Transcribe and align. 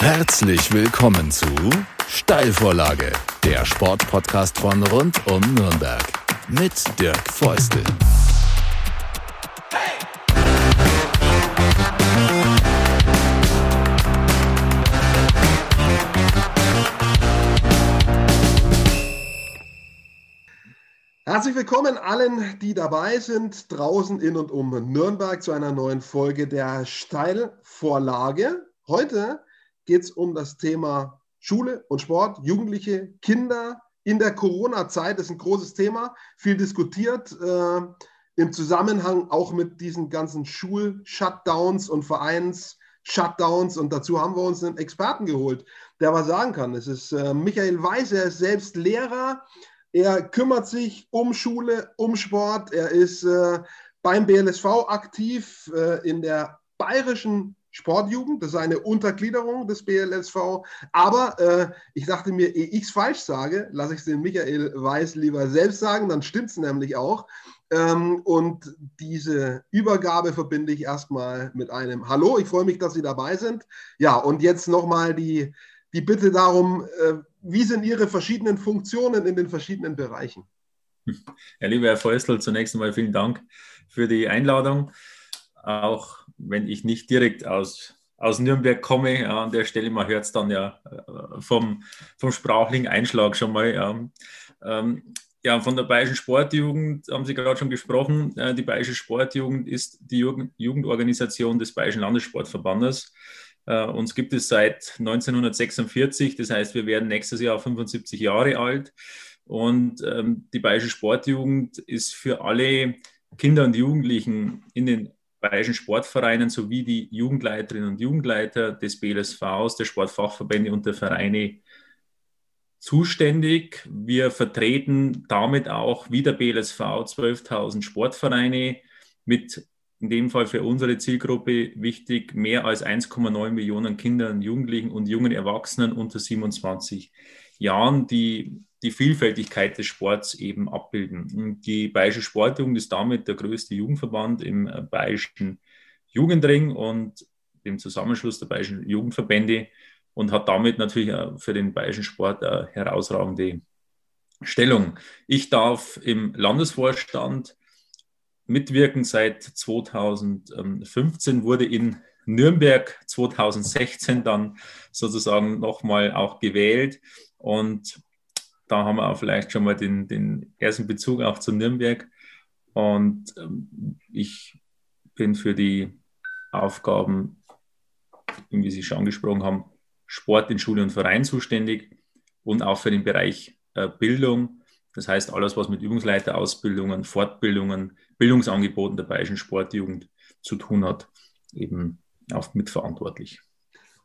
Herzlich 0.00 0.72
willkommen 0.72 1.32
zu 1.32 1.46
Steilvorlage, 2.06 3.12
der 3.42 3.64
Sportpodcast 3.64 4.56
von 4.60 4.80
rund 4.84 5.20
um 5.26 5.40
Nürnberg 5.54 6.02
mit 6.48 6.72
Dirk 7.00 7.18
Feustel. 7.32 7.82
Herzlich 21.26 21.56
willkommen 21.56 21.98
allen, 21.98 22.56
die 22.60 22.72
dabei 22.72 23.18
sind, 23.18 23.70
draußen 23.72 24.20
in 24.20 24.36
und 24.36 24.52
um 24.52 24.70
Nürnberg 24.92 25.42
zu 25.42 25.50
einer 25.50 25.72
neuen 25.72 26.00
Folge 26.00 26.46
der 26.46 26.86
Steilvorlage. 26.86 28.64
Heute 28.86 29.40
geht 29.88 30.04
es 30.04 30.10
um 30.12 30.34
das 30.34 30.56
Thema 30.56 31.20
Schule 31.40 31.84
und 31.88 32.00
Sport, 32.00 32.38
Jugendliche, 32.44 33.14
Kinder 33.22 33.80
in 34.04 34.20
der 34.20 34.34
Corona-Zeit. 34.34 35.18
Das 35.18 35.26
ist 35.26 35.32
ein 35.32 35.38
großes 35.38 35.74
Thema, 35.74 36.14
viel 36.36 36.56
diskutiert 36.56 37.36
äh, 37.40 37.80
im 38.36 38.52
Zusammenhang 38.52 39.30
auch 39.30 39.52
mit 39.52 39.80
diesen 39.80 40.10
ganzen 40.10 40.44
Schul-Shutdowns 40.44 41.88
und 41.88 42.04
Vereins-Shutdowns. 42.04 43.78
Und 43.78 43.92
dazu 43.92 44.20
haben 44.20 44.36
wir 44.36 44.42
uns 44.42 44.62
einen 44.62 44.76
Experten 44.76 45.26
geholt, 45.26 45.64
der 46.00 46.12
was 46.12 46.26
sagen 46.26 46.52
kann. 46.52 46.74
Es 46.74 46.86
ist 46.86 47.12
äh, 47.12 47.32
Michael 47.32 47.82
Weiß, 47.82 48.12
er 48.12 48.24
ist 48.24 48.38
selbst 48.38 48.76
Lehrer 48.76 49.42
er 49.92 50.22
kümmert 50.22 50.68
sich 50.68 51.08
um 51.10 51.32
Schule, 51.32 51.92
um 51.96 52.16
Sport. 52.16 52.72
Er 52.72 52.90
ist 52.90 53.24
äh, 53.24 53.60
beim 54.02 54.26
BLSV 54.26 54.64
aktiv 54.88 55.70
äh, 55.74 56.06
in 56.08 56.20
der 56.20 56.60
bayerischen 56.76 57.56
Sportjugend. 57.78 58.42
Das 58.42 58.50
ist 58.50 58.56
eine 58.56 58.80
Untergliederung 58.80 59.68
des 59.68 59.84
BLSV. 59.84 60.36
Aber 60.90 61.38
äh, 61.38 61.68
ich 61.94 62.06
dachte 62.06 62.32
mir, 62.32 62.54
ehe 62.54 62.66
ich 62.66 62.82
es 62.82 62.90
falsch 62.90 63.20
sage, 63.20 63.68
lasse 63.70 63.94
ich 63.94 64.00
es 64.00 64.04
den 64.04 64.20
Michael 64.20 64.72
Weiß 64.74 65.14
lieber 65.14 65.46
selbst 65.46 65.78
sagen, 65.78 66.08
dann 66.08 66.22
stimmt 66.22 66.50
es 66.50 66.56
nämlich 66.56 66.96
auch. 66.96 67.28
Ähm, 67.70 68.20
und 68.24 68.74
diese 68.98 69.62
Übergabe 69.70 70.32
verbinde 70.32 70.72
ich 70.72 70.82
erstmal 70.82 71.52
mit 71.54 71.70
einem 71.70 72.08
Hallo. 72.08 72.38
Ich 72.38 72.48
freue 72.48 72.64
mich, 72.64 72.78
dass 72.78 72.94
Sie 72.94 73.02
dabei 73.02 73.36
sind. 73.36 73.64
Ja, 74.00 74.16
und 74.16 74.42
jetzt 74.42 74.66
nochmal 74.66 75.14
die, 75.14 75.54
die 75.94 76.00
Bitte 76.00 76.32
darum, 76.32 76.84
äh, 76.84 77.14
wie 77.42 77.62
sind 77.62 77.84
Ihre 77.84 78.08
verschiedenen 78.08 78.58
Funktionen 78.58 79.24
in 79.24 79.36
den 79.36 79.48
verschiedenen 79.48 79.94
Bereichen? 79.94 80.42
Ja, 81.60 81.68
lieber 81.68 81.86
Herr 81.86 81.96
Feustel, 81.96 82.40
zunächst 82.40 82.74
einmal 82.74 82.92
vielen 82.92 83.12
Dank 83.12 83.40
für 83.88 84.08
die 84.08 84.26
Einladung. 84.28 84.90
Auch 85.62 86.27
wenn 86.38 86.68
ich 86.68 86.84
nicht 86.84 87.10
direkt 87.10 87.46
aus, 87.46 87.94
aus 88.16 88.38
Nürnberg 88.38 88.80
komme, 88.80 89.22
ja, 89.22 89.44
an 89.44 89.52
der 89.52 89.64
Stelle, 89.64 89.90
man 89.90 90.06
hört 90.06 90.24
es 90.24 90.32
dann 90.32 90.50
ja 90.50 90.80
äh, 90.84 91.40
vom, 91.40 91.82
vom 92.16 92.32
sprachlichen 92.32 92.88
Einschlag 92.88 93.36
schon 93.36 93.52
mal. 93.52 93.74
Ja. 93.74 94.08
Ähm, 94.62 95.14
ja, 95.44 95.60
von 95.60 95.76
der 95.76 95.84
Bayerischen 95.84 96.16
Sportjugend 96.16 97.06
haben 97.10 97.24
Sie 97.24 97.34
gerade 97.34 97.58
schon 97.58 97.70
gesprochen. 97.70 98.36
Äh, 98.36 98.54
die 98.54 98.62
Bayerische 98.62 98.94
Sportjugend 98.94 99.68
ist 99.68 99.98
die 100.00 100.18
Jugendorganisation 100.56 101.58
des 101.58 101.72
Bayerischen 101.74 102.00
Landessportverbandes. 102.00 103.12
Äh, 103.66 103.84
uns 103.84 104.14
gibt 104.14 104.32
es 104.32 104.48
seit 104.48 104.94
1946, 104.98 106.36
das 106.36 106.50
heißt, 106.50 106.74
wir 106.74 106.86
werden 106.86 107.08
nächstes 107.08 107.40
Jahr 107.40 107.58
75 107.58 108.18
Jahre 108.18 108.58
alt. 108.58 108.92
Und 109.44 110.02
ähm, 110.02 110.48
die 110.52 110.58
Bayerische 110.58 110.90
Sportjugend 110.90 111.78
ist 111.78 112.14
für 112.14 112.42
alle 112.42 112.96
Kinder 113.36 113.64
und 113.64 113.76
Jugendlichen 113.76 114.64
in 114.74 114.86
den 114.86 115.10
bayerischen 115.40 115.74
Sportvereinen 115.74 116.50
sowie 116.50 116.84
die 116.84 117.08
Jugendleiterinnen 117.10 117.90
und 117.90 118.00
Jugendleiter 118.00 118.72
des 118.72 119.00
BLSVs, 119.00 119.76
der 119.76 119.84
Sportfachverbände 119.84 120.72
und 120.72 120.86
der 120.86 120.94
Vereine 120.94 121.60
zuständig. 122.78 123.86
Wir 123.90 124.30
vertreten 124.30 125.24
damit 125.28 125.68
auch 125.68 126.10
wie 126.10 126.22
der 126.22 126.32
BLSV 126.32 126.80
12.000 126.80 127.82
Sportvereine 127.82 128.76
mit 129.24 129.66
in 130.00 130.10
dem 130.10 130.30
Fall 130.30 130.46
für 130.46 130.62
unsere 130.62 130.96
Zielgruppe 130.98 131.72
wichtig, 131.74 132.34
mehr 132.34 132.64
als 132.64 132.86
1,9 132.86 133.50
Millionen 133.50 133.96
Kindern, 133.96 134.42
Jugendlichen 134.42 134.92
und 134.92 135.08
jungen 135.08 135.32
Erwachsenen 135.32 135.92
unter 135.92 136.20
27 136.20 137.12
Jahren, 137.58 138.06
die 138.06 138.64
die 138.82 138.92
Vielfältigkeit 138.92 139.76
des 139.76 139.86
Sports 139.86 140.34
eben 140.34 140.68
abbilden. 140.68 141.60
Die 141.60 141.88
Bayerische 141.88 142.22
Sportjugend 142.22 142.78
ist 142.78 142.92
damit 142.92 143.26
der 143.26 143.34
größte 143.34 143.74
Jugendverband 143.74 144.42
im 144.42 144.68
äh, 144.68 144.82
Bayerischen 144.82 145.60
Jugendring 146.06 146.70
und 146.70 147.26
dem 147.64 147.78
Zusammenschluss 147.78 148.38
der 148.38 148.46
Bayerischen 148.46 148.88
Jugendverbände 148.88 149.68
und 150.14 150.32
hat 150.32 150.48
damit 150.48 150.78
natürlich 150.78 151.14
für 151.36 151.54
den 151.54 151.72
bayerischen 151.72 152.02
Sport 152.02 152.42
eine 152.42 152.68
herausragende 152.72 153.60
Stellung. 154.42 154.98
Ich 155.26 155.50
darf 155.50 155.98
im 156.02 156.34
Landesvorstand 156.34 157.56
mitwirken 158.46 159.04
seit 159.04 159.42
2015, 159.42 161.42
wurde 161.42 161.66
in 161.66 161.96
Nürnberg 162.24 162.98
2016 163.06 164.24
dann 164.24 164.58
sozusagen 164.92 165.60
nochmal 165.60 166.12
auch 166.12 166.40
gewählt. 166.40 167.00
Und 167.38 168.00
da 168.68 168.84
haben 168.84 168.96
wir 168.96 169.08
auch 169.08 169.18
vielleicht 169.18 169.50
schon 169.50 169.64
mal 169.64 169.74
den, 169.74 170.06
den 170.06 170.54
ersten 170.58 170.86
Bezug 170.86 171.22
auch 171.22 171.38
zu 171.38 171.52
Nürnberg. 171.52 172.06
Und 172.74 173.34
ähm, 173.38 173.98
ich 174.12 174.60
bin 175.14 175.34
für 175.34 175.54
die 175.54 175.98
Aufgaben, 176.52 177.42
wie 178.50 178.70
Sie 178.70 178.82
schon 178.82 178.98
angesprochen 178.98 179.42
haben, 179.42 179.64
Sport 180.06 180.50
in 180.50 180.58
Schule 180.58 180.82
und 180.82 180.90
Verein 180.90 181.24
zuständig 181.24 181.90
und 182.44 182.62
auch 182.62 182.78
für 182.78 182.90
den 182.90 183.04
Bereich 183.04 183.58
äh, 183.74 183.88
Bildung. 183.88 184.62
Das 184.94 185.08
heißt, 185.08 185.32
alles, 185.32 185.56
was 185.56 185.68
mit 185.68 185.82
Übungsleiterausbildungen, 185.82 187.04
Fortbildungen, 187.04 187.96
Bildungsangeboten 188.16 188.96
der 188.96 189.04
Bayerischen 189.04 189.36
Sportjugend 189.36 190.08
zu 190.40 190.56
tun 190.56 190.84
hat, 190.84 191.08
eben 191.52 192.02
auch 192.32 192.54
mitverantwortlich. 192.54 193.40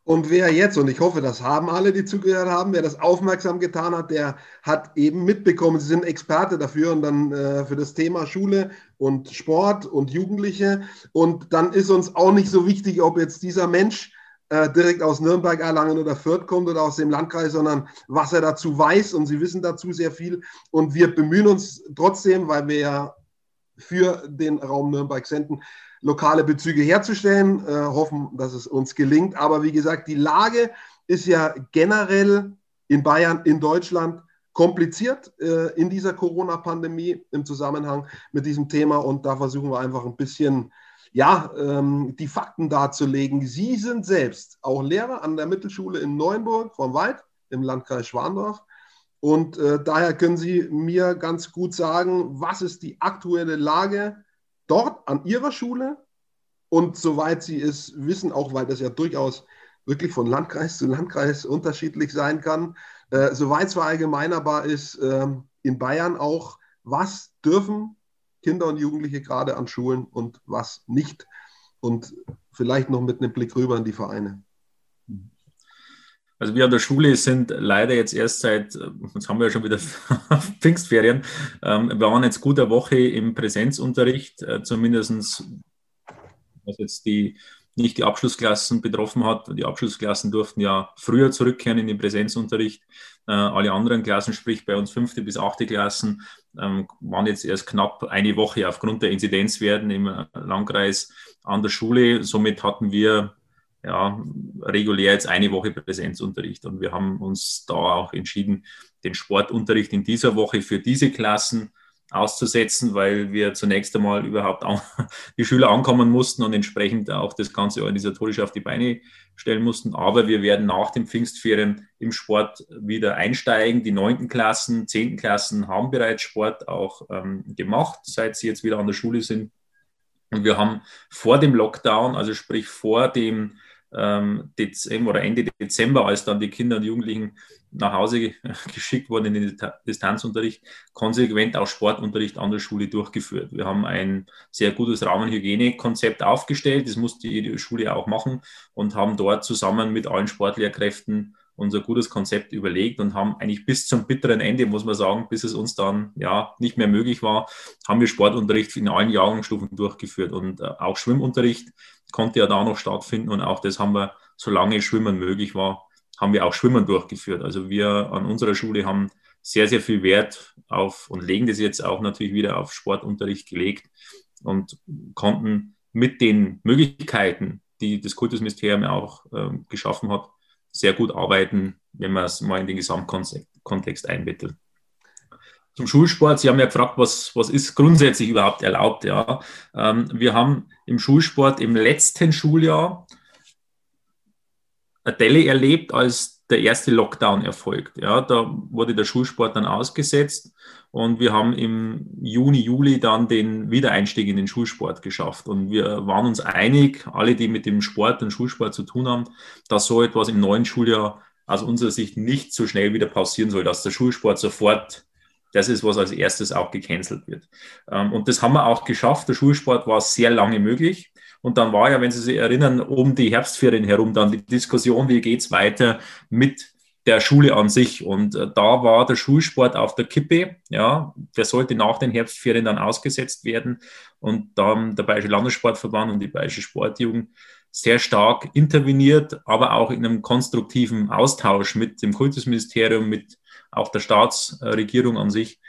Und 0.06 0.30
wer 0.30 0.52
jetzt, 0.52 0.78
und 0.78 0.90
ich 0.90 1.00
hoffe, 1.00 1.22
das 1.22 1.42
haben 1.42 1.70
alle, 1.70 1.94
die 1.94 2.04
zugehört 2.04 2.50
haben, 2.50 2.74
wer 2.74 2.82
das 2.82 3.00
aufmerksam 3.00 3.60
getan 3.60 3.96
hat, 3.96 4.12
der 4.12 4.36
hat 4.62 4.92
eben 4.98 5.24
mitbekommen, 5.24 5.80
sie 5.80 5.88
sind 5.88 6.04
Experte 6.04 6.58
dafür 6.58 6.92
und 6.92 7.02
dann 7.04 7.32
äh, 7.32 7.66
für 7.66 7.78
das 7.78 7.94
Thema 7.94 8.28
Schule 8.28 8.72
und 8.98 9.32
Sport 9.32 9.86
und 9.86 10.12
Jugendliche. 10.12 10.82
Und 11.14 11.54
dann 11.54 11.72
ist 11.72 11.90
uns 11.90 12.16
auch 12.16 12.34
nicht 12.34 12.50
so 12.50 12.68
wichtig, 12.68 13.02
ob 13.02 13.18
jetzt 13.18 13.44
dieser 13.44 13.68
Mensch 13.68 14.12
äh, 14.50 14.70
direkt 14.70 15.02
aus 15.02 15.22
Nürnberg, 15.22 15.62
Erlangen 15.62 15.98
oder 15.98 16.18
Fürth 16.18 16.48
kommt 16.48 16.68
oder 16.68 16.82
aus 16.82 16.98
dem 16.98 17.10
Landkreis, 17.10 17.54
sondern 17.54 17.88
was 18.10 18.34
er 18.34 18.42
dazu 18.42 18.78
weiß. 18.78 19.14
Und 19.14 19.28
sie 19.28 19.40
wissen 19.40 19.62
dazu 19.62 19.94
sehr 19.94 20.12
viel. 20.12 20.42
Und 20.70 20.94
wir 20.94 21.16
bemühen 21.16 21.48
uns 21.48 21.82
trotzdem, 21.96 22.50
weil 22.50 22.68
wir 22.68 22.78
ja 22.78 23.16
für 23.78 24.24
den 24.28 24.60
Raum 24.60 24.92
Nürnberg 24.92 25.26
senden, 25.26 25.64
lokale 26.04 26.44
Bezüge 26.44 26.84
herzustellen, 26.84 27.66
äh, 27.66 27.72
hoffen, 27.72 28.30
dass 28.34 28.54
es 28.54 28.68
uns 28.68 28.94
gelingt. 28.94 29.36
Aber 29.36 29.64
wie 29.64 29.72
gesagt, 29.72 30.08
die 30.08 30.16
Lage 30.16 30.70
ist 31.08 31.26
ja 31.26 31.56
generell 31.72 32.54
in 32.88 33.02
Bayern, 33.04 33.42
in 33.46 33.60
Deutschland 33.60 34.22
kompliziert 34.52 35.34
äh, 35.40 35.74
in 35.74 35.90
dieser 35.90 36.14
Corona-Pandemie 36.14 37.26
im 37.32 37.46
Zusammenhang 37.46 38.06
mit 38.32 38.46
diesem 38.46 38.70
Thema. 38.70 38.98
Und 38.98 39.26
da 39.26 39.38
versuchen 39.38 39.72
wir 39.72 39.80
einfach 39.80 40.06
ein 40.06 40.16
bisschen, 40.16 40.72
ja, 41.14 41.50
ähm, 41.58 42.16
die 42.18 42.28
Fakten 42.28 42.70
darzulegen. 42.70 43.48
Sie 43.48 43.78
sind 43.78 44.06
selbst 44.06 44.60
auch 44.62 44.84
Lehrer 44.84 45.24
an 45.24 45.38
der 45.38 45.48
Mittelschule 45.48 46.00
in 46.00 46.18
Neuenburg 46.18 46.76
vom 46.76 46.94
Wald 46.94 47.24
im 47.50 47.64
Landkreis 47.64 48.08
Schwandorf. 48.08 48.62
Und 49.22 49.58
äh, 49.58 49.82
daher 49.82 50.14
können 50.14 50.38
Sie 50.38 50.68
mir 50.70 51.16
ganz 51.16 51.54
gut 51.54 51.74
sagen, 51.74 52.42
was 52.42 52.62
ist 52.62 52.84
die 52.84 52.98
aktuelle 53.00 53.56
Lage 53.56 54.18
dort 54.68 55.08
an 55.08 55.26
Ihrer 55.26 55.52
Schule? 55.52 55.98
Und 56.70 56.98
soweit 56.98 57.44
Sie 57.44 57.62
es 57.62 57.94
wissen, 57.96 58.32
auch 58.32 58.54
weil 58.54 58.66
das 58.66 58.80
ja 58.80 58.90
durchaus 58.90 59.46
wirklich 59.86 60.12
von 60.12 60.28
Landkreis 60.28 60.78
zu 60.78 60.88
Landkreis 60.88 61.46
unterschiedlich 61.46 62.12
sein 62.12 62.42
kann, 62.42 62.76
äh, 63.12 63.34
soweit 63.34 63.68
es 63.68 63.74
verallgemeinerbar 63.74 64.66
ist, 64.66 64.96
äh, 64.96 65.28
in 65.62 65.78
Bayern 65.78 66.18
auch, 66.18 66.58
was 66.84 67.34
dürfen 67.46 67.96
Kinder 68.42 68.68
und 68.68 68.78
Jugendliche 68.78 69.22
gerade 69.22 69.56
an 69.56 69.68
Schulen 69.68 70.06
und 70.06 70.42
was 70.46 70.84
nicht? 70.88 71.28
Und 71.80 72.16
vielleicht 72.52 72.90
noch 72.90 73.02
mit 73.02 73.22
einem 73.22 73.34
Blick 73.34 73.56
rüber 73.56 73.78
in 73.78 73.86
die 73.86 73.94
Vereine. 73.94 74.42
Also 76.44 76.56
wir 76.56 76.66
an 76.66 76.72
der 76.72 76.80
Schule 76.80 77.16
sind 77.16 77.54
leider 77.58 77.96
jetzt 77.96 78.14
erst 78.14 78.42
seit, 78.42 78.78
jetzt 79.16 79.30
haben 79.30 79.40
wir 79.40 79.46
ja 79.46 79.50
schon 79.50 79.64
wieder 79.64 79.78
Pfingstferien, 80.60 81.22
ähm, 81.62 81.88
wir 81.88 82.02
waren 82.02 82.22
jetzt 82.22 82.42
gut 82.42 82.60
eine 82.60 82.70
Woche 82.70 82.98
im 83.00 83.34
Präsenzunterricht, 83.34 84.42
äh, 84.42 84.62
zumindest 84.62 85.46
was 86.66 86.78
jetzt 86.80 87.06
die 87.06 87.38
nicht 87.76 87.98
die 87.98 88.04
Abschlussklassen 88.04 88.82
betroffen 88.82 89.24
hat. 89.24 89.48
Die 89.58 89.64
Abschlussklassen 89.64 90.32
durften 90.32 90.60
ja 90.60 90.90
früher 90.98 91.32
zurückkehren 91.32 91.80
in 91.80 91.88
den 91.88 91.98
Präsenzunterricht. 91.98 92.84
Äh, 93.26 93.32
alle 93.32 93.72
anderen 93.72 94.04
Klassen, 94.04 94.34
sprich 94.34 94.66
bei 94.66 94.76
uns 94.76 94.92
fünfte 94.92 95.22
bis 95.22 95.38
achte 95.38 95.66
Klassen, 95.66 96.24
ähm, 96.60 96.90
waren 97.00 97.26
jetzt 97.26 97.46
erst 97.46 97.68
knapp 97.68 98.04
eine 98.04 98.36
Woche 98.36 98.68
aufgrund 98.68 99.02
der 99.02 99.12
Inzidenzwerten 99.12 99.90
im 99.92 100.26
Landkreis 100.34 101.10
an 101.42 101.62
der 101.62 101.70
Schule. 101.70 102.22
Somit 102.26 102.64
hatten 102.64 102.92
wir 102.92 103.34
ja, 103.84 104.22
regulär 104.62 105.14
jetzt 105.14 105.28
eine 105.28 105.52
Woche 105.52 105.72
Präsenzunterricht. 105.72 106.66
Und 106.66 106.80
wir 106.82 106.92
haben 106.92 107.18
uns 107.22 107.66
da 107.68 107.74
auch 107.74 108.14
entschieden, 108.14 108.66
den 109.04 109.14
Sportunterricht 109.14 109.92
in 109.94 110.04
dieser 110.04 110.36
Woche 110.36 110.62
für 110.62 110.80
diese 110.80 111.12
Klassen 111.12 111.72
auszusetzen, 112.14 112.94
weil 112.94 113.32
wir 113.32 113.54
zunächst 113.54 113.96
einmal 113.96 114.26
überhaupt 114.26 114.64
die 115.38 115.46
Schüler 115.46 115.70
ankommen 115.70 116.10
mussten 116.10 116.44
und 116.44 116.54
entsprechend 116.54 117.10
auch 117.10 117.34
das 117.34 117.52
Ganze 117.52 117.82
organisatorisch 117.82 118.40
auf 118.40 118.52
die 118.52 118.60
Beine 118.60 119.02
stellen 119.36 119.64
mussten. 119.64 119.96
Aber 119.96 120.28
wir 120.28 120.42
werden 120.42 120.68
nach 120.68 120.92
den 120.92 121.08
Pfingstferien 121.08 121.88
im 122.00 122.12
Sport 122.12 122.66
wieder 122.70 123.16
einsteigen. 123.16 123.84
Die 123.84 123.92
neunten 123.92 124.28
Klassen, 124.28 124.88
zehnten 124.88 125.18
Klassen 125.18 125.68
haben 125.68 125.92
bereits 125.92 126.22
Sport 126.22 126.68
auch 126.68 127.02
ähm, 127.10 127.44
gemacht, 127.56 128.00
seit 128.04 128.36
sie 128.36 128.48
jetzt 128.48 128.64
wieder 128.64 128.78
an 128.78 128.88
der 128.88 128.94
Schule 128.94 129.22
sind. 129.22 129.52
Und 130.32 130.44
wir 130.44 130.58
haben 130.58 130.82
vor 131.10 131.40
dem 131.40 131.56
Lockdown, 131.56 132.16
also 132.16 132.34
sprich 132.34 132.68
vor 132.68 133.08
dem 133.08 133.58
Dezember 133.94 135.12
oder 135.12 135.22
Ende 135.22 135.46
Dezember, 135.60 136.06
als 136.06 136.26
dann 136.26 136.40
die 136.40 136.50
Kinder 136.50 136.78
und 136.78 136.84
Jugendlichen 136.84 137.38
nach 137.72 137.94
Hause 137.94 138.34
geschickt 138.74 139.10
wurden 139.10 139.34
in 139.34 139.34
den 139.34 139.58
Distanzunterricht, 139.88 140.64
konsequent 140.94 141.58
auch 141.58 141.68
Sportunterricht 141.68 142.38
an 142.38 142.52
der 142.52 142.60
Schule 142.60 142.88
durchgeführt. 142.88 143.52
Wir 143.52 143.66
haben 143.66 143.86
ein 143.86 144.28
sehr 144.52 144.72
gutes 144.72 145.06
Rahmenhygienekonzept 145.06 146.24
aufgestellt, 146.24 146.88
das 146.88 146.96
musste 146.96 147.28
die 147.28 147.58
Schule 147.58 147.96
auch 147.96 148.08
machen 148.08 148.42
und 148.74 148.96
haben 148.96 149.18
dort 149.18 149.44
zusammen 149.44 149.94
mit 149.94 150.08
allen 150.08 150.28
Sportlehrkräften 150.28 151.36
unser 151.56 151.82
gutes 151.82 152.10
Konzept 152.10 152.52
überlegt 152.52 153.00
und 153.00 153.14
haben 153.14 153.36
eigentlich 153.40 153.66
bis 153.66 153.88
zum 153.88 154.08
bitteren 154.08 154.42
Ende, 154.42 154.66
muss 154.66 154.86
man 154.86 154.96
sagen, 154.96 155.28
bis 155.30 155.44
es 155.44 155.54
uns 155.54 155.76
dann 155.76 156.12
ja 156.16 156.54
nicht 156.60 156.78
mehr 156.78 156.88
möglich 156.88 157.22
war, 157.22 157.48
haben 157.88 158.00
wir 158.00 158.08
Sportunterricht 158.08 158.76
in 158.76 158.90
allen 158.90 159.10
Jahrgangsstufen 159.10 159.76
durchgeführt 159.76 160.32
und 160.32 160.60
äh, 160.62 160.66
auch 160.80 160.98
Schwimmunterricht 160.98 161.70
konnte 162.12 162.40
ja 162.40 162.48
da 162.48 162.64
noch 162.64 162.78
stattfinden 162.78 163.30
und 163.30 163.42
auch 163.42 163.60
das 163.60 163.80
haben 163.80 163.94
wir, 163.94 164.14
solange 164.38 164.82
Schwimmen 164.82 165.18
möglich 165.18 165.56
war, 165.56 165.88
haben 166.20 166.34
wir 166.34 166.46
auch 166.46 166.54
Schwimmen 166.54 166.86
durchgeführt. 166.86 167.44
Also 167.44 167.70
wir 167.70 168.12
an 168.12 168.26
unserer 168.26 168.56
Schule 168.56 168.86
haben 168.86 169.10
sehr, 169.42 169.68
sehr 169.68 169.82
viel 169.82 170.04
Wert 170.04 170.56
auf 170.70 171.10
und 171.10 171.24
legen 171.24 171.48
das 171.48 171.60
jetzt 171.60 171.84
auch 171.84 172.02
natürlich 172.02 172.34
wieder 172.34 172.58
auf 172.58 172.74
Sportunterricht 172.74 173.50
gelegt 173.50 173.90
und 174.44 174.78
konnten 175.14 175.76
mit 175.92 176.22
den 176.22 176.60
Möglichkeiten, 176.64 177.62
die 177.82 178.00
das 178.00 178.16
Kultusministerium 178.16 178.84
auch 178.84 179.26
äh, 179.34 179.50
geschaffen 179.70 180.12
hat, 180.12 180.30
sehr 180.74 180.94
gut 180.94 181.16
arbeiten, 181.16 181.80
wenn 181.94 182.12
man 182.12 182.26
es 182.26 182.42
mal 182.42 182.60
in 182.60 182.68
den 182.68 182.76
Gesamtkontext 182.76 184.10
einbettet. 184.10 184.56
Zum 185.76 185.88
Schulsport, 185.88 186.40
Sie 186.40 186.50
haben 186.50 186.60
ja 186.60 186.66
gefragt, 186.66 186.98
was, 186.98 187.36
was 187.36 187.50
ist 187.50 187.74
grundsätzlich 187.74 188.30
überhaupt 188.30 188.62
erlaubt. 188.62 189.06
Ja? 189.06 189.40
Ähm, 189.74 190.08
wir 190.14 190.34
haben 190.34 190.68
im 190.86 191.00
Schulsport 191.00 191.60
im 191.60 191.76
letzten 191.76 192.32
Schuljahr 192.32 193.08
eine 195.04 195.16
Delle 195.16 195.46
erlebt, 195.46 195.94
als 195.94 196.43
der 196.54 196.62
erste 196.62 196.92
Lockdown 196.92 197.44
erfolgt. 197.44 197.98
Ja, 197.98 198.22
da 198.22 198.56
wurde 198.70 198.94
der 198.96 199.04
Schulsport 199.04 199.56
dann 199.56 199.66
ausgesetzt 199.66 200.54
und 200.92 201.20
wir 201.20 201.34
haben 201.34 201.54
im 201.54 202.06
Juni, 202.22 202.60
Juli 202.62 203.00
dann 203.00 203.28
den 203.28 203.72
Wiedereinstieg 203.72 204.28
in 204.28 204.38
den 204.38 204.46
Schulsport 204.48 205.02
geschafft. 205.02 205.48
Und 205.48 205.72
wir 205.72 206.06
waren 206.06 206.28
uns 206.28 206.40
einig, 206.40 207.08
alle, 207.12 207.36
die 207.36 207.48
mit 207.48 207.66
dem 207.66 207.82
Sport 207.82 208.22
und 208.22 208.30
Schulsport 208.30 208.76
zu 208.76 208.84
tun 208.84 209.08
haben, 209.08 209.24
dass 209.68 209.88
so 209.88 210.04
etwas 210.04 210.30
im 210.30 210.40
neuen 210.40 210.66
Schuljahr 210.66 211.24
aus 211.48 211.64
unserer 211.64 211.90
Sicht 211.90 212.16
nicht 212.16 212.54
so 212.54 212.68
schnell 212.68 212.94
wieder 212.94 213.08
passieren 213.08 213.50
soll, 213.50 213.64
dass 213.64 213.82
der 213.82 213.90
Schulsport 213.90 214.38
sofort 214.38 215.06
das 215.52 215.68
ist, 215.68 215.84
was 215.84 215.98
als 215.98 216.12
erstes 216.12 216.52
auch 216.52 216.70
gecancelt 216.70 217.28
wird. 217.28 217.50
Ähm, 217.90 218.14
und 218.14 218.28
das 218.28 218.44
haben 218.44 218.54
wir 218.54 218.68
auch 218.68 218.86
geschafft. 218.86 219.28
Der 219.30 219.34
Schulsport 219.34 219.88
war 219.88 220.00
sehr 220.00 220.30
lange 220.30 220.60
möglich. 220.60 221.12
Und 221.44 221.58
dann 221.58 221.74
war 221.74 221.92
ja, 221.92 222.00
wenn 222.00 222.10
Sie 222.10 222.22
sich 222.22 222.38
erinnern, 222.38 222.80
um 222.80 223.16
die 223.16 223.30
Herbstferien 223.30 223.84
herum 223.84 224.14
dann 224.14 224.32
die 224.32 224.46
Diskussion, 224.46 225.10
wie 225.10 225.20
geht 225.20 225.42
es 225.42 225.52
weiter 225.52 226.00
mit 226.30 226.74
der 227.06 227.20
Schule 227.20 227.54
an 227.54 227.68
sich. 227.68 228.06
Und 228.06 228.34
äh, 228.34 228.48
da 228.48 228.82
war 228.82 229.06
der 229.06 229.18
Schulsport 229.18 229.76
auf 229.76 229.96
der 229.96 230.06
Kippe. 230.06 230.56
Ja, 230.70 231.14
der 231.36 231.44
sollte 231.44 231.76
nach 231.76 232.00
den 232.00 232.12
Herbstferien 232.12 232.64
dann 232.64 232.78
ausgesetzt 232.78 233.44
werden. 233.44 233.80
Und 234.20 234.52
da 234.56 234.68
haben 234.68 234.96
der 234.96 235.04
Bayerische 235.04 235.28
Landessportverband 235.28 236.14
und 236.14 236.20
die 236.22 236.28
Bayerische 236.28 236.62
Sportjugend 236.62 237.30
sehr 237.72 238.00
stark 238.00 238.50
interveniert, 238.54 239.42
aber 239.46 239.74
auch 239.74 239.92
in 239.92 240.06
einem 240.06 240.22
konstruktiven 240.22 241.10
Austausch 241.10 241.76
mit 241.76 242.02
dem 242.02 242.14
Kultusministerium, 242.14 243.10
mit 243.10 243.38
auch 243.70 243.90
der 243.90 244.00
Staatsregierung 244.00 245.18
an 245.18 245.30
sich. 245.30 245.60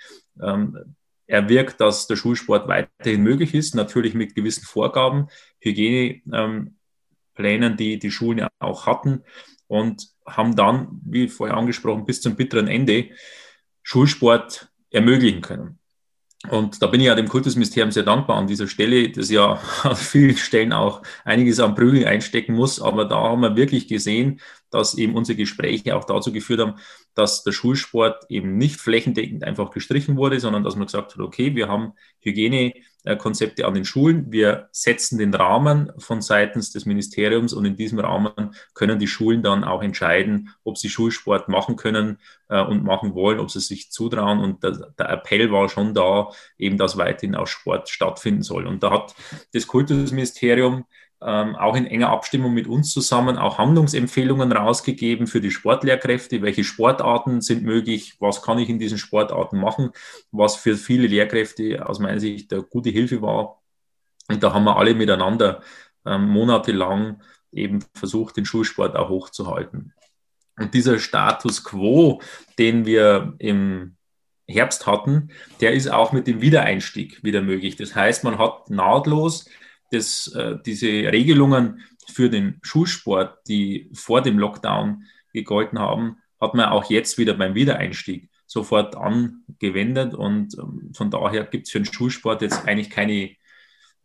Ähm, 1.26 1.44
erwirkt, 1.44 1.80
dass 1.80 2.06
der 2.06 2.16
Schulsport 2.16 2.68
weiterhin 2.68 3.22
möglich 3.22 3.54
ist, 3.54 3.74
natürlich 3.74 4.14
mit 4.14 4.34
gewissen 4.34 4.64
Vorgaben, 4.64 5.28
Hygieneplänen, 5.60 7.76
die 7.76 7.98
die 7.98 8.10
Schulen 8.10 8.38
ja 8.38 8.48
auch 8.58 8.86
hatten 8.86 9.22
und 9.66 10.08
haben 10.26 10.56
dann, 10.56 11.00
wie 11.04 11.28
vorher 11.28 11.56
angesprochen, 11.56 12.06
bis 12.06 12.20
zum 12.20 12.36
bitteren 12.36 12.68
Ende 12.68 13.10
Schulsport 13.82 14.68
ermöglichen 14.90 15.40
können. 15.40 15.78
Und 16.50 16.82
da 16.82 16.88
bin 16.88 17.00
ich 17.00 17.06
ja 17.06 17.14
dem 17.14 17.28
Kultusministerium 17.28 17.90
sehr 17.90 18.02
dankbar 18.02 18.36
an 18.36 18.46
dieser 18.46 18.68
Stelle, 18.68 19.10
das 19.10 19.30
ja 19.30 19.58
an 19.82 19.96
vielen 19.96 20.36
Stellen 20.36 20.74
auch 20.74 21.02
einiges 21.24 21.58
an 21.58 21.74
Prügel 21.74 22.06
einstecken 22.06 22.54
muss. 22.54 22.82
Aber 22.82 23.06
da 23.06 23.16
haben 23.16 23.40
wir 23.40 23.56
wirklich 23.56 23.88
gesehen, 23.88 24.40
dass 24.74 24.94
eben 24.94 25.14
unsere 25.14 25.36
Gespräche 25.36 25.96
auch 25.96 26.04
dazu 26.04 26.32
geführt 26.32 26.60
haben, 26.60 26.74
dass 27.14 27.44
der 27.44 27.52
Schulsport 27.52 28.24
eben 28.28 28.58
nicht 28.58 28.80
flächendeckend 28.80 29.44
einfach 29.44 29.70
gestrichen 29.70 30.16
wurde, 30.16 30.40
sondern 30.40 30.64
dass 30.64 30.74
man 30.74 30.86
gesagt 30.86 31.14
hat, 31.14 31.20
okay, 31.20 31.54
wir 31.54 31.68
haben 31.68 31.92
Hygienekonzepte 32.20 33.66
an 33.66 33.74
den 33.74 33.84
Schulen, 33.84 34.32
wir 34.32 34.68
setzen 34.72 35.18
den 35.18 35.32
Rahmen 35.32 35.92
von 35.98 36.22
seitens 36.22 36.72
des 36.72 36.86
Ministeriums 36.86 37.52
und 37.52 37.64
in 37.64 37.76
diesem 37.76 38.00
Rahmen 38.00 38.56
können 38.74 38.98
die 38.98 39.06
Schulen 39.06 39.44
dann 39.44 39.62
auch 39.62 39.82
entscheiden, 39.82 40.50
ob 40.64 40.76
sie 40.76 40.88
Schulsport 40.88 41.48
machen 41.48 41.76
können 41.76 42.18
äh, 42.48 42.60
und 42.60 42.82
machen 42.82 43.14
wollen, 43.14 43.38
ob 43.38 43.52
sie 43.52 43.60
sich 43.60 43.92
zutrauen. 43.92 44.40
Und 44.40 44.64
der, 44.64 44.92
der 44.98 45.08
Appell 45.08 45.52
war 45.52 45.68
schon 45.68 45.94
da, 45.94 46.30
eben 46.58 46.78
dass 46.78 46.96
weiterhin 46.96 47.36
auch 47.36 47.46
Sport 47.46 47.88
stattfinden 47.88 48.42
soll. 48.42 48.66
Und 48.66 48.82
da 48.82 48.90
hat 48.90 49.14
das 49.52 49.68
Kultusministerium 49.68 50.84
ähm, 51.24 51.56
auch 51.56 51.74
in 51.74 51.86
enger 51.86 52.10
Abstimmung 52.10 52.52
mit 52.52 52.66
uns 52.66 52.92
zusammen 52.92 53.38
auch 53.38 53.56
Handlungsempfehlungen 53.56 54.52
rausgegeben 54.52 55.26
für 55.26 55.40
die 55.40 55.50
Sportlehrkräfte. 55.50 56.42
Welche 56.42 56.64
Sportarten 56.64 57.40
sind 57.40 57.62
möglich? 57.62 58.16
Was 58.20 58.42
kann 58.42 58.58
ich 58.58 58.68
in 58.68 58.78
diesen 58.78 58.98
Sportarten 58.98 59.58
machen? 59.58 59.90
Was 60.32 60.56
für 60.56 60.76
viele 60.76 61.06
Lehrkräfte 61.06 61.88
aus 61.88 61.98
meiner 61.98 62.20
Sicht 62.20 62.52
eine 62.52 62.62
gute 62.62 62.90
Hilfe 62.90 63.22
war. 63.22 63.62
Und 64.28 64.42
da 64.42 64.52
haben 64.52 64.64
wir 64.64 64.76
alle 64.76 64.94
miteinander 64.94 65.62
ähm, 66.04 66.28
monatelang 66.28 67.22
eben 67.52 67.82
versucht, 67.94 68.36
den 68.36 68.44
Schulsport 68.44 68.94
auch 68.94 69.08
hochzuhalten. 69.08 69.94
Und 70.58 70.74
dieser 70.74 70.98
Status 70.98 71.64
quo, 71.64 72.20
den 72.58 72.84
wir 72.84 73.34
im 73.38 73.96
Herbst 74.46 74.86
hatten, 74.86 75.30
der 75.60 75.72
ist 75.72 75.90
auch 75.90 76.12
mit 76.12 76.26
dem 76.26 76.42
Wiedereinstieg 76.42 77.24
wieder 77.24 77.40
möglich. 77.40 77.76
Das 77.76 77.94
heißt, 77.94 78.24
man 78.24 78.36
hat 78.38 78.68
nahtlos 78.68 79.46
das, 79.90 80.28
äh, 80.34 80.56
diese 80.64 80.86
Regelungen 80.86 81.82
für 82.12 82.28
den 82.30 82.58
Schulsport, 82.62 83.38
die 83.48 83.90
vor 83.94 84.22
dem 84.22 84.38
Lockdown 84.38 85.04
gegolten 85.32 85.78
haben, 85.78 86.18
hat 86.40 86.54
man 86.54 86.66
auch 86.66 86.90
jetzt 86.90 87.18
wieder 87.18 87.34
beim 87.34 87.54
Wiedereinstieg 87.54 88.28
sofort 88.46 88.96
angewendet. 88.96 90.14
Und 90.14 90.56
ähm, 90.58 90.92
von 90.94 91.10
daher 91.10 91.44
gibt 91.44 91.66
es 91.66 91.72
für 91.72 91.80
den 91.80 91.92
Schulsport 91.92 92.42
jetzt 92.42 92.66
eigentlich 92.66 92.90
keine, 92.90 93.30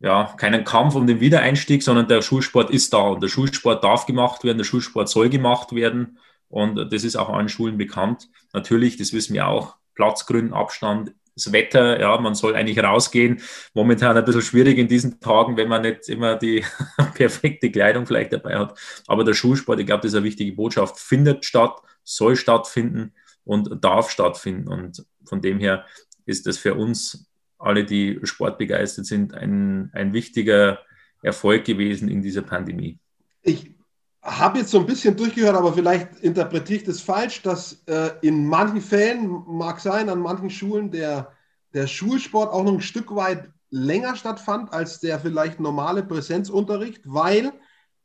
ja, 0.00 0.34
keinen 0.36 0.64
Kampf 0.64 0.94
um 0.94 1.06
den 1.06 1.20
Wiedereinstieg, 1.20 1.82
sondern 1.82 2.08
der 2.08 2.22
Schulsport 2.22 2.70
ist 2.70 2.92
da 2.92 3.08
und 3.08 3.22
der 3.22 3.28
Schulsport 3.28 3.84
darf 3.84 4.06
gemacht 4.06 4.44
werden, 4.44 4.58
der 4.58 4.64
Schulsport 4.64 5.08
soll 5.08 5.28
gemacht 5.28 5.74
werden. 5.74 6.18
Und 6.48 6.92
das 6.92 7.04
ist 7.04 7.16
auch 7.16 7.28
allen 7.28 7.48
Schulen 7.48 7.78
bekannt. 7.78 8.28
Natürlich, 8.52 8.96
das 8.96 9.12
wissen 9.12 9.34
wir 9.34 9.46
auch, 9.46 9.76
Platzgründen, 9.94 10.52
Abstand 10.52 11.12
das 11.34 11.52
Wetter, 11.52 12.00
ja, 12.00 12.18
man 12.20 12.34
soll 12.34 12.54
eigentlich 12.54 12.82
rausgehen. 12.82 13.40
Momentan 13.74 14.16
ein 14.16 14.24
bisschen 14.24 14.42
schwierig 14.42 14.78
in 14.78 14.88
diesen 14.88 15.20
Tagen, 15.20 15.56
wenn 15.56 15.68
man 15.68 15.82
nicht 15.82 16.08
immer 16.08 16.36
die 16.36 16.64
perfekte 17.14 17.70
Kleidung 17.70 18.06
vielleicht 18.06 18.32
dabei 18.32 18.58
hat. 18.58 18.78
Aber 19.06 19.24
der 19.24 19.34
Schulsport, 19.34 19.80
ich 19.80 19.86
glaube, 19.86 20.02
das 20.02 20.12
ist 20.12 20.16
eine 20.16 20.24
wichtige 20.24 20.52
Botschaft, 20.52 20.98
findet 20.98 21.44
statt, 21.44 21.80
soll 22.04 22.36
stattfinden 22.36 23.12
und 23.44 23.82
darf 23.82 24.10
stattfinden. 24.10 24.68
Und 24.68 25.04
von 25.24 25.40
dem 25.40 25.58
her 25.58 25.86
ist 26.26 26.46
das 26.46 26.58
für 26.58 26.74
uns 26.74 27.26
alle, 27.58 27.84
die 27.84 28.18
sportbegeistert 28.22 29.06
sind, 29.06 29.34
ein, 29.34 29.90
ein 29.92 30.12
wichtiger 30.12 30.80
Erfolg 31.22 31.64
gewesen 31.64 32.08
in 32.08 32.22
dieser 32.22 32.42
Pandemie. 32.42 32.98
Ich 33.42 33.74
habe 34.22 34.58
jetzt 34.58 34.70
so 34.70 34.78
ein 34.78 34.86
bisschen 34.86 35.16
durchgehört, 35.16 35.56
aber 35.56 35.72
vielleicht 35.72 36.20
interpretiere 36.20 36.78
ich 36.80 36.84
das 36.84 37.00
falsch, 37.00 37.42
dass 37.42 37.82
äh, 37.86 38.10
in 38.20 38.46
manchen 38.46 38.80
Fällen, 38.80 39.44
mag 39.46 39.80
sein, 39.80 40.08
an 40.08 40.20
manchen 40.20 40.50
Schulen 40.50 40.90
der, 40.90 41.32
der 41.72 41.86
Schulsport 41.86 42.52
auch 42.52 42.64
noch 42.64 42.74
ein 42.74 42.80
Stück 42.80 43.14
weit 43.14 43.50
länger 43.70 44.16
stattfand 44.16 44.72
als 44.72 45.00
der 45.00 45.20
vielleicht 45.20 45.60
normale 45.60 46.02
Präsenzunterricht, 46.02 47.02
weil 47.04 47.52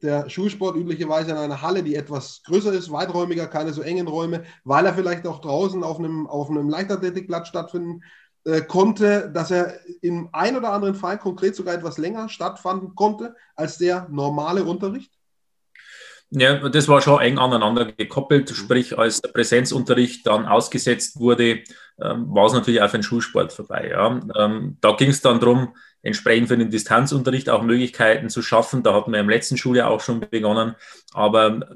der 0.02 0.30
Schulsport 0.30 0.76
üblicherweise 0.76 1.32
in 1.32 1.38
einer 1.38 1.62
Halle, 1.62 1.84
die 1.84 1.96
etwas 1.96 2.44
größer 2.44 2.72
ist, 2.72 2.92
weiträumiger, 2.92 3.48
keine 3.48 3.74
so 3.74 3.82
engen 3.82 4.08
Räume, 4.08 4.44
weil 4.64 4.86
er 4.86 4.94
vielleicht 4.94 5.26
auch 5.26 5.42
draußen 5.42 5.84
auf 5.84 6.00
einem, 6.00 6.28
auf 6.28 6.50
einem 6.50 6.70
Leichtathletikplatz 6.70 7.48
stattfinden 7.48 8.04
äh, 8.46 8.62
konnte, 8.62 9.32
dass 9.34 9.52
er 9.52 9.80
im 10.02 10.30
ein 10.32 10.56
oder 10.56 10.72
anderen 10.72 10.96
Fall 10.96 11.18
konkret 11.18 11.56
sogar 11.56 11.74
etwas 11.74 11.98
länger 11.98 12.30
stattfinden 12.30 12.94
konnte 12.96 13.36
als 13.56 13.78
der 13.78 14.08
normale 14.10 14.64
Unterricht? 14.64 15.15
Ja, 16.32 16.70
das 16.70 16.88
war 16.88 17.02
schon 17.02 17.22
eng 17.22 17.38
aneinander 17.38 17.86
gekoppelt, 17.86 18.50
mhm. 18.50 18.56
sprich 18.56 18.98
als 18.98 19.22
der 19.22 19.30
Präsenzunterricht 19.30 20.26
dann 20.28 20.46
ausgesetzt 20.46 21.20
wurde, 21.20 21.64
ähm, 22.02 22.26
war 22.34 22.48
es 22.48 22.54
natürlich 22.54 22.82
auch 22.82 22.90
für 22.90 22.98
den 22.98 23.04
Schulsport 23.04 23.54
vorbei. 23.54 23.90
Ja. 23.92 24.20
Ähm, 24.38 24.78
da 24.82 24.92
ging 24.94 25.10
es 25.10 25.22
dann 25.22 25.40
darum, 25.40 25.76
entsprechend 26.02 26.50
für 26.50 26.58
den 26.58 26.70
Distanzunterricht 26.70 27.50
auch 27.50 27.64
Möglichkeiten 27.64 28.30
zu 28.30 28.42
schaffen. 28.42 28.84
Da 28.84 28.94
hatten 28.94 29.12
wir 29.12 29.20
im 29.20 29.30
letzten 29.30 29.58
Schuljahr 29.58 29.90
auch 29.90 30.02
schon 30.02 30.20
begonnen. 30.20 30.76
Aber 31.14 31.68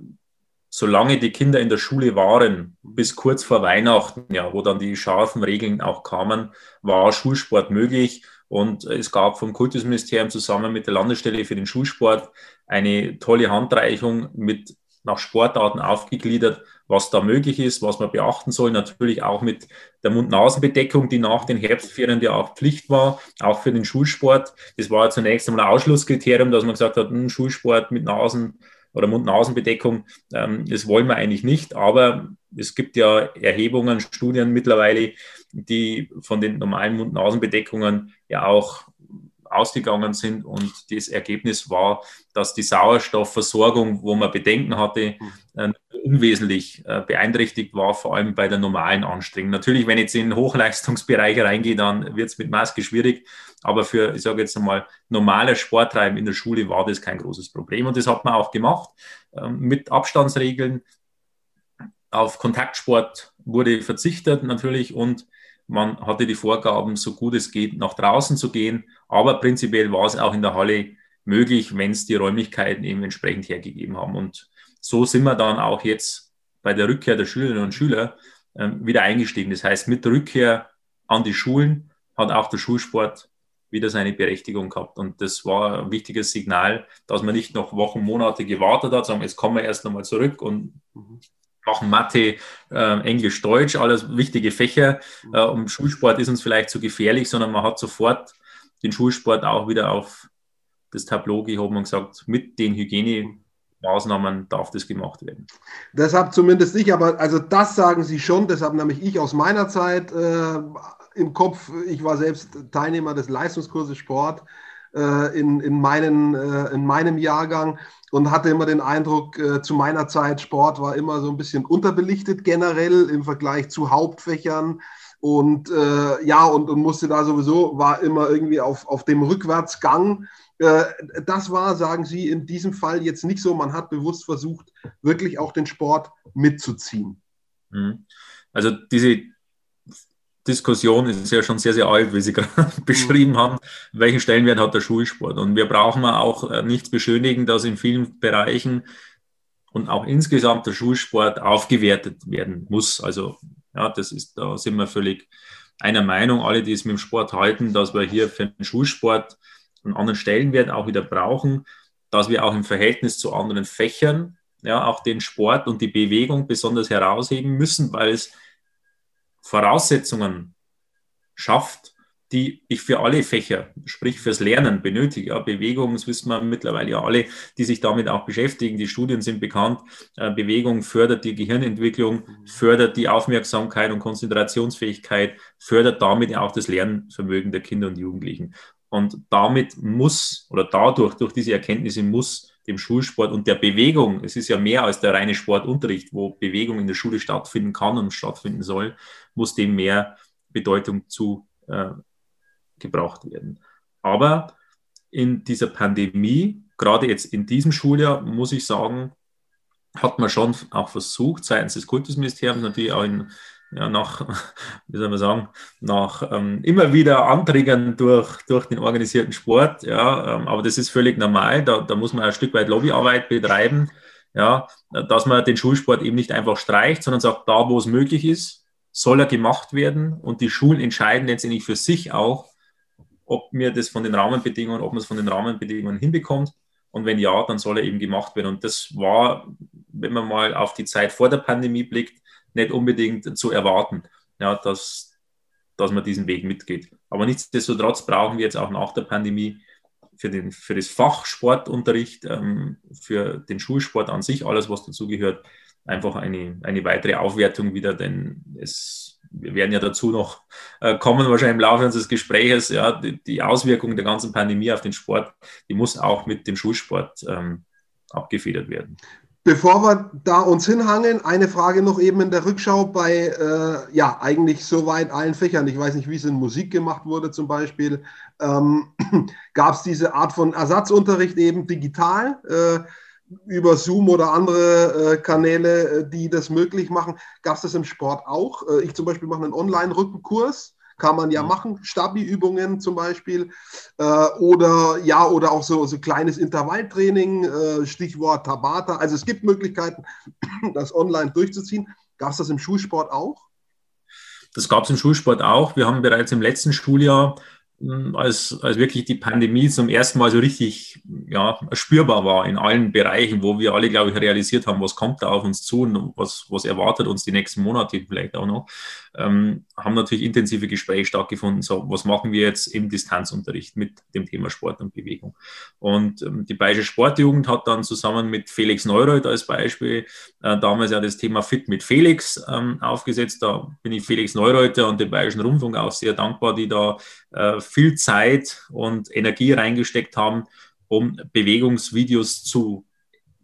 solange 0.70 1.18
die 1.18 1.32
Kinder 1.32 1.60
in 1.60 1.70
der 1.70 1.78
Schule 1.78 2.16
waren, 2.16 2.78
bis 2.84 3.16
kurz 3.16 3.44
vor 3.44 3.62
Weihnachten, 3.62 4.34
ja, 4.34 4.54
wo 4.54 4.62
dann 4.62 4.78
die 4.78 4.96
scharfen 4.96 5.44
Regeln 5.44 5.82
auch 5.82 6.04
kamen, 6.04 6.52
war 6.82 7.12
Schulsport 7.12 7.72
möglich. 7.72 8.24
Und 8.50 8.84
es 8.84 9.12
gab 9.12 9.40
vom 9.40 9.54
Kultusministerium 9.54 10.30
zusammen 10.30 10.74
mit 10.74 10.88
der 10.88 10.94
Landesstelle 10.94 11.46
für 11.46 11.56
den 11.56 11.68
Schulsport 11.68 12.30
eine 12.68 13.20
tolle 13.20 13.50
Handreichung 13.50 14.30
mit 14.34 14.76
nach 15.04 15.18
Sportarten 15.18 15.80
aufgegliedert, 15.80 16.62
was 16.88 17.10
da 17.10 17.22
möglich 17.22 17.60
ist, 17.60 17.82
was 17.82 18.00
man 18.00 18.12
beachten 18.12 18.52
soll. 18.52 18.72
Natürlich 18.72 19.24
auch 19.24 19.42
mit 19.42 19.68
der 20.04 20.12
Mund-Nasen-Bedeckung, 20.12 21.08
die 21.10 21.20
nach 21.20 21.46
den 21.46 21.58
Herbstferien 21.58 22.22
ja 22.22 22.34
auch 22.34 22.56
Pflicht 22.56 22.90
war, 22.90 23.20
auch 23.40 23.62
für 23.62 23.72
den 23.72 23.86
Schulsport. 23.86 24.54
Das 24.78 24.90
war 24.90 25.10
zunächst 25.10 25.48
einmal 25.48 25.66
ein 25.66 25.72
Ausschlusskriterium, 25.72 26.52
dass 26.52 26.64
man 26.64 26.74
gesagt 26.74 26.98
hat, 26.98 27.10
hm, 27.10 27.30
Schulsport 27.30 27.92
mit 27.92 28.04
Nasen 28.04 28.60
oder 29.00 29.08
Mund-Nasen-Bedeckung, 29.08 30.06
ähm, 30.34 30.66
das 30.68 30.88
wollen 30.88 31.08
wir 31.08 31.16
eigentlich 31.16 31.44
nicht. 31.44 31.76
Aber 31.76 32.30
es 32.56 32.76
gibt 32.76 32.96
ja 32.96 33.20
Erhebungen, 33.20 34.00
Studien 34.00 34.52
mittlerweile, 34.52 35.14
die 35.52 36.12
von 36.22 36.42
den 36.42 36.60
normalen 36.60 36.96
Mund-Nasen-Bedeckungen 36.98 38.14
ja 38.28 38.46
auch 38.46 38.84
ausgegangen 39.50 40.14
sind. 40.14 40.46
Und 40.46 40.72
das 40.92 41.08
Ergebnis 41.08 41.70
war, 41.70 42.04
dass 42.34 42.54
die 42.54 42.64
Sauerstoffversorgung, 42.64 44.02
wo 44.02 44.16
man 44.16 44.32
Bedenken 44.32 44.78
hatte, 44.78 45.16
äh, 45.56 45.74
unwesentlich 46.04 46.84
äh, 46.86 47.02
beeinträchtigt 47.02 47.74
war, 47.74 47.94
vor 47.94 48.16
allem 48.16 48.34
bei 48.36 48.48
der 48.48 48.58
normalen 48.58 49.04
Anstrengung. 49.04 49.52
Natürlich, 49.52 49.86
wenn 49.88 49.98
ich 49.98 50.04
jetzt 50.04 50.16
in 50.16 50.30
den 50.30 50.36
Hochleistungsbereich 50.36 51.40
reingehe, 51.40 51.76
dann 51.76 52.16
wird 52.16 52.30
es 52.30 52.38
mit 52.38 52.50
Maske 52.50 52.82
schwierig. 52.82 53.28
Aber 53.62 53.84
für, 53.84 54.16
ich 54.16 54.22
sage 54.22 54.42
jetzt 54.42 54.58
einmal, 54.58 54.88
normaler 55.10 55.56
Sporttreiben 55.56 56.18
in 56.18 56.26
der 56.26 56.34
Schule 56.34 56.70
war 56.70 56.86
das 56.86 57.02
kein 57.02 57.18
großes 57.18 57.52
Problem. 57.52 57.86
Und 57.86 57.98
das 57.98 58.08
hat 58.08 58.26
man 58.26 58.34
auch 58.34 58.52
gemacht 58.52 58.90
ähm, 59.34 59.60
mit 59.60 59.92
Abstandsregeln. 59.92 60.82
Auf 62.12 62.40
Kontaktsport 62.40 63.34
wurde 63.38 63.82
verzichtet 63.82 64.44
natürlich 64.44 64.94
und 64.94 65.28
man 65.70 66.00
hatte 66.00 66.26
die 66.26 66.36
Vorgaben, 66.36 66.96
so 66.96 67.16
gut 67.16 67.36
es 67.36 67.52
geht, 67.52 67.78
nach 67.78 67.94
draußen 67.94 68.38
zu 68.38 68.52
gehen. 68.52 68.86
Aber 69.08 69.40
prinzipiell 69.40 69.92
war 69.92 70.06
es 70.06 70.18
auch 70.18 70.34
in 70.34 70.42
der 70.42 70.56
Halle 70.56 70.96
möglich, 71.26 71.78
wenn 71.78 71.92
es 71.92 72.08
die 72.08 72.16
Räumlichkeiten 72.16 72.84
eben 72.84 73.04
entsprechend 73.04 73.48
hergegeben 73.50 73.96
haben. 73.96 74.16
Und 74.16 74.50
so 74.82 75.06
sind 75.06 75.24
wir 75.24 75.36
dann 75.36 75.60
auch 75.60 75.84
jetzt 75.84 76.34
bei 76.64 76.74
der 76.74 76.88
Rückkehr 76.88 77.16
der 77.16 77.26
Schülerinnen 77.26 77.64
und 77.64 77.74
Schüler 77.74 78.18
äh, 78.56 78.70
wieder 78.82 79.04
eingestiegen. 79.04 79.52
Das 79.52 79.64
heißt, 79.64 79.88
mit 79.88 80.04
der 80.04 80.12
Rückkehr 80.12 80.70
an 81.08 81.24
die 81.24 81.36
Schulen 81.36 81.92
hat 82.18 82.32
auch 82.32 82.50
der 82.50 82.58
Schulsport 82.58 83.30
wieder 83.70 83.92
seine 83.92 84.14
Berechtigung 84.14 84.70
gehabt. 84.70 84.98
Und 84.98 85.22
das 85.22 85.46
war 85.46 85.84
ein 85.84 85.92
wichtiges 85.92 86.32
Signal, 86.32 86.88
dass 87.06 87.22
man 87.22 87.36
nicht 87.36 87.54
noch 87.54 87.74
Wochen, 87.74 88.02
Monate 88.02 88.44
gewartet 88.44 88.92
hat, 88.92 89.06
sagen, 89.06 89.22
jetzt 89.22 89.36
kommen 89.36 89.58
wir 89.58 89.64
erst 89.64 89.86
nochmal 89.86 90.04
zurück 90.04 90.42
und 90.42 90.82
machen 91.66 91.90
Mathe, 91.90 92.38
äh, 92.72 93.00
Englisch, 93.02 93.42
Deutsch, 93.42 93.76
alles 93.76 94.16
wichtige 94.16 94.52
Fächer. 94.52 95.00
Mhm. 95.24 95.36
Äh, 95.36 95.44
um 95.44 95.68
Schulsport 95.68 96.20
ist 96.20 96.30
uns 96.30 96.42
vielleicht 96.42 96.70
zu 96.70 96.80
gefährlich, 96.80 97.30
sondern 97.30 97.52
man 97.52 97.64
hat 97.64 97.80
sofort 97.80 98.34
den 98.84 98.92
Schulsport 98.92 99.44
auch 99.44 99.68
wieder 99.68 99.92
auf 99.92 100.30
das 100.92 101.06
Tableau 101.06 101.44
gehoben 101.44 101.78
und 101.78 101.84
gesagt, 101.84 102.24
mit 102.28 102.58
den 102.58 102.74
Hygienemaßnahmen 102.74 104.50
darf 104.50 104.72
das 104.72 104.88
gemacht 104.88 105.26
werden. 105.26 105.46
Deshalb 105.94 106.34
zumindest 106.34 106.76
ich, 106.76 106.92
aber 106.94 107.20
also 107.20 107.40
das 107.40 107.76
sagen 107.76 108.04
Sie 108.04 108.20
schon, 108.20 108.48
deshalb 108.48 108.74
nämlich 108.74 109.04
ich 109.04 109.20
aus 109.20 109.34
meiner 109.34 109.68
Zeit 109.68 110.12
äh, 110.12 110.60
im 111.16 111.34
Kopf, 111.34 111.70
ich 111.86 112.04
war 112.04 112.18
selbst 112.18 112.58
Teilnehmer 112.72 113.14
des 113.14 113.30
Leistungskurses 113.30 113.98
Sport 113.98 114.44
äh, 114.96 115.40
in, 115.40 115.60
in, 115.60 115.80
meinen, 115.80 116.36
äh, 116.36 116.74
in 116.74 116.86
meinem 116.86 117.18
Jahrgang 117.18 117.80
und 118.12 118.32
hatte 118.32 118.50
immer 118.50 118.66
den 118.66 118.82
Eindruck, 118.82 119.38
äh, 119.38 119.62
zu 119.62 119.74
meiner 119.74 120.08
Zeit, 120.08 120.42
Sport 120.42 120.82
war 120.82 120.96
immer 120.96 121.22
so 121.22 121.30
ein 121.30 121.38
bisschen 121.38 121.66
unterbelichtet 121.66 122.44
generell 122.44 123.10
im 123.10 123.24
Vergleich 123.24 123.70
zu 123.70 123.92
Hauptfächern. 123.92 124.82
Und 125.22 125.70
äh, 125.70 126.26
ja, 126.26 126.46
und, 126.46 126.70
und 126.70 126.80
musste 126.80 127.08
da 127.08 127.26
sowieso, 127.26 127.78
war 127.78 128.02
immer 128.02 128.30
irgendwie 128.30 128.62
auf, 128.62 128.88
auf 128.88 129.04
dem 129.04 129.22
Rückwärtsgang. 129.22 130.28
Äh, 130.60 130.84
das 131.26 131.52
war, 131.52 131.76
sagen 131.76 132.06
Sie, 132.06 132.30
in 132.30 132.46
diesem 132.46 132.74
Fall 132.74 133.04
jetzt 133.04 133.26
nicht 133.26 133.42
so. 133.42 133.54
Man 133.54 133.74
hat 133.74 133.90
bewusst 133.90 134.26
versucht, 134.26 134.72
wirklich 135.02 135.38
auch 135.38 135.52
den 135.52 135.66
Sport 135.66 136.12
mitzuziehen. 136.34 137.22
Mhm. 137.70 138.06
Also 138.54 138.72
diese 138.72 139.22
Diskussion 140.50 141.08
ist 141.08 141.32
ja 141.32 141.44
schon 141.44 141.60
sehr, 141.60 141.74
sehr 141.74 141.88
alt, 141.88 142.14
wie 142.14 142.22
Sie 142.22 142.34
gerade 142.34 142.72
beschrieben 142.86 143.38
haben. 143.38 143.58
Welchen 143.94 144.20
Stellenwert 144.20 144.60
hat 144.60 144.74
der 144.74 144.82
Schulsport? 144.82 145.38
Und 145.38 145.56
wir 145.56 145.68
brauchen 145.68 146.04
auch 146.06 146.50
äh, 146.50 146.64
nichts 146.64 146.90
beschönigen, 146.90 147.46
dass 147.46 147.64
in 147.64 147.78
vielen 147.78 148.20
Bereichen 148.20 148.84
und 149.72 149.90
auch 149.90 150.06
insgesamt 150.06 150.66
der 150.66 150.74
Schulsport 150.74 151.42
aufgewertet 151.42 152.30
werden 152.30 152.66
muss. 152.70 153.02
Also, 153.02 153.38
ja, 153.76 153.90
das 153.90 154.12
ist, 154.12 154.38
da 154.38 154.58
sind 154.58 154.76
wir 154.76 154.88
völlig 154.88 155.30
einer 155.80 156.02
Meinung, 156.04 156.42
alle, 156.42 156.64
die 156.64 156.74
es 156.74 156.86
mit 156.86 156.94
dem 156.94 156.98
Sport 156.98 157.34
halten, 157.34 157.72
dass 157.74 157.94
wir 157.94 158.02
hier 158.02 158.30
für 158.30 158.48
den 158.48 158.66
Schulsport 158.66 159.38
einen 159.84 159.96
anderen 159.96 160.18
Stellenwert 160.18 160.70
auch 160.70 160.88
wieder 160.88 161.02
brauchen, 161.02 161.66
dass 162.10 162.30
wir 162.30 162.44
auch 162.44 162.54
im 162.54 162.64
Verhältnis 162.64 163.18
zu 163.18 163.34
anderen 163.34 163.66
Fächern 163.66 164.38
ja 164.62 164.86
auch 164.86 165.04
den 165.04 165.22
Sport 165.22 165.68
und 165.68 165.82
die 165.82 165.88
Bewegung 165.88 166.48
besonders 166.48 166.90
herausheben 166.90 167.52
müssen, 167.52 167.94
weil 167.94 168.10
es 168.10 168.34
Voraussetzungen 169.50 170.54
schafft, 171.34 171.96
die 172.32 172.64
ich 172.68 172.82
für 172.82 173.00
alle 173.00 173.24
Fächer, 173.24 173.72
sprich 173.86 174.20
fürs 174.20 174.40
Lernen 174.40 174.84
benötige. 174.84 175.30
Ja, 175.30 175.40
Bewegung, 175.40 175.94
das 175.94 176.06
wissen 176.06 176.30
wir 176.30 176.40
mittlerweile 176.42 176.92
ja 176.92 177.02
alle, 177.02 177.26
die 177.58 177.64
sich 177.64 177.80
damit 177.80 178.08
auch 178.08 178.26
beschäftigen. 178.26 178.78
Die 178.78 178.88
Studien 178.88 179.24
sind 179.24 179.40
bekannt. 179.40 179.80
Äh, 180.18 180.30
Bewegung 180.30 180.84
fördert 180.84 181.26
die 181.26 181.34
Gehirnentwicklung, 181.34 182.28
fördert 182.46 182.96
die 182.96 183.10
Aufmerksamkeit 183.10 183.92
und 183.92 183.98
Konzentrationsfähigkeit, 183.98 185.40
fördert 185.58 186.00
damit 186.00 186.36
auch 186.38 186.52
das 186.52 186.68
Lernvermögen 186.68 187.52
der 187.52 187.62
Kinder 187.62 187.88
und 187.88 187.98
Jugendlichen. 187.98 188.54
Und 188.90 189.18
damit 189.32 189.78
muss 189.78 190.46
oder 190.52 190.64
dadurch, 190.64 191.16
durch 191.16 191.34
diese 191.34 191.54
Erkenntnisse 191.54 192.04
muss 192.04 192.54
dem 192.70 192.78
Schulsport 192.78 193.32
und 193.32 193.48
der 193.48 193.56
Bewegung, 193.56 194.24
es 194.24 194.36
ist 194.36 194.48
ja 194.48 194.58
mehr 194.58 194.84
als 194.84 195.00
der 195.00 195.14
reine 195.14 195.34
Sportunterricht, 195.34 196.14
wo 196.14 196.36
Bewegung 196.36 196.80
in 196.80 196.86
der 196.86 196.94
Schule 196.94 197.20
stattfinden 197.20 197.74
kann 197.74 197.98
und 197.98 198.14
stattfinden 198.14 198.62
soll, 198.62 198.96
muss 199.40 199.56
dem 199.56 199.74
mehr 199.74 200.18
Bedeutung 200.50 201.08
zu 201.08 201.48
äh, 201.68 201.92
werden. 202.82 203.60
Aber 204.02 204.56
in 205.12 205.44
dieser 205.44 205.68
Pandemie, 205.68 206.64
gerade 206.78 207.08
jetzt 207.08 207.26
in 207.26 207.46
diesem 207.46 207.72
Schuljahr, 207.72 208.22
muss 208.22 208.52
ich 208.52 208.66
sagen, 208.66 209.14
hat 209.98 210.20
man 210.20 210.30
schon 210.30 210.56
auch 210.70 210.90
versucht, 210.90 211.44
seitens 211.44 211.74
des 211.74 211.88
Kultusministeriums, 211.88 212.62
natürlich 212.62 212.92
auch 212.92 213.04
in, 213.04 213.32
ja, 213.72 213.90
nach, 213.90 214.28
wie 214.88 214.98
soll 214.98 215.10
man 215.10 215.18
sagen, 215.18 215.50
nach 215.80 216.32
ähm, 216.32 216.62
immer 216.64 216.94
wieder 216.94 217.26
Anträgen 217.26 217.98
durch, 217.98 218.42
durch 218.48 218.66
den 218.68 218.80
organisierten 218.80 219.34
Sport. 219.34 219.84
Ja, 219.84 220.36
ähm, 220.36 220.48
aber 220.48 220.62
das 220.62 220.78
ist 220.78 220.90
völlig 220.90 221.18
normal. 221.18 221.64
Da, 221.64 221.82
da 221.82 221.96
muss 221.96 222.14
man 222.14 222.24
ein 222.24 222.34
Stück 222.34 222.54
weit 222.54 222.68
Lobbyarbeit 222.68 223.30
betreiben, 223.30 223.90
ja, 224.34 224.68
dass 224.92 225.26
man 225.26 225.44
den 225.44 225.58
Schulsport 225.58 226.02
eben 226.02 226.16
nicht 226.16 226.32
einfach 226.32 226.58
streicht, 226.58 227.04
sondern 227.04 227.22
sagt, 227.22 227.48
da 227.48 227.68
wo 227.68 227.78
es 227.78 227.86
möglich 227.86 228.26
ist, 228.26 228.60
soll 229.00 229.22
er 229.22 229.28
gemacht 229.28 229.72
werden. 229.72 230.14
Und 230.14 230.42
die 230.42 230.50
Schulen 230.50 230.82
entscheiden 230.82 231.30
letztendlich 231.30 231.64
für 231.64 231.78
sich 231.78 232.12
auch, 232.12 232.50
ob 233.24 233.54
mir 233.54 233.72
das 233.72 233.88
von 233.88 234.04
den 234.04 234.14
Rahmenbedingungen, 234.14 234.82
ob 234.82 234.92
man 234.92 235.00
es 235.00 235.06
von 235.06 235.16
den 235.16 235.30
Rahmenbedingungen 235.30 236.00
hinbekommt. 236.00 236.52
Und 236.92 237.06
wenn 237.06 237.18
ja, 237.18 237.46
dann 237.48 237.60
soll 237.60 237.78
er 237.78 237.86
eben 237.86 237.98
gemacht 237.98 238.36
werden. 238.36 238.48
Und 238.48 238.64
das 238.66 238.94
war, 238.98 239.48
wenn 239.88 240.12
man 240.12 240.28
mal 240.28 240.54
auf 240.54 240.74
die 240.74 240.84
Zeit 240.84 241.14
vor 241.14 241.30
der 241.30 241.38
Pandemie 241.38 241.84
blickt, 241.84 242.22
nicht 242.54 242.72
unbedingt 242.72 243.38
zu 243.38 243.52
erwarten, 243.52 244.04
ja, 244.38 244.56
dass, 244.56 245.18
dass 245.78 245.92
man 245.92 246.04
diesen 246.04 246.28
Weg 246.28 246.44
mitgeht. 246.44 246.92
Aber 247.10 247.26
nichtsdestotrotz 247.26 248.06
brauchen 248.06 248.38
wir 248.38 248.44
jetzt 248.44 248.58
auch 248.58 248.70
nach 248.70 248.94
der 248.94 249.04
Pandemie 249.04 249.62
für, 250.18 250.30
den, 250.30 250.52
für 250.52 250.76
das 250.76 250.88
Fach 250.88 251.26
Sportunterricht, 251.26 252.26
ähm, 252.26 252.78
für 252.92 253.38
den 253.38 253.62
Schulsport 253.62 254.10
an 254.10 254.24
sich, 254.24 254.46
alles, 254.46 254.70
was 254.70 254.86
dazugehört, 254.86 255.46
einfach 255.86 256.16
eine, 256.16 256.60
eine 256.64 256.84
weitere 256.84 257.16
Aufwertung 257.16 257.74
wieder, 257.74 257.94
denn 257.94 258.44
es, 258.60 259.20
wir 259.32 259.56
werden 259.56 259.72
ja 259.72 259.80
dazu 259.80 260.12
noch 260.12 260.44
äh, 260.82 260.98
kommen, 260.98 261.28
wahrscheinlich 261.30 261.56
im 261.56 261.62
Laufe 261.62 261.86
unseres 261.86 262.08
Gesprächs, 262.08 262.70
ja, 262.70 262.92
die, 262.92 263.22
die 263.24 263.42
Auswirkungen 263.42 263.96
der 263.96 264.06
ganzen 264.06 264.32
Pandemie 264.32 264.72
auf 264.72 264.82
den 264.82 264.94
Sport, 264.94 265.34
die 265.70 265.74
muss 265.74 265.98
auch 265.98 266.26
mit 266.26 266.48
dem 266.48 266.56
Schulsport 266.56 267.24
ähm, 267.28 267.66
abgefedert 268.12 268.70
werden. 268.70 268.98
Bevor 269.46 269.82
wir 269.82 270.12
da 270.26 270.42
uns 270.42 270.66
hinhangeln, 270.66 271.24
eine 271.24 271.48
Frage 271.48 271.82
noch 271.82 272.00
eben 272.00 272.20
in 272.22 272.30
der 272.30 272.46
Rückschau 272.46 272.86
bei, 272.86 273.30
äh, 273.30 273.96
ja, 273.96 274.20
eigentlich 274.22 274.66
soweit 274.66 275.12
allen 275.12 275.34
Fächern. 275.34 275.68
Ich 275.68 275.80
weiß 275.80 275.96
nicht, 275.96 276.10
wie 276.10 276.18
es 276.18 276.26
in 276.26 276.36
Musik 276.36 276.72
gemacht 276.72 277.06
wurde 277.06 277.32
zum 277.32 277.48
Beispiel. 277.48 278.04
Ähm, 278.42 278.90
Gab 279.54 279.76
es 279.76 279.82
diese 279.82 280.14
Art 280.14 280.34
von 280.34 280.54
Ersatzunterricht 280.54 281.38
eben 281.38 281.66
digital? 281.68 282.38
Äh, 282.48 282.80
über 283.46 283.78
Zoom 283.78 284.10
oder 284.10 284.34
andere 284.34 285.14
äh, 285.14 285.18
Kanäle, 285.18 286.00
äh, 286.00 286.10
die 286.10 286.30
das 286.30 286.50
möglich 286.50 286.90
machen. 286.90 287.18
Gab 287.42 287.56
es 287.56 287.62
das 287.62 287.76
im 287.76 287.84
Sport 287.84 288.26
auch? 288.26 288.68
Äh, 288.68 288.84
ich 288.84 288.94
zum 288.94 289.06
Beispiel 289.06 289.28
mache 289.28 289.44
einen 289.44 289.54
Online-Rückenkurs 289.54 290.76
kann 291.00 291.16
man 291.16 291.32
ja 291.32 291.42
mhm. 291.42 291.48
machen, 291.48 291.80
Stabi-Übungen 291.82 292.80
zum 292.80 292.94
Beispiel 292.94 293.50
äh, 293.98 294.26
oder 294.40 295.00
ja, 295.04 295.26
oder 295.26 295.52
auch 295.52 295.64
so, 295.64 295.86
so 295.86 295.98
kleines 295.98 296.38
Intervalltraining, 296.38 297.46
äh, 297.46 297.86
Stichwort 297.88 298.46
Tabata. 298.46 298.98
Also 298.98 299.16
es 299.16 299.26
gibt 299.26 299.44
Möglichkeiten, 299.44 300.04
das 300.74 300.94
online 300.94 301.32
durchzuziehen. 301.32 301.88
Gab 302.18 302.32
es 302.32 302.38
das 302.38 302.50
im 302.50 302.60
Schulsport 302.60 303.12
auch? 303.12 303.42
Das 304.54 304.68
gab 304.68 304.84
es 304.84 304.90
im 304.90 304.98
Schulsport 304.98 305.42
auch. 305.42 305.76
Wir 305.76 305.88
haben 305.88 306.02
bereits 306.02 306.32
im 306.32 306.42
letzten 306.42 306.74
Schuljahr 306.74 307.36
als, 308.14 308.60
als 308.62 308.78
wirklich 308.78 309.06
die 309.06 309.16
Pandemie 309.16 309.70
zum 309.70 309.88
ersten 309.88 310.20
Mal 310.20 310.32
so 310.32 310.40
richtig 310.40 311.02
ja, 311.28 311.58
spürbar 311.72 312.26
war 312.26 312.46
in 312.46 312.58
allen 312.58 312.92
Bereichen, 312.92 313.42
wo 313.42 313.58
wir 313.58 313.74
alle, 313.74 313.90
glaube 313.90 314.12
ich, 314.12 314.18
realisiert 314.18 314.68
haben, 314.68 314.82
was 314.82 314.96
kommt 314.96 315.22
da 315.22 315.28
auf 315.28 315.44
uns 315.44 315.64
zu 315.64 315.82
und 315.84 316.14
was, 316.16 316.46
was 316.50 316.66
erwartet 316.66 317.08
uns 317.08 317.24
die 317.24 317.32
nächsten 317.32 317.62
Monate 317.62 318.04
vielleicht 318.08 318.36
auch 318.36 318.46
noch, 318.46 318.68
ähm, 319.18 319.66
haben 319.78 319.96
natürlich 319.96 320.24
intensive 320.24 320.68
Gespräche 320.68 321.06
stattgefunden. 321.06 321.62
So, 321.62 321.90
was 321.90 322.04
machen 322.04 322.32
wir 322.32 322.42
jetzt 322.42 322.68
im 322.68 322.90
Distanzunterricht 322.90 323.78
mit 323.78 324.00
dem 324.14 324.26
Thema 324.26 324.50
Sport 324.50 324.82
und 324.82 324.94
Bewegung? 324.94 325.36
Und 325.80 326.22
ähm, 326.22 326.46
die 326.46 326.56
Bayerische 326.56 326.84
Sportjugend 326.84 327.48
hat 327.48 327.66
dann 327.68 327.84
zusammen 327.84 328.30
mit 328.30 328.50
Felix 328.50 328.84
Neureuth 328.86 329.26
als 329.26 329.48
Beispiel 329.48 330.06
äh, 330.44 330.60
damals 330.60 330.92
ja 330.92 331.00
das 331.00 331.18
Thema 331.18 331.42
Fit 331.42 331.70
mit 331.70 331.84
Felix 331.84 332.44
ähm, 332.50 332.82
aufgesetzt. 332.82 333.42
Da 333.42 333.70
bin 333.82 333.94
ich 333.94 334.06
Felix 334.06 334.36
Neureuter 334.36 334.90
und 334.90 335.00
dem 335.00 335.10
Bayerischen 335.10 335.42
Rundfunk 335.42 335.78
auch 335.78 335.92
sehr 335.92 336.14
dankbar, 336.14 336.56
die 336.56 336.68
da 336.68 336.98
äh, 337.32 337.60
viel 337.60 337.96
Zeit 337.96 338.66
und 338.72 339.16
Energie 339.16 339.54
reingesteckt 339.54 340.18
haben, 340.18 340.46
um 340.88 341.20
Bewegungsvideos 341.34 342.44
zu 342.44 342.86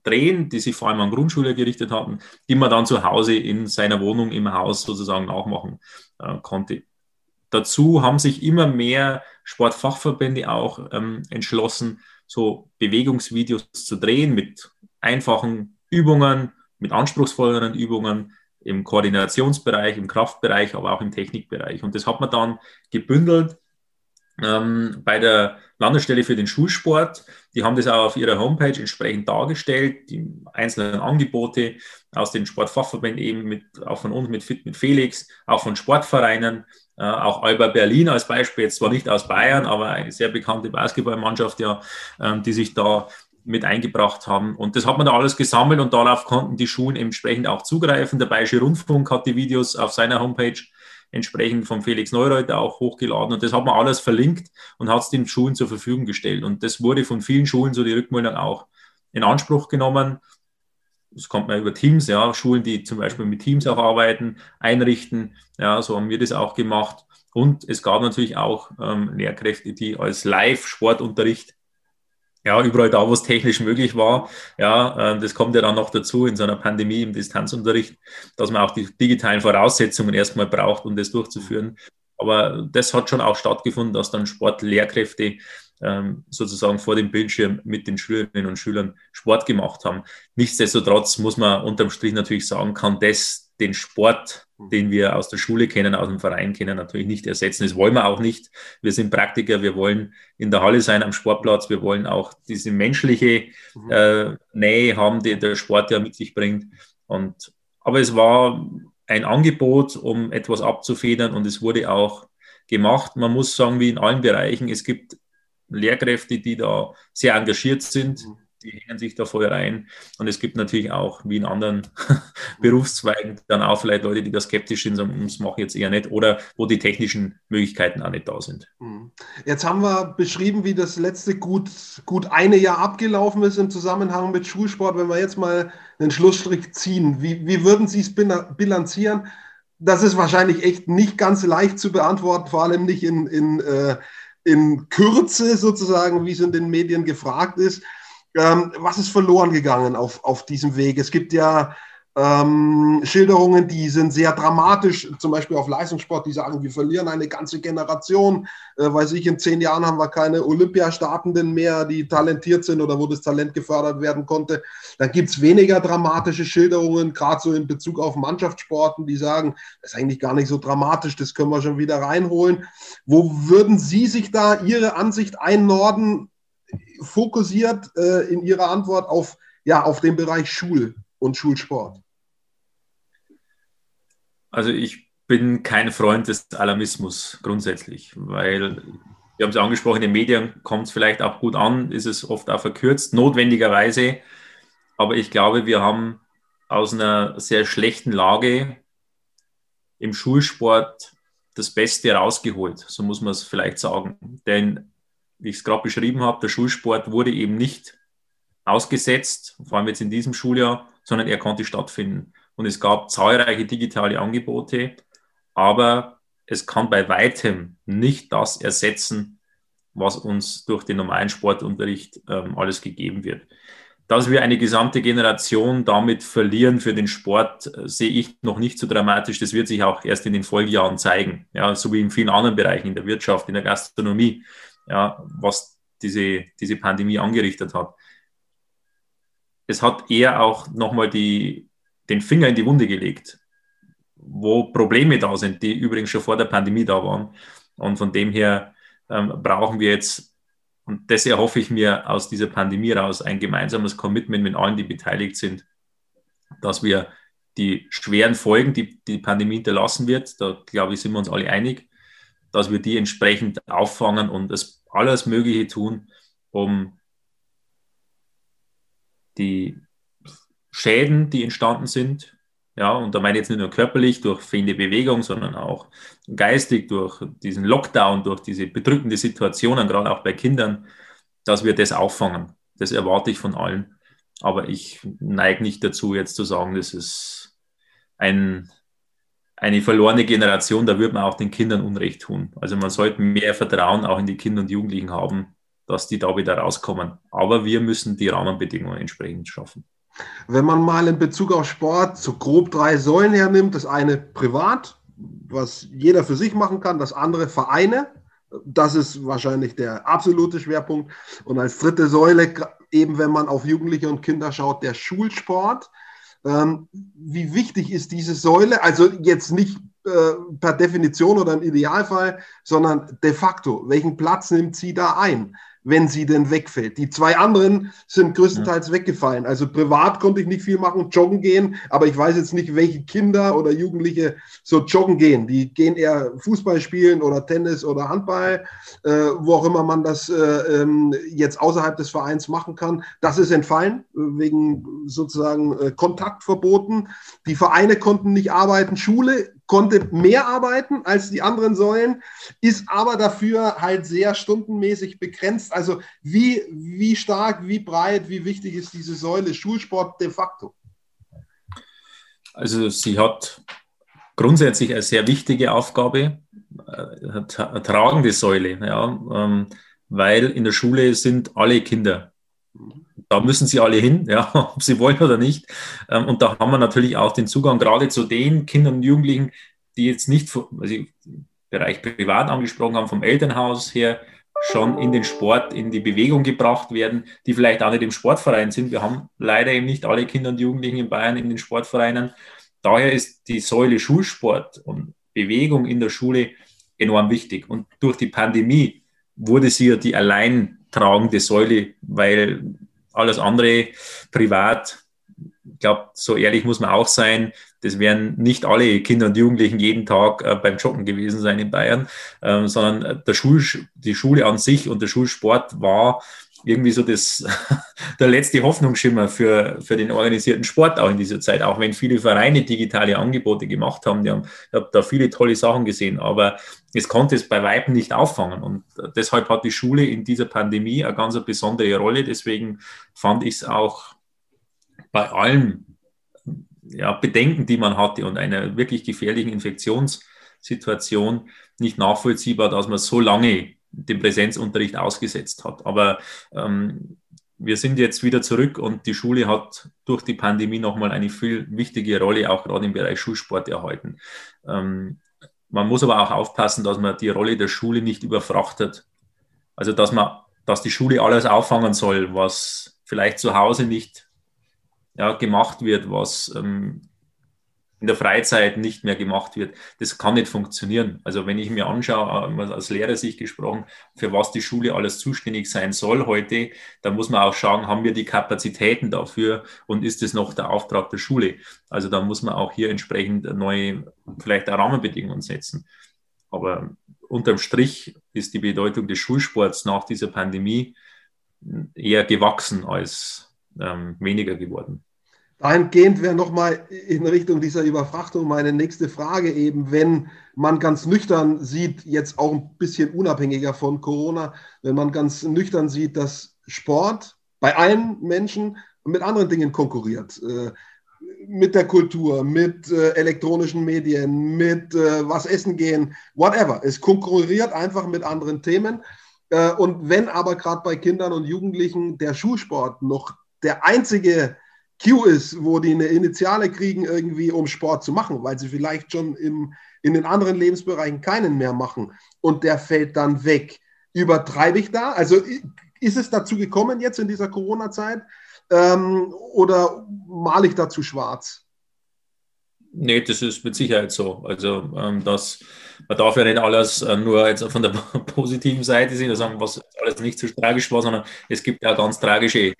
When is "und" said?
21.83-21.93, 44.55-44.75, 45.79-45.93, 53.33-53.41, 54.77-54.89, 56.43-56.61, 67.33-67.67, 88.45-88.57, 107.07-107.51, 111.33-111.45, 120.17-120.27, 181.19-181.37, 212.55-212.65, 247.77-247.97, 250.85-251.09, 264.29-264.49, 272.91-273.15, 294.61-294.69, 311.43-311.59, 314.09-314.21, 376.25-376.41, 378.95-379.03, 390.49-390.59, 394.79-395.13, 397.69-397.87, 409.27-409.37, 414.89-415.01, 428.63-428.83, 438.25-438.37, 448.77-449.05, 479.87-480.05, 519.77-520.09, 521.31-521.45, 532.41-532.63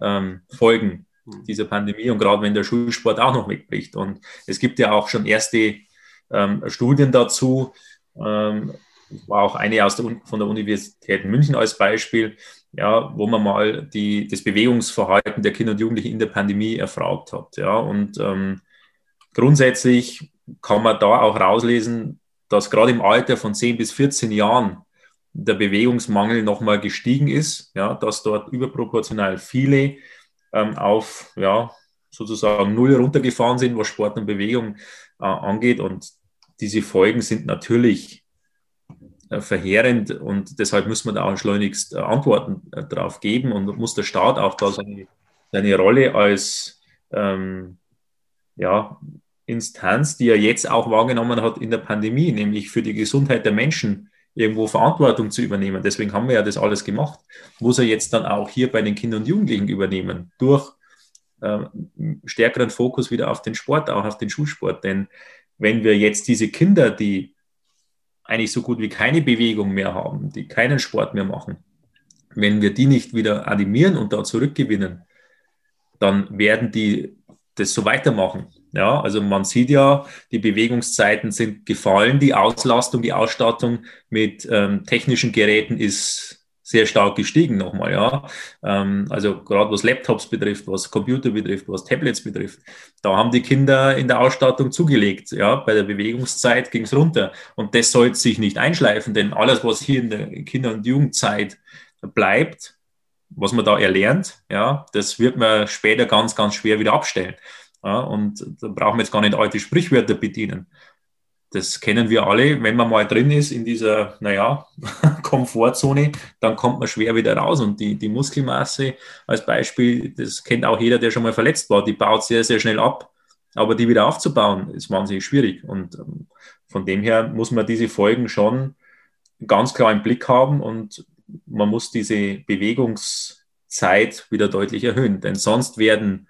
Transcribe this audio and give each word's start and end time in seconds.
ähm, 0.00 0.42
Folgen. 0.56 1.06
Dieser 1.46 1.64
Pandemie 1.64 2.10
und 2.10 2.18
gerade 2.18 2.42
wenn 2.42 2.54
der 2.54 2.64
Schulsport 2.64 3.20
auch 3.20 3.34
noch 3.34 3.48
wegbricht. 3.48 3.96
Und 3.96 4.20
es 4.46 4.58
gibt 4.58 4.78
ja 4.78 4.92
auch 4.92 5.08
schon 5.08 5.26
erste 5.26 5.76
ähm, 6.30 6.62
Studien 6.66 7.12
dazu, 7.12 7.72
ähm, 8.16 8.74
war 9.26 9.42
auch 9.42 9.54
eine 9.56 9.84
aus 9.84 9.96
der, 9.96 10.20
von 10.24 10.38
der 10.38 10.48
Universität 10.48 11.24
München 11.24 11.54
als 11.54 11.76
Beispiel, 11.76 12.36
ja, 12.72 13.12
wo 13.16 13.26
man 13.26 13.42
mal 13.42 13.82
die, 13.82 14.28
das 14.28 14.44
Bewegungsverhalten 14.44 15.42
der 15.42 15.52
Kinder 15.52 15.72
und 15.72 15.80
Jugendlichen 15.80 16.12
in 16.12 16.18
der 16.18 16.26
Pandemie 16.26 16.76
erfragt 16.76 17.32
hat. 17.32 17.56
Ja, 17.56 17.76
und 17.76 18.18
ähm, 18.18 18.60
grundsätzlich 19.34 20.32
kann 20.62 20.82
man 20.82 20.98
da 21.00 21.20
auch 21.20 21.38
rauslesen, 21.38 22.20
dass 22.48 22.70
gerade 22.70 22.90
im 22.90 23.02
Alter 23.02 23.36
von 23.36 23.54
10 23.54 23.76
bis 23.76 23.92
14 23.92 24.32
Jahren 24.32 24.78
der 25.32 25.54
Bewegungsmangel 25.54 26.42
nochmal 26.42 26.80
gestiegen 26.80 27.28
ist, 27.28 27.72
ja, 27.74 27.94
dass 27.94 28.22
dort 28.22 28.52
überproportional 28.52 29.38
viele 29.38 29.96
ähm, 30.52 30.76
auf 30.76 31.32
ja, 31.36 31.70
sozusagen 32.10 32.74
null 32.74 32.94
runtergefahren 32.94 33.58
sind, 33.58 33.76
was 33.76 33.88
Sport 33.88 34.18
und 34.18 34.26
Bewegung 34.26 34.76
äh, 35.20 35.24
angeht. 35.24 35.80
Und 35.80 36.10
diese 36.60 36.82
Folgen 36.82 37.22
sind 37.22 37.46
natürlich 37.46 38.24
äh, 39.30 39.40
verheerend 39.40 40.10
und 40.10 40.58
deshalb 40.58 40.88
muss 40.88 41.04
man 41.04 41.14
da 41.14 41.24
auch 41.24 41.36
schleunigst 41.36 41.94
äh, 41.94 41.98
Antworten 41.98 42.62
äh, 42.72 42.84
darauf 42.84 43.20
geben 43.20 43.52
und 43.52 43.64
muss 43.78 43.94
der 43.94 44.02
Staat 44.02 44.38
auch 44.38 44.54
da 44.54 44.72
seine, 44.72 45.06
seine 45.52 45.76
Rolle 45.76 46.14
als 46.14 46.80
ähm, 47.12 47.78
ja, 48.56 49.00
Instanz, 49.46 50.16
die 50.16 50.28
er 50.28 50.38
jetzt 50.38 50.68
auch 50.68 50.90
wahrgenommen 50.90 51.40
hat 51.42 51.58
in 51.58 51.70
der 51.70 51.78
Pandemie, 51.78 52.32
nämlich 52.32 52.70
für 52.70 52.82
die 52.82 52.94
Gesundheit 52.94 53.44
der 53.44 53.52
Menschen 53.52 54.09
irgendwo 54.34 54.66
Verantwortung 54.66 55.30
zu 55.30 55.42
übernehmen. 55.42 55.82
Deswegen 55.82 56.12
haben 56.12 56.28
wir 56.28 56.36
ja 56.36 56.42
das 56.42 56.56
alles 56.56 56.84
gemacht. 56.84 57.18
Muss 57.58 57.78
er 57.78 57.84
jetzt 57.84 58.12
dann 58.12 58.24
auch 58.24 58.48
hier 58.48 58.70
bei 58.70 58.82
den 58.82 58.94
Kindern 58.94 59.22
und 59.22 59.28
Jugendlichen 59.28 59.68
übernehmen, 59.68 60.32
durch 60.38 60.72
äh, 61.40 61.60
stärkeren 62.24 62.70
Fokus 62.70 63.10
wieder 63.10 63.30
auf 63.30 63.42
den 63.42 63.54
Sport, 63.54 63.90
auch 63.90 64.04
auf 64.04 64.18
den 64.18 64.30
Schulsport. 64.30 64.84
Denn 64.84 65.08
wenn 65.58 65.84
wir 65.84 65.96
jetzt 65.96 66.28
diese 66.28 66.48
Kinder, 66.48 66.90
die 66.90 67.34
eigentlich 68.24 68.52
so 68.52 68.62
gut 68.62 68.78
wie 68.78 68.88
keine 68.88 69.22
Bewegung 69.22 69.72
mehr 69.72 69.94
haben, 69.94 70.30
die 70.30 70.46
keinen 70.46 70.78
Sport 70.78 71.14
mehr 71.14 71.24
machen, 71.24 71.58
wenn 72.34 72.62
wir 72.62 72.72
die 72.72 72.86
nicht 72.86 73.12
wieder 73.12 73.48
animieren 73.48 73.96
und 73.96 74.12
da 74.12 74.22
zurückgewinnen, 74.22 75.02
dann 75.98 76.38
werden 76.38 76.70
die 76.70 77.16
das 77.56 77.74
so 77.74 77.84
weitermachen. 77.84 78.46
Ja, 78.72 79.00
also 79.00 79.20
man 79.20 79.44
sieht 79.44 79.70
ja, 79.70 80.06
die 80.30 80.38
Bewegungszeiten 80.38 81.32
sind 81.32 81.66
gefallen, 81.66 82.20
die 82.20 82.34
Auslastung, 82.34 83.02
die 83.02 83.12
Ausstattung 83.12 83.80
mit 84.08 84.46
ähm, 84.50 84.84
technischen 84.84 85.32
Geräten 85.32 85.76
ist 85.76 86.40
sehr 86.62 86.86
stark 86.86 87.16
gestiegen 87.16 87.56
nochmal, 87.56 87.90
ja. 87.92 88.28
Ähm, 88.62 89.06
also 89.10 89.42
gerade 89.42 89.72
was 89.72 89.82
Laptops 89.82 90.26
betrifft, 90.26 90.68
was 90.68 90.88
Computer 90.88 91.30
betrifft, 91.30 91.68
was 91.68 91.84
Tablets 91.84 92.22
betrifft, 92.22 92.60
da 93.02 93.16
haben 93.16 93.32
die 93.32 93.42
Kinder 93.42 93.96
in 93.96 94.06
der 94.06 94.20
Ausstattung 94.20 94.70
zugelegt, 94.70 95.32
ja. 95.32 95.56
Bei 95.56 95.74
der 95.74 95.82
Bewegungszeit 95.82 96.70
ging 96.70 96.84
es 96.84 96.94
runter. 96.94 97.32
Und 97.56 97.74
das 97.74 97.90
sollte 97.90 98.16
sich 98.16 98.38
nicht 98.38 98.56
einschleifen, 98.56 99.14
denn 99.14 99.32
alles, 99.32 99.64
was 99.64 99.82
hier 99.82 100.00
in 100.00 100.10
der 100.10 100.26
Kinder- 100.44 100.72
und 100.74 100.86
Jugendzeit 100.86 101.58
bleibt, 102.02 102.76
was 103.30 103.52
man 103.52 103.64
da 103.64 103.78
erlernt, 103.78 104.42
ja, 104.50 104.86
das 104.92 105.18
wird 105.18 105.36
man 105.36 105.66
später 105.68 106.06
ganz, 106.06 106.34
ganz 106.34 106.54
schwer 106.54 106.78
wieder 106.78 106.92
abstellen. 106.92 107.34
Ja, 107.82 108.00
und 108.00 108.44
da 108.60 108.68
brauchen 108.68 108.98
wir 108.98 109.02
jetzt 109.02 109.12
gar 109.12 109.22
nicht 109.22 109.34
alte 109.34 109.58
Sprichwörter 109.58 110.14
bedienen 110.14 110.66
das 111.52 111.80
kennen 111.80 112.08
wir 112.08 112.26
alle, 112.26 112.62
wenn 112.62 112.76
man 112.76 112.88
mal 112.88 113.06
drin 113.06 113.30
ist 113.30 113.50
in 113.50 113.64
dieser, 113.64 114.16
naja, 114.20 114.66
Komfortzone, 115.22 116.12
dann 116.38 116.54
kommt 116.54 116.78
man 116.78 116.86
schwer 116.86 117.14
wieder 117.14 117.36
raus. 117.36 117.60
Und 117.60 117.80
die, 117.80 117.96
die 117.96 118.08
Muskelmasse 118.08 118.94
als 119.26 119.44
Beispiel, 119.44 120.10
das 120.10 120.44
kennt 120.44 120.64
auch 120.64 120.80
jeder, 120.80 120.98
der 120.98 121.10
schon 121.10 121.24
mal 121.24 121.32
verletzt 121.32 121.68
war, 121.68 121.84
die 121.84 121.92
baut 121.92 122.24
sehr, 122.24 122.44
sehr 122.44 122.60
schnell 122.60 122.78
ab. 122.78 123.10
Aber 123.56 123.74
die 123.74 123.88
wieder 123.88 124.06
aufzubauen, 124.06 124.70
ist 124.70 124.90
wahnsinnig 124.90 125.24
schwierig. 125.24 125.64
Und 125.64 125.96
ähm, 125.96 126.28
von 126.68 126.86
dem 126.86 127.02
her 127.02 127.26
muss 127.26 127.50
man 127.50 127.66
diese 127.66 127.88
Folgen 127.88 128.28
schon 128.28 128.76
ganz 129.44 129.74
klar 129.74 129.90
im 129.90 130.04
Blick 130.04 130.28
haben 130.28 130.60
und 130.60 131.04
man 131.46 131.68
muss 131.68 131.90
diese 131.90 132.38
Bewegungszeit 132.46 134.26
wieder 134.30 134.46
deutlich 134.46 134.84
erhöhen. 134.84 135.20
Denn 135.20 135.34
sonst 135.34 135.78
werden 135.78 136.28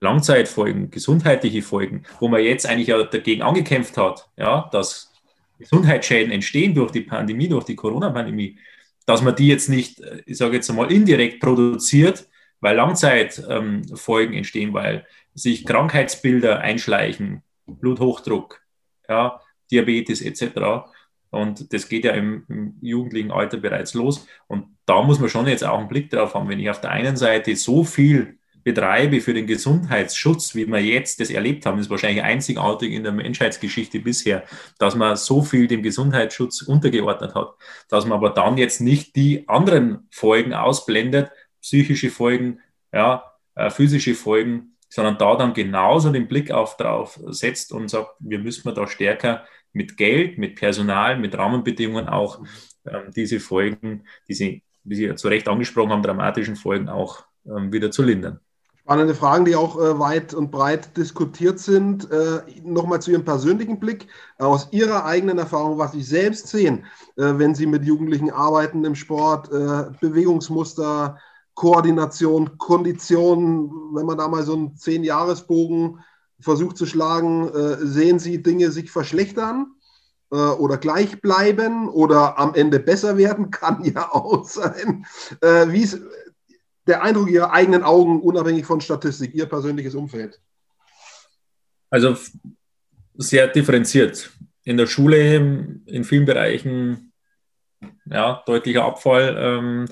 Langzeitfolgen, 0.00 0.90
gesundheitliche 0.90 1.62
Folgen, 1.62 2.04
wo 2.18 2.28
man 2.28 2.42
jetzt 2.42 2.66
eigentlich 2.66 2.88
ja 2.88 3.02
dagegen 3.02 3.42
angekämpft 3.42 3.96
hat, 3.96 4.28
ja, 4.36 4.68
dass 4.72 5.12
Gesundheitsschäden 5.58 6.32
entstehen 6.32 6.74
durch 6.74 6.90
die 6.90 7.02
Pandemie, 7.02 7.48
durch 7.48 7.64
die 7.64 7.76
Corona-Pandemie, 7.76 8.58
dass 9.06 9.22
man 9.22 9.36
die 9.36 9.48
jetzt 9.48 9.68
nicht, 9.68 10.00
äh, 10.00 10.22
ich 10.26 10.36
sage 10.36 10.56
jetzt 10.56 10.68
einmal, 10.68 10.90
indirekt 10.90 11.40
produziert, 11.40 12.28
weil 12.60 12.76
Langzeitfolgen 12.76 14.32
ähm, 14.32 14.38
entstehen, 14.38 14.74
weil 14.74 15.06
sich 15.34 15.64
Krankheitsbilder 15.64 16.60
einschleichen, 16.60 17.42
Bluthochdruck, 17.66 18.60
ja, 19.08 19.40
Diabetes 19.70 20.22
etc. 20.22 20.88
Und 21.30 21.72
das 21.72 21.88
geht 21.88 22.04
ja 22.04 22.12
im, 22.12 22.44
im, 22.48 22.76
jugendlichen 22.80 23.30
Alter 23.30 23.58
bereits 23.58 23.94
los. 23.94 24.26
Und 24.46 24.76
da 24.86 25.02
muss 25.02 25.20
man 25.20 25.28
schon 25.28 25.46
jetzt 25.46 25.64
auch 25.64 25.78
einen 25.78 25.88
Blick 25.88 26.10
drauf 26.10 26.34
haben, 26.34 26.48
wenn 26.48 26.60
ich 26.60 26.70
auf 26.70 26.80
der 26.80 26.90
einen 26.90 27.16
Seite 27.16 27.54
so 27.56 27.84
viel 27.84 28.38
betreibe 28.66 29.20
für 29.20 29.32
den 29.32 29.46
Gesundheitsschutz, 29.46 30.56
wie 30.56 30.66
wir 30.66 30.80
jetzt 30.80 31.20
das 31.20 31.30
erlebt 31.30 31.64
haben, 31.64 31.78
ist 31.78 31.88
wahrscheinlich 31.88 32.24
einzigartig 32.24 32.92
in 32.92 33.04
der 33.04 33.12
Menschheitsgeschichte 33.12 34.00
bisher, 34.00 34.42
dass 34.80 34.96
man 34.96 35.14
so 35.14 35.42
viel 35.42 35.68
dem 35.68 35.84
Gesundheitsschutz 35.84 36.62
untergeordnet 36.62 37.36
hat, 37.36 37.54
dass 37.88 38.06
man 38.06 38.18
aber 38.18 38.30
dann 38.30 38.58
jetzt 38.58 38.80
nicht 38.80 39.14
die 39.14 39.48
anderen 39.48 40.08
Folgen 40.10 40.52
ausblendet, 40.52 41.30
psychische 41.62 42.10
Folgen, 42.10 42.58
ja, 42.92 43.22
äh, 43.54 43.70
physische 43.70 44.16
Folgen, 44.16 44.76
sondern 44.88 45.16
da 45.16 45.36
dann 45.36 45.54
genauso 45.54 46.10
den 46.10 46.26
Blick 46.26 46.50
auf 46.50 46.76
drauf 46.76 47.20
setzt 47.26 47.70
und 47.70 47.88
sagt, 47.88 48.16
wir 48.18 48.40
müssen 48.40 48.74
da 48.74 48.88
stärker 48.88 49.44
mit 49.72 49.96
Geld, 49.96 50.38
mit 50.38 50.56
Personal, 50.56 51.20
mit 51.20 51.38
Rahmenbedingungen 51.38 52.08
auch 52.08 52.40
ähm, 52.84 53.12
diese 53.14 53.38
Folgen, 53.38 54.02
diese, 54.26 54.60
wie 54.82 54.94
Sie 54.96 55.04
ja 55.04 55.14
zu 55.14 55.28
Recht 55.28 55.46
angesprochen 55.46 55.92
haben, 55.92 56.02
dramatischen 56.02 56.56
Folgen 56.56 56.88
auch 56.88 57.26
ähm, 57.46 57.72
wieder 57.72 57.92
zu 57.92 58.02
lindern. 58.02 58.40
Spannende 58.86 59.16
Fragen, 59.16 59.44
die 59.44 59.56
auch 59.56 59.80
äh, 59.80 59.98
weit 59.98 60.32
und 60.32 60.52
breit 60.52 60.96
diskutiert 60.96 61.58
sind. 61.58 62.08
Äh, 62.12 62.42
Nochmal 62.62 63.02
zu 63.02 63.10
Ihrem 63.10 63.24
persönlichen 63.24 63.80
Blick, 63.80 64.06
aus 64.38 64.68
Ihrer 64.70 65.04
eigenen 65.04 65.38
Erfahrung, 65.38 65.76
was 65.76 65.90
Sie 65.90 66.04
selbst 66.04 66.46
sehen, 66.46 66.84
äh, 67.16 67.32
wenn 67.36 67.56
Sie 67.56 67.66
mit 67.66 67.84
Jugendlichen 67.84 68.30
arbeiten 68.30 68.84
im 68.84 68.94
Sport, 68.94 69.50
äh, 69.50 69.90
Bewegungsmuster, 70.00 71.18
Koordination, 71.54 72.58
Kondition, 72.58 73.72
wenn 73.92 74.06
man 74.06 74.18
da 74.18 74.28
mal 74.28 74.44
so 74.44 74.52
einen 74.52 74.76
Zehn-Jahres-Bogen 74.76 75.98
versucht 76.38 76.76
zu 76.76 76.86
schlagen, 76.86 77.48
äh, 77.48 77.84
sehen 77.84 78.20
Sie 78.20 78.40
Dinge 78.40 78.70
sich 78.70 78.92
verschlechtern? 78.92 79.66
Äh, 80.30 80.36
oder 80.36 80.76
gleich 80.76 81.20
bleiben 81.20 81.88
oder 81.88 82.38
am 82.38 82.54
Ende 82.54 82.78
besser 82.78 83.16
werden, 83.16 83.50
kann 83.50 83.82
ja 83.82 84.12
auch 84.12 84.44
sein. 84.44 85.06
wie 85.40 85.82
ist, 85.82 85.98
der 86.86 87.02
Eindruck 87.02 87.30
Ihrer 87.30 87.52
eigenen 87.52 87.82
Augen, 87.82 88.20
unabhängig 88.20 88.66
von 88.66 88.80
Statistik, 88.80 89.34
Ihr 89.34 89.46
persönliches 89.46 89.94
Umfeld? 89.94 90.40
Also 91.90 92.16
sehr 93.14 93.48
differenziert. 93.48 94.30
In 94.64 94.76
der 94.76 94.86
Schule 94.86 95.36
in 95.86 96.04
vielen 96.04 96.24
Bereichen 96.24 97.12
ja, 98.10 98.42
deutlicher 98.46 98.84
Abfall 98.84 99.36
ähm, 99.38 99.86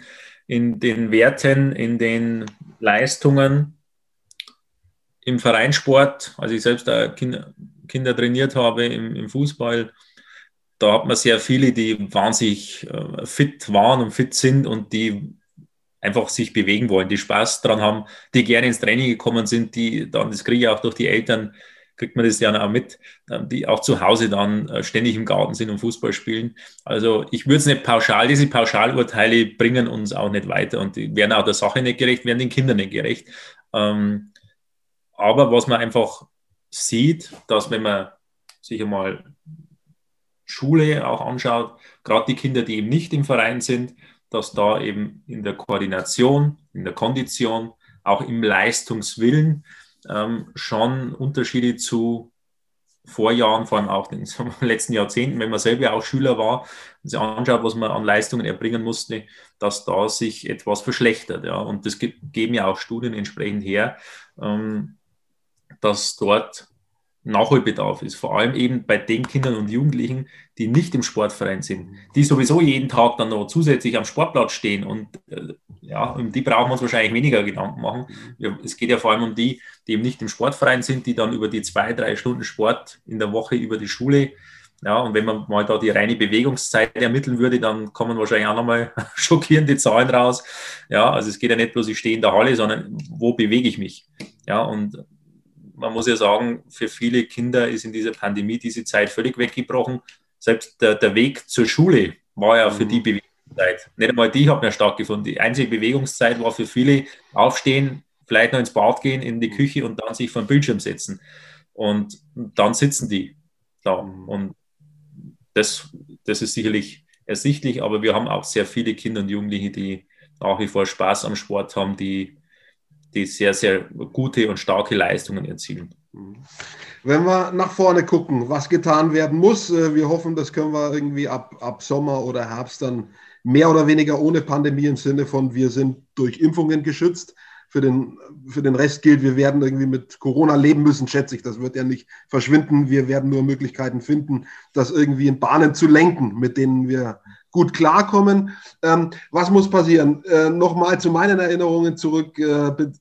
in 0.46 0.78
den 0.78 1.10
Werten, 1.10 1.72
in 1.72 1.98
den 1.98 2.46
Leistungen. 2.80 3.78
Im 5.20 5.38
Vereinssport, 5.38 6.34
als 6.36 6.52
ich 6.52 6.62
selbst 6.62 6.86
Kinder, 7.16 7.54
Kinder 7.88 8.14
trainiert 8.14 8.56
habe 8.56 8.84
im, 8.84 9.16
im, 9.16 9.28
Fußball, 9.28 9.92
da 10.78 10.92
hat 10.92 11.06
man 11.06 11.16
sehr 11.16 11.40
viele, 11.40 11.72
die 11.72 12.12
wahnsinnig 12.12 12.86
äh, 12.90 13.24
fit 13.24 13.72
waren 13.72 14.02
und 14.02 14.10
fit 14.10 14.34
sind 14.34 14.66
und 14.66 14.92
die 14.92 15.34
einfach 16.04 16.28
sich 16.28 16.52
bewegen 16.52 16.88
wollen, 16.88 17.08
die 17.08 17.16
Spaß 17.16 17.62
dran 17.62 17.80
haben, 17.80 18.04
die 18.34 18.44
gerne 18.44 18.66
ins 18.66 18.80
Training 18.80 19.08
gekommen 19.08 19.46
sind, 19.46 19.74
die 19.74 20.10
dann, 20.10 20.30
das 20.30 20.44
kriege 20.44 20.66
ich 20.66 20.68
auch 20.68 20.80
durch 20.80 20.94
die 20.94 21.08
Eltern, 21.08 21.54
kriegt 21.96 22.16
man 22.16 22.24
das 22.24 22.40
ja 22.40 22.62
auch 22.62 22.70
mit, 22.70 22.98
ähm, 23.30 23.48
die 23.48 23.66
auch 23.66 23.80
zu 23.80 24.00
Hause 24.00 24.28
dann 24.28 24.68
äh, 24.68 24.82
ständig 24.82 25.16
im 25.16 25.24
Garten 25.24 25.54
sind 25.54 25.70
und 25.70 25.78
Fußball 25.78 26.12
spielen. 26.12 26.56
Also 26.84 27.26
ich 27.30 27.46
würde 27.46 27.58
es 27.58 27.66
nicht 27.66 27.84
pauschal, 27.84 28.28
diese 28.28 28.46
Pauschalurteile 28.48 29.46
bringen 29.46 29.88
uns 29.88 30.12
auch 30.12 30.30
nicht 30.30 30.48
weiter 30.48 30.80
und 30.80 30.96
die 30.96 31.14
werden 31.14 31.32
auch 31.32 31.44
der 31.44 31.54
Sache 31.54 31.82
nicht 31.82 31.98
gerecht, 31.98 32.24
werden 32.24 32.38
den 32.38 32.48
Kindern 32.48 32.76
nicht 32.76 32.90
gerecht. 32.90 33.28
Ähm, 33.72 34.32
aber 35.16 35.52
was 35.52 35.66
man 35.66 35.80
einfach 35.80 36.26
sieht, 36.70 37.30
dass 37.46 37.70
wenn 37.70 37.82
man 37.82 38.08
sich 38.60 38.82
einmal 38.82 39.24
Schule 40.44 41.06
auch 41.06 41.20
anschaut, 41.20 41.78
gerade 42.02 42.26
die 42.26 42.36
Kinder, 42.36 42.62
die 42.62 42.76
eben 42.76 42.88
nicht 42.88 43.12
im 43.12 43.24
Verein 43.24 43.60
sind, 43.60 43.94
dass 44.30 44.52
da 44.52 44.80
eben 44.80 45.22
in 45.26 45.42
der 45.42 45.54
Koordination, 45.54 46.58
in 46.72 46.84
der 46.84 46.94
Kondition 46.94 47.72
auch 48.02 48.20
im 48.20 48.42
Leistungswillen 48.42 49.64
ähm, 50.08 50.50
schon 50.54 51.14
Unterschiede 51.14 51.76
zu 51.76 52.32
Vorjahren, 53.06 53.66
vor 53.66 53.78
allem 53.78 53.88
auch 53.88 54.10
in 54.12 54.24
den 54.24 54.54
letzten 54.60 54.94
Jahrzehnten, 54.94 55.38
wenn 55.38 55.50
man 55.50 55.58
selber 55.58 55.92
auch 55.92 56.02
Schüler 56.02 56.38
war, 56.38 56.66
sich 57.02 57.18
anschaut, 57.18 57.62
was 57.62 57.74
man 57.74 57.90
an 57.90 58.04
Leistungen 58.04 58.46
erbringen 58.46 58.82
musste, 58.82 59.24
dass 59.58 59.84
da 59.84 60.08
sich 60.08 60.48
etwas 60.48 60.80
verschlechtert. 60.80 61.44
Ja. 61.44 61.56
Und 61.58 61.84
das 61.84 61.98
geben 61.98 62.54
ja 62.54 62.66
auch 62.66 62.78
Studien 62.78 63.12
entsprechend 63.12 63.62
her, 63.62 63.98
ähm, 64.40 64.96
dass 65.80 66.16
dort 66.16 66.68
Nachholbedarf 67.24 68.02
ist. 68.02 68.14
Vor 68.14 68.38
allem 68.38 68.54
eben 68.54 68.84
bei 68.86 68.96
den 68.96 69.26
Kindern 69.26 69.56
und 69.56 69.70
Jugendlichen, 69.70 70.28
die 70.58 70.68
nicht 70.68 70.94
im 70.94 71.02
Sportverein 71.02 71.62
sind, 71.62 71.90
die 72.14 72.24
sowieso 72.24 72.60
jeden 72.60 72.88
Tag 72.88 73.16
dann 73.16 73.30
noch 73.30 73.46
zusätzlich 73.46 73.96
am 73.96 74.04
Sportplatz 74.04 74.52
stehen. 74.52 74.84
Und 74.84 75.08
äh, 75.30 75.54
ja, 75.80 76.10
um 76.10 76.30
die 76.30 76.42
brauchen 76.42 76.68
wir 76.68 76.72
uns 76.72 76.82
wahrscheinlich 76.82 77.12
weniger 77.12 77.42
Gedanken 77.42 77.80
machen. 77.80 78.06
Ja, 78.38 78.56
es 78.62 78.76
geht 78.76 78.90
ja 78.90 78.98
vor 78.98 79.12
allem 79.12 79.22
um 79.22 79.34
die, 79.34 79.60
die 79.86 79.92
eben 79.92 80.02
nicht 80.02 80.22
im 80.22 80.28
Sportverein 80.28 80.82
sind, 80.82 81.06
die 81.06 81.14
dann 81.14 81.32
über 81.32 81.48
die 81.48 81.62
zwei, 81.62 81.92
drei 81.92 82.16
Stunden 82.16 82.44
Sport 82.44 83.00
in 83.06 83.18
der 83.18 83.32
Woche 83.32 83.56
über 83.56 83.78
die 83.78 83.88
Schule 83.88 84.32
ja, 84.84 84.98
und 84.98 85.14
wenn 85.14 85.24
man 85.24 85.46
mal 85.48 85.64
da 85.64 85.78
die 85.78 85.88
reine 85.88 86.14
Bewegungszeit 86.14 86.94
ermitteln 86.96 87.38
würde, 87.38 87.58
dann 87.58 87.92
kommen 87.94 88.18
wahrscheinlich 88.18 88.46
auch 88.46 88.54
nochmal 88.54 88.92
schockierende 89.14 89.78
Zahlen 89.78 90.10
raus. 90.10 90.44
Ja, 90.90 91.10
also 91.10 91.30
es 91.30 91.38
geht 91.38 91.50
ja 91.50 91.56
nicht 91.56 91.72
bloß, 91.72 91.88
ich 91.88 91.98
stehe 91.98 92.14
in 92.14 92.20
der 92.20 92.32
Halle, 92.32 92.54
sondern 92.54 92.96
wo 93.08 93.32
bewege 93.32 93.66
ich 93.66 93.78
mich? 93.78 94.06
Ja, 94.46 94.62
und 94.62 95.02
man 95.74 95.92
muss 95.92 96.06
ja 96.06 96.16
sagen, 96.16 96.62
für 96.68 96.88
viele 96.88 97.24
Kinder 97.24 97.68
ist 97.68 97.84
in 97.84 97.92
dieser 97.92 98.12
Pandemie 98.12 98.58
diese 98.58 98.84
Zeit 98.84 99.10
völlig 99.10 99.36
weggebrochen. 99.36 100.00
Selbst 100.38 100.80
der, 100.80 100.94
der 100.94 101.14
Weg 101.14 101.48
zur 101.48 101.66
Schule 101.66 102.14
war 102.34 102.56
ja 102.56 102.70
für 102.70 102.86
die 102.86 102.98
mhm. 102.98 103.02
Bewegungszeit. 103.02 103.90
Nicht 103.96 104.10
einmal 104.10 104.30
die 104.30 104.48
hat 104.48 104.62
mehr 104.62 104.72
stattgefunden. 104.72 105.24
Die 105.24 105.40
einzige 105.40 105.68
Bewegungszeit 105.68 106.40
war 106.40 106.52
für 106.52 106.66
viele 106.66 107.04
aufstehen, 107.32 108.04
vielleicht 108.26 108.52
noch 108.52 108.60
ins 108.60 108.72
Bad 108.72 109.02
gehen, 109.02 109.22
in 109.22 109.40
die 109.40 109.50
Küche 109.50 109.84
und 109.84 110.00
dann 110.00 110.14
sich 110.14 110.30
vor 110.30 110.42
den 110.42 110.48
Bildschirm 110.48 110.80
setzen. 110.80 111.20
Und 111.72 112.18
dann 112.34 112.74
sitzen 112.74 113.08
die 113.08 113.36
da. 113.82 114.02
Mhm. 114.02 114.28
Und 114.28 114.56
das, 115.54 115.90
das 116.24 116.42
ist 116.42 116.54
sicherlich 116.54 117.04
ersichtlich, 117.26 117.82
aber 117.82 118.02
wir 118.02 118.14
haben 118.14 118.28
auch 118.28 118.44
sehr 118.44 118.66
viele 118.66 118.94
Kinder 118.94 119.22
und 119.22 119.30
Jugendliche, 119.30 119.70
die 119.70 120.06
nach 120.40 120.58
wie 120.58 120.68
vor 120.68 120.84
Spaß 120.84 121.24
am 121.24 121.36
Sport 121.36 121.74
haben, 121.76 121.96
die 121.96 122.36
die 123.14 123.26
sehr, 123.26 123.54
sehr 123.54 123.80
gute 124.12 124.48
und 124.48 124.58
starke 124.58 124.94
Leistungen 124.94 125.44
erzielen. 125.44 125.94
Wenn 127.02 127.24
wir 127.24 127.52
nach 127.52 127.70
vorne 127.70 128.04
gucken, 128.04 128.48
was 128.48 128.68
getan 128.68 129.12
werden 129.12 129.38
muss, 129.38 129.70
äh, 129.70 129.94
wir 129.94 130.08
hoffen, 130.08 130.34
das 130.36 130.52
können 130.52 130.72
wir 130.72 130.92
irgendwie 130.92 131.28
ab, 131.28 131.54
ab 131.60 131.82
Sommer 131.82 132.24
oder 132.24 132.48
Herbst 132.48 132.80
dann 132.82 133.08
mehr 133.42 133.70
oder 133.70 133.86
weniger 133.86 134.18
ohne 134.18 134.40
Pandemie 134.40 134.86
im 134.86 134.96
Sinne 134.96 135.26
von, 135.26 135.54
wir 135.54 135.68
sind 135.70 135.98
durch 136.14 136.38
Impfungen 136.40 136.82
geschützt. 136.82 137.34
Für 137.68 137.80
den, 137.80 138.18
für 138.46 138.62
den 138.62 138.76
Rest 138.76 139.02
gilt, 139.02 139.22
wir 139.22 139.36
werden 139.36 139.60
irgendwie 139.60 139.86
mit 139.86 140.20
Corona 140.20 140.54
leben 140.54 140.84
müssen, 140.84 141.08
schätze 141.08 141.34
ich. 141.34 141.42
Das 141.42 141.60
wird 141.60 141.74
ja 141.74 141.82
nicht 141.82 142.08
verschwinden. 142.28 142.88
Wir 142.88 143.08
werden 143.08 143.30
nur 143.30 143.42
Möglichkeiten 143.42 144.00
finden, 144.00 144.46
das 144.72 144.92
irgendwie 144.92 145.26
in 145.26 145.40
Bahnen 145.40 145.74
zu 145.74 145.88
lenken, 145.88 146.38
mit 146.38 146.56
denen 146.56 146.88
wir 146.88 147.20
gut 147.50 147.74
klarkommen. 147.74 148.50
Ähm, 148.82 149.10
was 149.32 149.50
muss 149.50 149.68
passieren? 149.68 150.22
Äh, 150.24 150.50
Nochmal 150.50 151.00
zu 151.00 151.10
meinen 151.10 151.40
Erinnerungen 151.40 151.96
zurück. 151.96 152.38
Äh, 152.38 152.92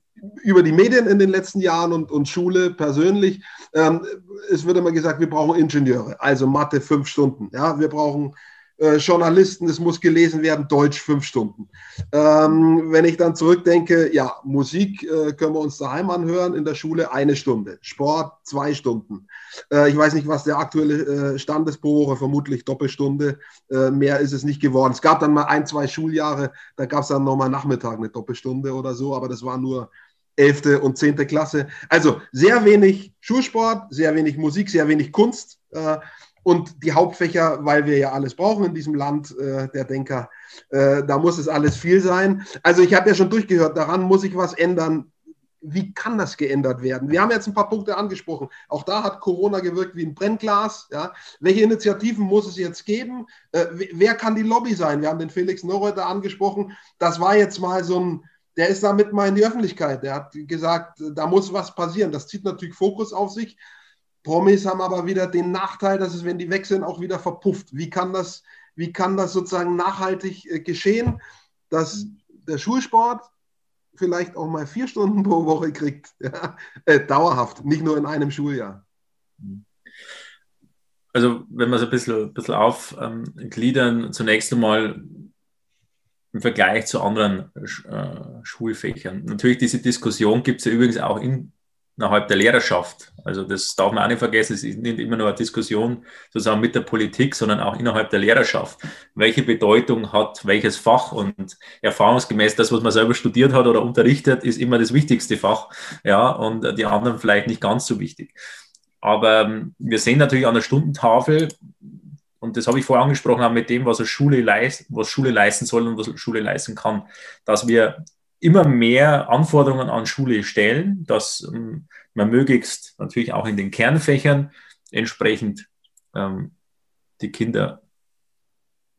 über 0.44 0.64
die 0.64 0.72
Medien 0.72 1.08
in 1.08 1.20
den 1.20 1.30
letzten 1.30 1.60
Jahren 1.60 1.94
und, 1.94 2.12
und 2.12 2.28
Schule 2.28 2.72
persönlich. 2.72 3.44
Ähm, 3.74 4.06
es 4.50 4.66
wird 4.66 4.78
immer 4.78 4.92
gesagt, 4.92 5.20
wir 5.20 5.30
brauchen 5.30 5.60
Ingenieure, 5.60 6.20
also 6.22 6.48
Mathe 6.48 6.82
fünf 6.82 7.08
Stunden. 7.08 7.50
Ja, 7.54 7.80
wir 7.80 7.90
brauchen 7.90 8.34
äh, 8.78 8.98
Journalisten, 8.98 9.70
es 9.70 9.80
muss 9.80 10.02
gelesen 10.02 10.42
werden, 10.42 10.68
Deutsch 10.68 11.00
fünf 11.00 11.24
Stunden. 11.24 11.70
Ähm, 12.12 12.92
wenn 12.92 13.06
ich 13.06 13.18
dann 13.18 13.36
zurückdenke, 13.36 14.14
ja, 14.14 14.38
Musik 14.44 15.04
äh, 15.04 15.34
können 15.34 15.54
wir 15.54 15.60
uns 15.60 15.78
daheim 15.78 16.10
anhören, 16.10 16.56
in 16.56 16.66
der 16.66 16.74
Schule 16.74 17.12
eine 17.12 17.36
Stunde, 17.36 17.78
Sport 17.82 18.34
zwei 18.44 18.74
Stunden. 18.74 19.28
Äh, 19.72 19.90
ich 19.90 19.98
weiß 19.98 20.14
nicht, 20.14 20.28
was 20.28 20.44
der 20.44 20.58
aktuelle 20.58 21.34
äh, 21.36 21.40
Stand 21.40 21.70
ist 21.70 21.80
pro 21.80 22.16
vermutlich 22.16 22.66
Doppelstunde. 22.66 23.40
Äh, 23.70 23.92
mehr 23.92 24.20
ist 24.20 24.34
es 24.34 24.44
nicht 24.44 24.62
geworden. 24.62 24.94
Es 24.94 25.02
gab 25.02 25.20
dann 25.20 25.34
mal 25.34 25.44
ein, 25.44 25.68
zwei 25.68 25.88
Schuljahre, 25.88 26.52
da 26.76 26.86
gab 26.86 27.04
es 27.04 27.10
dann 27.10 27.24
nochmal 27.24 27.50
Nachmittag 27.50 27.98
eine 27.98 28.10
Doppelstunde 28.10 28.74
oder 28.74 28.96
so, 28.96 29.16
aber 29.16 29.30
das 29.30 29.44
war 29.44 29.58
nur 29.58 29.92
11. 30.36 30.82
und 30.82 30.98
10. 30.98 31.15
Klasse. 31.28 31.67
Also 31.89 32.22
sehr 32.32 32.65
wenig 32.65 33.13
Schulsport, 33.19 33.93
sehr 33.93 34.15
wenig 34.15 34.38
Musik, 34.38 34.69
sehr 34.69 34.88
wenig 34.88 35.12
Kunst 35.12 35.60
äh, 35.72 35.98
und 36.43 36.84
die 36.84 36.91
Hauptfächer, 36.91 37.60
weil 37.63 37.86
wir 37.86 37.98
ja 37.98 38.12
alles 38.12 38.36
brauchen 38.36 38.65
in 38.65 38.74
diesem 38.74 38.96
Land 38.96 39.36
äh, 39.38 39.69
der 39.69 39.86
Denker, 39.86 40.30
äh, 40.69 41.04
da 41.04 41.17
muss 41.17 41.38
es 41.38 41.48
alles 41.48 41.78
viel 41.78 42.02
sein. 42.02 42.46
Also 42.62 42.82
ich 42.82 42.93
habe 42.93 43.10
ja 43.10 43.15
schon 43.15 43.30
durchgehört, 43.30 43.78
daran 43.78 44.02
muss 44.02 44.22
sich 44.22 44.36
was 44.36 44.54
ändern. 44.54 45.10
Wie 45.65 45.93
kann 45.93 46.17
das 46.17 46.36
geändert 46.36 46.82
werden? 46.82 47.10
Wir 47.10 47.22
haben 47.22 47.32
jetzt 47.32 47.48
ein 47.48 47.54
paar 47.54 47.69
Punkte 47.69 47.96
angesprochen. 47.96 48.50
Auch 48.67 48.84
da 48.84 49.02
hat 49.02 49.22
Corona 49.22 49.62
gewirkt 49.62 49.96
wie 49.96 50.06
ein 50.06 50.13
Brennglas. 50.13 50.89
Ja. 50.91 51.13
Welche 51.39 51.62
Initiativen 51.62 52.26
muss 52.26 52.46
es 52.46 52.58
jetzt 52.58 52.84
geben? 52.86 53.26
Äh, 53.54 53.67
wer 53.93 54.15
kann 54.15 54.36
die 54.36 54.41
Lobby 54.41 54.74
sein? 54.74 55.02
Wir 55.02 55.08
haben 55.08 55.19
den 55.19 55.30
Felix 55.30 55.63
Norreuter 55.63 56.06
angesprochen. 56.06 56.74
Das 57.00 57.22
war 57.22 57.38
jetzt 57.38 57.62
mal 57.62 57.86
so 57.86 57.98
ein, 57.98 58.26
der 58.56 58.68
ist 58.68 58.84
damit 58.84 59.13
mal 59.13 59.28
in 59.28 59.36
die 59.36 59.46
Öffentlichkeit. 59.46 60.04
Der 60.04 60.16
hat 60.16 60.32
gesagt, 60.34 61.02
da 61.13 61.28
muss 61.28 61.52
was 61.52 61.74
passieren. 61.74 62.12
Das 62.12 62.28
zieht 62.28 62.44
natürlich 62.44 62.76
Fokus 62.76 63.13
auf 63.13 63.32
sich. 63.32 63.58
Promis 64.24 64.66
haben 64.66 64.82
aber 64.82 65.06
wieder 65.06 65.28
den 65.28 65.52
Nachteil, 65.52 65.98
dass 65.98 66.13
es, 66.13 66.24
wenn 66.24 66.38
die 66.38 66.63
sind, 66.63 66.84
auch 66.84 67.02
wieder 67.02 67.20
verpufft. 67.20 67.70
Wie 67.72 67.89
kann 67.89 68.13
das, 68.13 68.44
wie 68.76 68.94
kann 68.94 69.18
das 69.18 69.34
sozusagen 69.34 69.76
nachhaltig 69.76 70.50
äh, 70.50 70.60
geschehen, 70.62 71.22
dass 71.70 72.08
der 72.30 72.58
Schulsport 72.58 73.24
vielleicht 73.96 74.36
auch 74.36 74.48
mal 74.48 74.66
vier 74.66 74.88
Stunden 74.88 75.24
pro 75.24 75.46
Woche 75.46 75.72
kriegt? 75.74 76.13
Ja? 76.20 76.56
Äh, 76.86 77.06
dauerhaft, 77.06 77.66
nicht 77.66 77.84
nur 77.84 77.98
in 77.98 78.06
einem 78.06 78.32
Schuljahr. 78.32 78.86
Also, 81.12 81.44
wenn 81.50 81.70
wir 81.70 81.76
es 81.76 81.84
ein 81.84 81.89
bisschen, 81.89 82.34
bisschen 82.34 82.56
aufgliedern, 82.56 84.06
ähm, 84.06 84.13
zunächst 84.13 84.52
einmal 84.54 85.04
im 86.34 86.41
Vergleich 86.41 86.88
zu 86.88 87.02
anderen 87.02 87.52
äh, 87.56 88.43
Schulfächern. 88.43 89.24
Natürlich, 89.26 89.60
diese 89.60 89.82
Diskussion 89.82 90.43
gibt 90.43 90.60
es 90.60 90.65
ja 90.65 90.72
übrigens 90.72 90.98
auch 90.98 91.22
innerhalb 91.22 92.28
der 92.28 92.38
Lehrerschaft. 92.38 93.13
Also 93.24 93.43
das 93.43 93.76
darf 93.76 93.91
man 93.93 94.04
auch 94.04 94.08
nicht 94.08 94.17
vergessen, 94.17 94.56
es 94.56 94.63
ist 94.63 94.80
nicht 94.80 94.98
immer 94.98 95.15
nur 95.15 95.28
eine 95.28 95.36
Diskussion 95.36 96.06
zusammen 96.32 96.62
mit 96.62 96.74
der 96.74 96.82
Politik, 96.82 97.36
sondern 97.36 97.60
auch 97.60 97.80
innerhalb 97.80 98.10
der 98.10 98.19
Lehrerschaft. 98.19 98.80
Welche 99.13 99.43
Bedeutung 99.43 100.12
hat 100.12 100.43
welches 100.46 100.76
Fach? 100.76 101.12
Und 101.12 101.56
erfahrungsgemäß 101.84 102.56
das, 102.56 102.72
was 102.72 102.82
man 102.82 102.91
selber 102.91 103.13
studiert 103.13 103.54
hat 103.54 103.67
oder 103.67 103.84
unterrichtet, 103.84 104.43
ist 104.43 104.60
immer 104.60 104.80
das 104.80 104.91
wichtigste 104.91 105.38
Fach. 105.38 105.69
Ja, 106.04 106.32
und 106.32 106.78
die 106.78 106.86
anderen 106.86 107.19
vielleicht 107.19 107.48
nicht 107.48 107.62
ganz 107.62 107.86
so 107.86 108.00
wichtig. 108.00 108.34
Aber 109.02 109.41
ähm, 109.41 109.76
wir 109.78 110.00
sehen 110.00 110.17
natürlich 110.17 110.48
an 110.48 110.56
der 110.56 110.62
Stundentafel, 110.62 111.50
und 112.43 112.58
das 112.58 112.67
habe 112.67 112.77
ich 112.77 112.84
vorher 112.84 113.03
angesprochen, 113.03 113.41
auch 113.41 113.53
mit 113.53 113.69
dem, 113.69 113.86
was, 113.86 113.99
eine 113.99 114.06
Schule, 114.06 114.41
leist, 114.41 114.86
was 114.89 115.08
Schule 115.08 115.32
leisten 115.32 115.65
soll 115.65 115.88
und 115.88 115.97
was 115.97 116.19
Schule 116.19 116.41
leisten 116.41 116.75
kann, 116.75 117.03
dass 117.45 117.69
wir 117.69 118.03
immer 118.41 118.67
mehr 118.67 119.29
Anforderungen 119.29 119.89
an 119.89 120.06
Schule 120.06 120.43
stellen, 120.43 121.06
dass 121.06 121.49
ähm, 121.53 121.88
man 122.13 122.29
möglichst 122.29 122.99
natürlich 122.99 123.32
auch 123.32 123.45
in 123.45 123.56
den 123.56 123.71
Kernfächern 123.71 124.51
entsprechend 124.91 125.69
ähm, 126.13 126.51
die 127.21 127.32
Kinder 127.32 127.82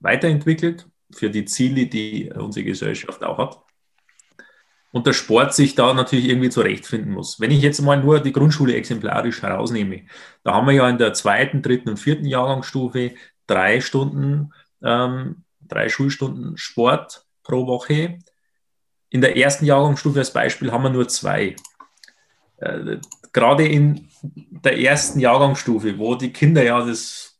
weiterentwickelt 0.01 0.89
für 1.13 1.29
die 1.29 1.45
Ziele, 1.45 1.87
die 1.87 2.33
unsere 2.35 2.65
Gesellschaft 2.65 3.23
auch 3.23 3.37
hat. 3.37 3.61
Und 4.91 5.07
der 5.07 5.13
Sport 5.13 5.55
sich 5.55 5.75
da 5.75 5.93
natürlich 5.93 6.29
irgendwie 6.29 6.51
zurechtfinden 6.51 7.13
muss. 7.13 7.41
Wenn 7.41 7.51
ich 7.51 7.61
jetzt 7.61 7.83
mal 7.83 8.01
nur 8.01 8.21
die 8.21 8.33
Grundschule 8.33 8.75
exemplarisch 8.75 9.43
herausnehme, 9.43 10.07
da 10.45 10.55
haben 10.55 10.67
wir 10.67 10.75
ja 10.75 10.89
in 10.89 10.99
der 10.99 11.13
zweiten, 11.13 11.61
dritten 11.61 11.91
und 11.91 11.99
vierten 11.99 12.25
Jahrgangsstufe 12.25 13.11
drei 13.47 13.81
Stunden, 13.81 14.53
ähm, 14.83 15.45
drei 15.61 15.89
Schulstunden 15.89 16.57
Sport 16.57 17.27
pro 17.43 17.67
Woche. 17.67 18.19
In 19.09 19.21
der 19.21 19.37
ersten 19.37 19.65
Jahrgangsstufe 19.65 20.19
als 20.19 20.33
Beispiel 20.33 20.73
haben 20.73 20.83
wir 20.83 20.91
nur 20.91 21.09
zwei. 21.09 21.57
Äh, 22.57 22.99
gerade 23.33 23.67
in 23.67 24.09
der 24.31 24.79
ersten 24.79 25.21
Jahrgangsstufe, 25.21 25.99
wo 25.99 26.15
die 26.15 26.33
Kinder 26.33 26.63
ja 26.63 26.85
das 26.85 27.34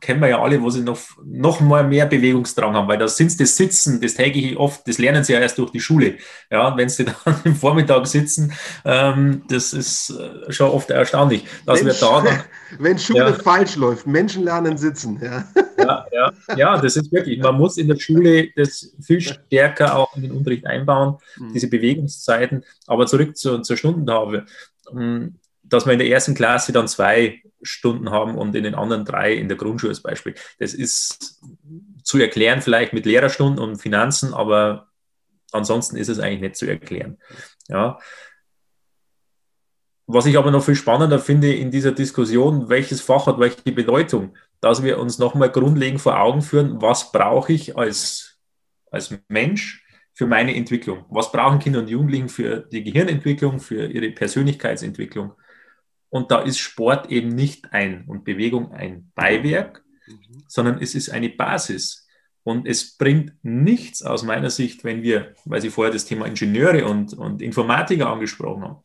kennen 0.00 0.20
wir 0.20 0.28
ja 0.28 0.42
alle, 0.42 0.60
wo 0.62 0.70
sie 0.70 0.82
noch, 0.82 0.98
noch 1.24 1.60
mal 1.60 1.86
mehr 1.86 2.06
Bewegungsdrang 2.06 2.74
haben, 2.74 2.88
weil 2.88 2.98
da 2.98 3.08
sind 3.08 3.38
das 3.40 3.56
Sitzen, 3.56 4.00
das 4.00 4.14
tägliche 4.14 4.58
oft, 4.58 4.86
das 4.86 4.98
lernen 4.98 5.24
sie 5.24 5.32
ja 5.32 5.40
erst 5.40 5.58
durch 5.58 5.70
die 5.70 5.80
Schule. 5.80 6.16
Ja, 6.50 6.76
wenn 6.76 6.88
sie 6.88 7.04
dann 7.24 7.40
im 7.44 7.54
Vormittag 7.54 8.06
sitzen, 8.06 8.52
ähm, 8.84 9.42
das 9.48 9.72
ist 9.72 10.10
äh, 10.10 10.52
schon 10.52 10.70
oft 10.70 10.90
erstaunlich, 10.90 11.44
dass 11.64 11.82
Mensch, 11.82 12.00
wir 12.00 12.08
da 12.08 12.22
dann, 12.22 12.44
Wenn 12.78 12.98
Schule 12.98 13.18
ja, 13.18 13.32
falsch 13.32 13.76
läuft, 13.76 14.06
Menschen 14.06 14.44
lernen 14.44 14.76
sitzen. 14.76 15.20
Ja. 15.22 15.44
Ja, 15.78 16.06
ja, 16.10 16.32
ja, 16.56 16.78
das 16.80 16.96
ist 16.96 17.12
wirklich, 17.12 17.38
man 17.38 17.54
muss 17.54 17.76
in 17.76 17.86
der 17.86 17.98
Schule 17.98 18.48
das 18.56 18.92
viel 19.00 19.20
stärker 19.20 19.94
auch 19.94 20.16
in 20.16 20.22
den 20.22 20.32
Unterricht 20.32 20.66
einbauen, 20.66 21.18
mhm. 21.36 21.52
diese 21.52 21.68
Bewegungszeiten. 21.68 22.64
Aber 22.86 23.06
zurück 23.06 23.36
zur, 23.36 23.62
zur 23.62 23.76
Stundentafel 23.76 24.46
ähm, 24.90 25.36
dass 25.68 25.86
wir 25.86 25.92
in 25.92 25.98
der 25.98 26.08
ersten 26.08 26.34
Klasse 26.34 26.72
dann 26.72 26.88
zwei 26.88 27.42
Stunden 27.66 28.10
haben 28.10 28.36
und 28.36 28.54
in 28.54 28.64
den 28.64 28.74
anderen 28.74 29.04
drei 29.04 29.34
in 29.34 29.48
der 29.48 29.56
Grundschule 29.56 29.90
als 29.90 30.02
Beispiel. 30.02 30.34
Das 30.58 30.74
ist 30.74 31.40
zu 32.02 32.18
erklären 32.18 32.62
vielleicht 32.62 32.92
mit 32.92 33.06
Lehrerstunden 33.06 33.62
und 33.62 33.76
Finanzen, 33.76 34.34
aber 34.34 34.88
ansonsten 35.52 35.96
ist 35.96 36.08
es 36.08 36.18
eigentlich 36.18 36.40
nicht 36.40 36.56
zu 36.56 36.66
erklären. 36.66 37.18
Ja. 37.68 37.98
Was 40.06 40.26
ich 40.26 40.38
aber 40.38 40.52
noch 40.52 40.64
viel 40.64 40.76
spannender 40.76 41.18
finde 41.18 41.52
in 41.52 41.70
dieser 41.70 41.92
Diskussion, 41.92 42.68
welches 42.68 43.00
Fach 43.00 43.26
hat 43.26 43.40
welche 43.40 43.72
Bedeutung, 43.72 44.36
dass 44.60 44.82
wir 44.82 44.98
uns 44.98 45.18
nochmal 45.18 45.50
grundlegend 45.50 46.00
vor 46.00 46.20
Augen 46.20 46.42
führen, 46.42 46.80
was 46.80 47.10
brauche 47.10 47.52
ich 47.52 47.76
als, 47.76 48.38
als 48.90 49.18
Mensch 49.28 49.84
für 50.14 50.26
meine 50.26 50.54
Entwicklung? 50.54 51.04
Was 51.10 51.32
brauchen 51.32 51.58
Kinder 51.58 51.80
und 51.80 51.90
Jugendlichen 51.90 52.28
für 52.28 52.60
die 52.60 52.84
Gehirnentwicklung, 52.84 53.58
für 53.58 53.86
ihre 53.86 54.10
Persönlichkeitsentwicklung? 54.12 55.32
Und 56.08 56.30
da 56.30 56.40
ist 56.42 56.58
Sport 56.58 57.10
eben 57.10 57.28
nicht 57.28 57.72
ein 57.72 58.04
und 58.06 58.24
Bewegung 58.24 58.72
ein 58.72 59.10
Beiwerk, 59.14 59.84
mhm. 60.06 60.44
sondern 60.46 60.80
es 60.80 60.94
ist 60.94 61.10
eine 61.10 61.28
Basis. 61.28 62.06
Und 62.42 62.66
es 62.66 62.96
bringt 62.96 63.32
nichts 63.42 64.02
aus 64.02 64.22
meiner 64.22 64.50
Sicht, 64.50 64.84
wenn 64.84 65.02
wir, 65.02 65.34
weil 65.44 65.60
Sie 65.60 65.70
vorher 65.70 65.92
das 65.92 66.04
Thema 66.04 66.26
Ingenieure 66.26 66.86
und, 66.86 67.12
und 67.14 67.42
Informatiker 67.42 68.08
angesprochen 68.08 68.62
haben, 68.62 68.84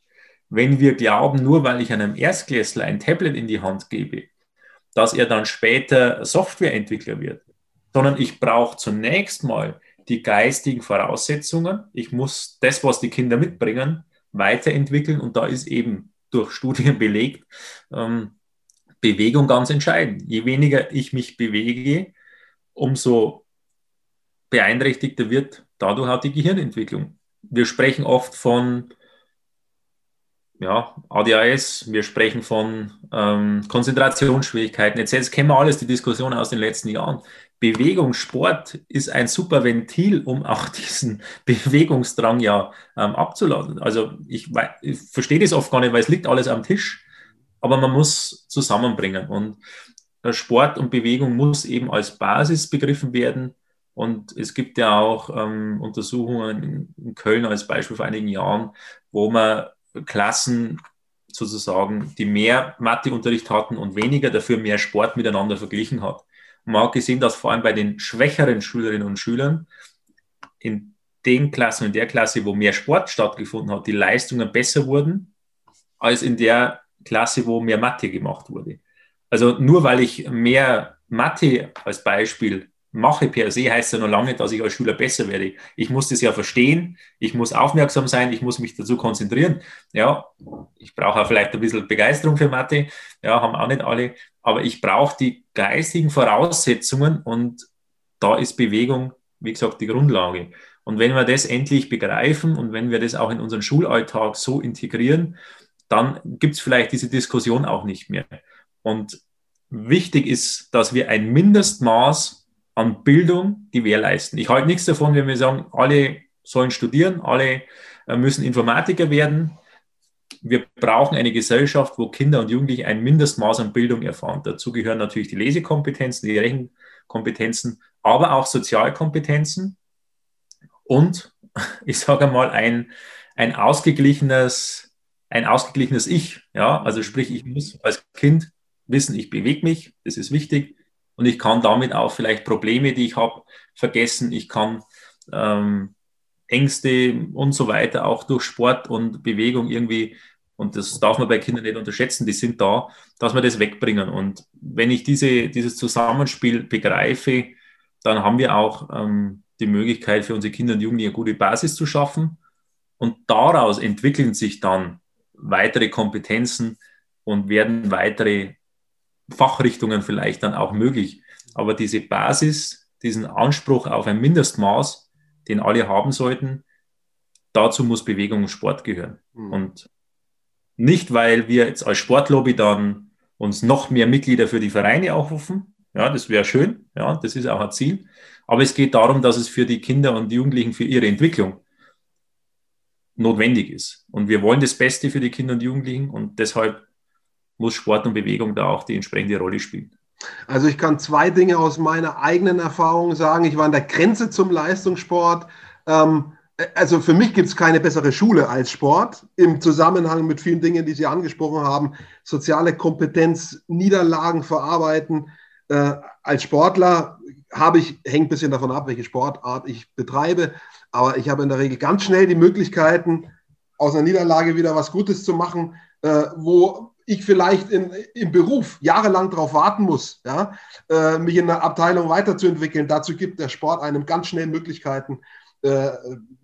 wenn 0.50 0.80
wir 0.80 0.96
glauben, 0.96 1.44
nur 1.44 1.64
weil 1.64 1.80
ich 1.80 1.94
einem 1.94 2.16
Erstklässler 2.16 2.86
ein 2.86 3.00
Tablet 3.00 3.36
in 3.36 3.48
die 3.48 3.62
Hand 3.62 3.90
gebe, 3.90 4.24
dass 4.94 5.14
er 5.14 5.26
dann 5.26 5.46
später 5.46 6.26
Softwareentwickler 6.26 7.20
wird, 7.22 7.44
sondern 7.94 8.20
ich 8.20 8.40
brauche 8.40 8.78
zunächst 8.78 9.44
mal 9.44 9.80
die 10.10 10.24
geistigen 10.24 10.82
Voraussetzungen. 10.82 11.84
Ich 11.94 12.12
muss 12.12 12.58
das, 12.62 12.84
was 12.84 13.00
die 13.00 13.10
Kinder 13.10 13.38
mitbringen, 13.38 14.04
weiterentwickeln 14.32 15.22
und 15.22 15.38
da 15.38 15.46
ist 15.46 15.68
eben 15.68 16.11
durch 16.32 16.52
Studien 16.52 16.98
belegt, 17.00 17.46
ähm, 17.92 18.32
Bewegung 19.00 19.48
ganz 19.48 19.70
entscheidend. 19.70 20.24
Je 20.28 20.46
weniger 20.46 20.92
ich 20.92 21.14
mich 21.14 21.38
bewege, 21.38 22.14
umso 22.74 23.46
beeinträchtigter 24.50 25.30
wird 25.30 25.66
dadurch 25.78 26.10
auch 26.10 26.20
die 26.20 26.32
Gehirnentwicklung. 26.32 27.18
Wir 27.42 27.66
sprechen 27.66 28.06
oft 28.06 28.36
von 28.36 28.94
ja, 30.60 30.96
ADHS, 31.10 31.92
wir 31.92 32.04
sprechen 32.04 32.44
von 32.44 32.94
ähm, 33.12 33.64
Konzentrationsschwierigkeiten 33.68 35.02
etc. 35.02 35.18
Das 35.18 35.32
kennen 35.32 35.50
wir 35.50 35.58
alles, 35.58 35.80
die 35.80 35.88
Diskussion 35.88 36.34
aus 36.34 36.52
den 36.52 36.60
letzten 36.60 36.90
Jahren. 36.90 37.22
Bewegung, 37.62 38.14
Sport 38.14 38.80
ist 38.90 39.10
ein 39.10 39.28
super 39.28 39.64
Ventil, 39.64 40.24
um 40.26 40.44
auch 40.44 40.68
diesen 40.68 41.22
Bewegungsdrang 41.46 42.40
ja 42.40 42.74
ähm, 42.98 43.16
abzuladen. 43.16 43.78
Also 43.78 44.14
ich, 44.28 44.50
ich 44.82 45.00
verstehe 45.00 45.38
das 45.38 45.54
oft 45.54 45.72
gar 45.72 45.80
nicht, 45.80 45.94
weil 45.94 46.02
es 46.02 46.08
liegt 46.10 46.26
alles 46.26 46.48
am 46.48 46.64
Tisch, 46.64 47.06
aber 47.62 47.78
man 47.78 47.92
muss 47.92 48.48
zusammenbringen. 48.50 49.30
Und 49.30 49.58
äh, 50.24 50.34
Sport 50.34 50.80
und 50.80 50.90
Bewegung 50.90 51.36
muss 51.36 51.64
eben 51.66 51.92
als 51.92 52.18
Basis 52.18 52.68
begriffen 52.68 53.14
werden. 53.14 53.54
Und 53.94 54.36
es 54.36 54.56
gibt 54.56 54.80
ja 54.80 55.00
auch 55.00 55.30
ähm, 55.30 55.82
Untersuchungen 55.82 56.64
in, 56.64 56.96
in 56.98 57.16
Köln 57.16 57.46
als 57.46 57.68
Beispiel 57.68 57.96
vor 57.96 58.08
einigen 58.08 58.28
Jahren, 58.28 58.72
wo 59.12 59.30
man 59.30 59.68
Klassen 60.06 60.82
sozusagen, 61.32 62.16
die 62.18 62.26
mehr 62.26 62.76
Matheunterricht 62.80 63.52
hatten 63.52 63.78
und 63.78 63.96
weniger 63.96 64.32
dafür 64.32 64.58
mehr 64.58 64.80
Sport 64.80 65.16
miteinander 65.16 65.58
verglichen 65.58 66.02
hat 66.02 66.24
hat 66.68 66.92
gesehen, 66.94 67.20
dass 67.20 67.36
vor 67.36 67.52
allem 67.52 67.64
bei 67.64 67.74
den 67.74 68.00
schwächeren 68.00 68.62
Schülerinnen 68.62 69.08
und 69.08 69.18
Schülern 69.20 69.68
in 70.60 70.96
den 71.26 71.52
Klassen, 71.52 71.86
in 71.86 71.94
der 71.94 72.08
Klasse, 72.08 72.46
wo 72.46 72.56
mehr 72.56 72.74
Sport 72.74 73.10
stattgefunden 73.10 73.76
hat, 73.76 73.88
die 73.88 73.92
Leistungen 73.92 74.52
besser 74.52 74.88
wurden, 74.88 75.34
als 76.00 76.24
in 76.24 76.38
der 76.38 76.82
Klasse, 77.04 77.46
wo 77.46 77.62
mehr 77.62 77.78
Mathe 77.78 78.10
gemacht 78.10 78.50
wurde. 78.50 78.80
Also 79.30 79.58
nur 79.60 79.84
weil 79.84 80.00
ich 80.00 80.30
mehr 80.30 80.98
Mathe 81.08 81.72
als 81.84 82.04
Beispiel 82.04 82.71
mache 82.92 83.30
per 83.30 83.52
se, 83.52 83.72
heißt 83.72 83.94
ja 83.94 84.00
noch 84.00 84.08
lange, 84.08 84.36
dass 84.36 84.52
ich 84.52 84.62
als 84.62 84.74
Schüler 84.74 84.94
besser 84.94 85.28
werde. 85.28 85.54
Ich 85.76 85.90
muss 85.90 86.10
das 86.10 86.22
ja 86.22 86.34
verstehen, 86.34 86.98
ich 87.20 87.34
muss 87.34 87.54
aufmerksam 87.54 88.08
sein, 88.08 88.34
ich 88.34 88.42
muss 88.42 88.60
mich 88.60 88.76
dazu 88.76 88.98
konzentrieren. 88.98 89.62
Ja, 89.94 90.26
ich 90.78 90.96
brauche 90.96 91.22
auch 91.22 91.28
vielleicht 91.28 91.54
ein 91.54 91.62
bisschen 91.62 91.88
Begeisterung 91.88 92.38
für 92.38 92.50
Mathe, 92.50 92.88
ja, 93.22 93.42
haben 93.42 93.56
auch 93.56 93.68
nicht 93.68 93.82
alle, 93.82 94.16
aber 94.42 94.64
ich 94.64 94.82
brauche 94.82 95.16
die 95.20 95.46
geistigen 95.54 96.10
Voraussetzungen 96.10 97.22
und 97.24 97.66
da 98.20 98.38
ist 98.38 98.58
Bewegung, 98.58 99.14
wie 99.40 99.54
gesagt, 99.54 99.82
die 99.82 99.88
Grundlage. 99.88 100.52
Und 100.84 101.00
wenn 101.00 101.16
wir 101.16 101.24
das 101.24 101.46
endlich 101.46 101.90
begreifen 101.90 102.58
und 102.58 102.74
wenn 102.74 102.90
wir 102.90 103.00
das 103.00 103.16
auch 103.16 103.30
in 103.30 103.40
unseren 103.40 103.62
Schulalltag 103.62 104.36
so 104.36 104.62
integrieren, 104.62 105.38
dann 105.88 106.20
gibt 106.24 106.56
es 106.56 106.60
vielleicht 106.60 106.92
diese 106.92 107.10
Diskussion 107.10 107.66
auch 107.66 107.84
nicht 107.84 108.10
mehr. 108.10 108.26
Und 108.82 109.22
wichtig 109.70 110.28
ist, 110.28 110.74
dass 110.74 110.94
wir 110.94 111.10
ein 111.10 111.32
Mindestmaß 111.32 112.41
an 112.76 113.04
Bildung 113.04 113.68
gewährleisten. 113.72 114.40
Ich 114.40 114.50
halte 114.50 114.68
nichts 114.68 114.86
davon, 114.86 115.14
wenn 115.14 115.28
wir 115.28 115.38
sagen, 115.38 115.66
alle 115.72 116.22
sollen 116.44 116.72
studieren, 116.72 117.22
alle 117.22 117.64
äh, 118.08 118.18
müssen 118.18 118.44
Informatiker 118.44 119.10
werden. 119.10 119.58
Wir 120.42 120.66
brauchen 120.80 121.18
eine 121.18 121.32
Gesellschaft, 121.32 121.98
wo 121.98 122.10
Kinder 122.10 122.40
und 122.40 122.50
Jugendliche 122.50 122.88
ein 122.88 123.04
Mindestmaß 123.04 123.60
an 123.60 123.74
Bildung 123.74 124.02
erfahren. 124.02 124.42
Dazu 124.44 124.72
gehören 124.72 124.98
natürlich 124.98 125.28
die 125.28 125.36
Lesekompetenzen, 125.36 126.28
die 126.28 126.38
Rechenkompetenzen, 126.40 127.82
aber 128.02 128.34
auch 128.34 128.48
Sozialkompetenzen 128.48 129.78
und 130.84 131.34
ich 131.86 132.00
sage 132.00 132.28
mal 132.28 132.50
ein, 132.50 132.92
ein 133.36 133.56
ausgeglichenes, 133.56 134.96
ein 135.30 135.46
ausgeglichenes 135.46 136.08
Ich. 136.08 136.42
Ja, 136.54 136.82
also 136.82 137.04
sprich, 137.04 137.32
ich 137.32 137.46
muss 137.46 137.80
als 137.82 138.04
Kind 138.14 138.52
wissen, 138.88 139.16
ich 139.16 139.30
bewege 139.30 139.66
mich, 139.66 139.94
das 140.04 140.18
ist 140.18 140.32
wichtig 140.32 140.76
und 141.22 141.28
ich 141.28 141.38
kann 141.38 141.62
damit 141.62 141.94
auch 141.94 142.12
vielleicht 142.12 142.46
Probleme, 142.46 142.94
die 142.94 143.06
ich 143.06 143.16
habe, 143.16 143.44
vergessen. 143.76 144.32
Ich 144.32 144.50
kann 144.50 144.82
ähm, 145.32 145.94
Ängste 146.48 147.28
und 147.32 147.52
so 147.52 147.68
weiter 147.68 148.08
auch 148.08 148.24
durch 148.24 148.42
Sport 148.42 148.90
und 148.90 149.22
Bewegung 149.22 149.70
irgendwie, 149.70 150.18
und 150.56 150.76
das 150.76 151.00
darf 151.00 151.20
man 151.20 151.28
bei 151.28 151.38
Kindern 151.38 151.64
nicht 151.64 151.78
unterschätzen, 151.78 152.26
die 152.26 152.34
sind 152.34 152.60
da, 152.60 152.88
dass 153.20 153.36
wir 153.36 153.42
das 153.44 153.60
wegbringen. 153.60 154.10
Und 154.10 154.44
wenn 154.54 154.90
ich 154.90 155.04
diese, 155.04 155.50
dieses 155.50 155.78
Zusammenspiel 155.78 156.64
begreife, 156.64 157.50
dann 158.02 158.24
haben 158.24 158.40
wir 158.40 158.56
auch 158.56 158.90
ähm, 158.92 159.44
die 159.60 159.68
Möglichkeit 159.68 160.26
für 160.26 160.34
unsere 160.34 160.52
Kinder 160.52 160.74
und 160.74 160.82
Jugendliche 160.82 161.10
eine 161.10 161.16
gute 161.16 161.36
Basis 161.36 161.76
zu 161.76 161.86
schaffen. 161.86 162.40
Und 162.98 163.18
daraus 163.28 163.78
entwickeln 163.78 164.34
sich 164.34 164.60
dann 164.60 165.02
weitere 165.34 165.90
Kompetenzen 165.90 166.80
und 167.24 167.48
werden 167.48 167.92
weitere 167.92 168.56
Fachrichtungen 169.32 170.02
vielleicht 170.02 170.44
dann 170.44 170.54
auch 170.54 170.72
möglich. 170.72 171.22
Aber 171.54 171.74
diese 171.74 172.02
Basis, 172.02 172.90
diesen 173.02 173.26
Anspruch 173.26 173.88
auf 173.88 174.08
ein 174.08 174.22
Mindestmaß, 174.22 175.12
den 175.48 175.60
alle 175.60 175.88
haben 175.88 176.12
sollten, 176.12 176.64
dazu 177.54 177.84
muss 177.84 178.06
Bewegung 178.06 178.44
und 178.44 178.50
Sport 178.50 178.84
gehören. 178.84 179.20
Mhm. 179.34 179.54
Und 179.54 179.90
nicht, 180.78 181.14
weil 181.14 181.48
wir 181.48 181.68
jetzt 181.68 181.86
als 181.86 181.98
Sportlobby 181.98 182.56
dann 182.56 183.12
uns 183.38 183.64
noch 183.64 183.90
mehr 183.90 184.08
Mitglieder 184.08 184.48
für 184.48 184.60
die 184.60 184.70
Vereine 184.70 185.14
aufrufen. 185.14 185.76
Ja, 185.94 186.10
das 186.10 186.30
wäre 186.30 186.46
schön. 186.46 186.90
Ja, 186.96 187.16
das 187.16 187.36
ist 187.36 187.48
auch 187.48 187.60
ein 187.60 187.72
Ziel. 187.72 188.06
Aber 188.48 188.62
es 188.62 188.74
geht 188.74 188.94
darum, 188.94 189.22
dass 189.22 189.38
es 189.38 189.48
für 189.48 189.66
die 189.66 189.82
Kinder 189.82 190.16
und 190.16 190.32
Jugendlichen 190.32 190.74
für 190.74 190.84
ihre 190.84 191.08
Entwicklung 191.08 191.62
notwendig 193.16 193.70
ist. 193.70 194.06
Und 194.12 194.28
wir 194.28 194.42
wollen 194.42 194.60
das 194.60 194.78
Beste 194.78 195.10
für 195.10 195.20
die 195.20 195.32
Kinder 195.32 195.54
und 195.54 195.64
Jugendlichen 195.64 196.10
und 196.10 196.40
deshalb 196.40 196.88
muss 197.62 197.76
Sport 197.76 198.06
und 198.06 198.14
Bewegung 198.14 198.56
da 198.56 198.66
auch 198.66 198.84
die 198.84 198.96
entsprechende 198.96 199.38
Rolle 199.38 199.60
spielen. 199.60 199.92
Also 200.48 200.68
ich 200.68 200.78
kann 200.78 201.00
zwei 201.00 201.30
Dinge 201.30 201.58
aus 201.58 201.78
meiner 201.78 202.18
eigenen 202.18 202.60
Erfahrung 202.60 203.16
sagen. 203.16 203.46
Ich 203.46 203.58
war 203.58 203.66
an 203.66 203.72
der 203.72 203.82
Grenze 203.82 204.30
zum 204.30 204.52
Leistungssport. 204.52 205.48
Ähm, 205.88 206.34
also 206.76 207.00
für 207.00 207.14
mich 207.14 207.34
gibt 207.34 207.48
es 207.48 207.56
keine 207.56 207.80
bessere 207.80 208.12
Schule 208.12 208.50
als 208.50 208.70
Sport 208.70 209.26
im 209.36 209.62
Zusammenhang 209.62 210.28
mit 210.28 210.42
vielen 210.42 210.62
Dingen, 210.62 210.86
die 210.86 210.94
Sie 210.94 211.06
angesprochen 211.06 211.64
haben. 211.64 211.94
Soziale 212.24 212.76
Kompetenz, 212.76 213.64
Niederlagen 213.68 214.44
verarbeiten. 214.44 215.30
Äh, 215.70 215.94
als 216.22 216.44
Sportler 216.44 217.20
habe 217.52 217.80
ich, 217.80 218.00
hängt 218.06 218.28
ein 218.28 218.30
bisschen 218.30 218.52
davon 218.52 218.72
ab, 218.72 218.88
welche 218.88 219.04
Sportart 219.04 219.68
ich 219.68 219.94
betreibe, 219.96 220.54
aber 220.92 221.18
ich 221.18 221.30
habe 221.30 221.44
in 221.44 221.50
der 221.50 221.60
Regel 221.60 221.78
ganz 221.78 222.04
schnell 222.04 222.28
die 222.28 222.36
Möglichkeiten, 222.36 223.28
aus 223.78 223.94
einer 223.94 224.04
Niederlage 224.04 224.56
wieder 224.56 224.76
was 224.76 224.92
Gutes 224.92 225.24
zu 225.24 225.34
machen, 225.34 225.76
äh, 226.02 226.26
wo 226.36 226.91
ich 227.06 227.26
vielleicht 227.26 227.70
in, 227.72 227.92
im 228.14 228.32
Beruf 228.32 228.78
jahrelang 228.82 229.30
darauf 229.30 229.54
warten 229.54 229.84
muss, 229.84 230.22
ja, 230.26 230.54
äh, 230.90 231.18
mich 231.18 231.38
in 231.38 231.48
der 231.48 231.64
Abteilung 231.64 232.10
weiterzuentwickeln. 232.10 232.88
Dazu 232.88 233.16
gibt 233.16 233.40
der 233.40 233.50
Sport 233.50 233.82
einem 233.82 234.06
ganz 234.06 234.28
schnell 234.28 234.48
Möglichkeiten, 234.48 235.20
äh, 235.62 235.92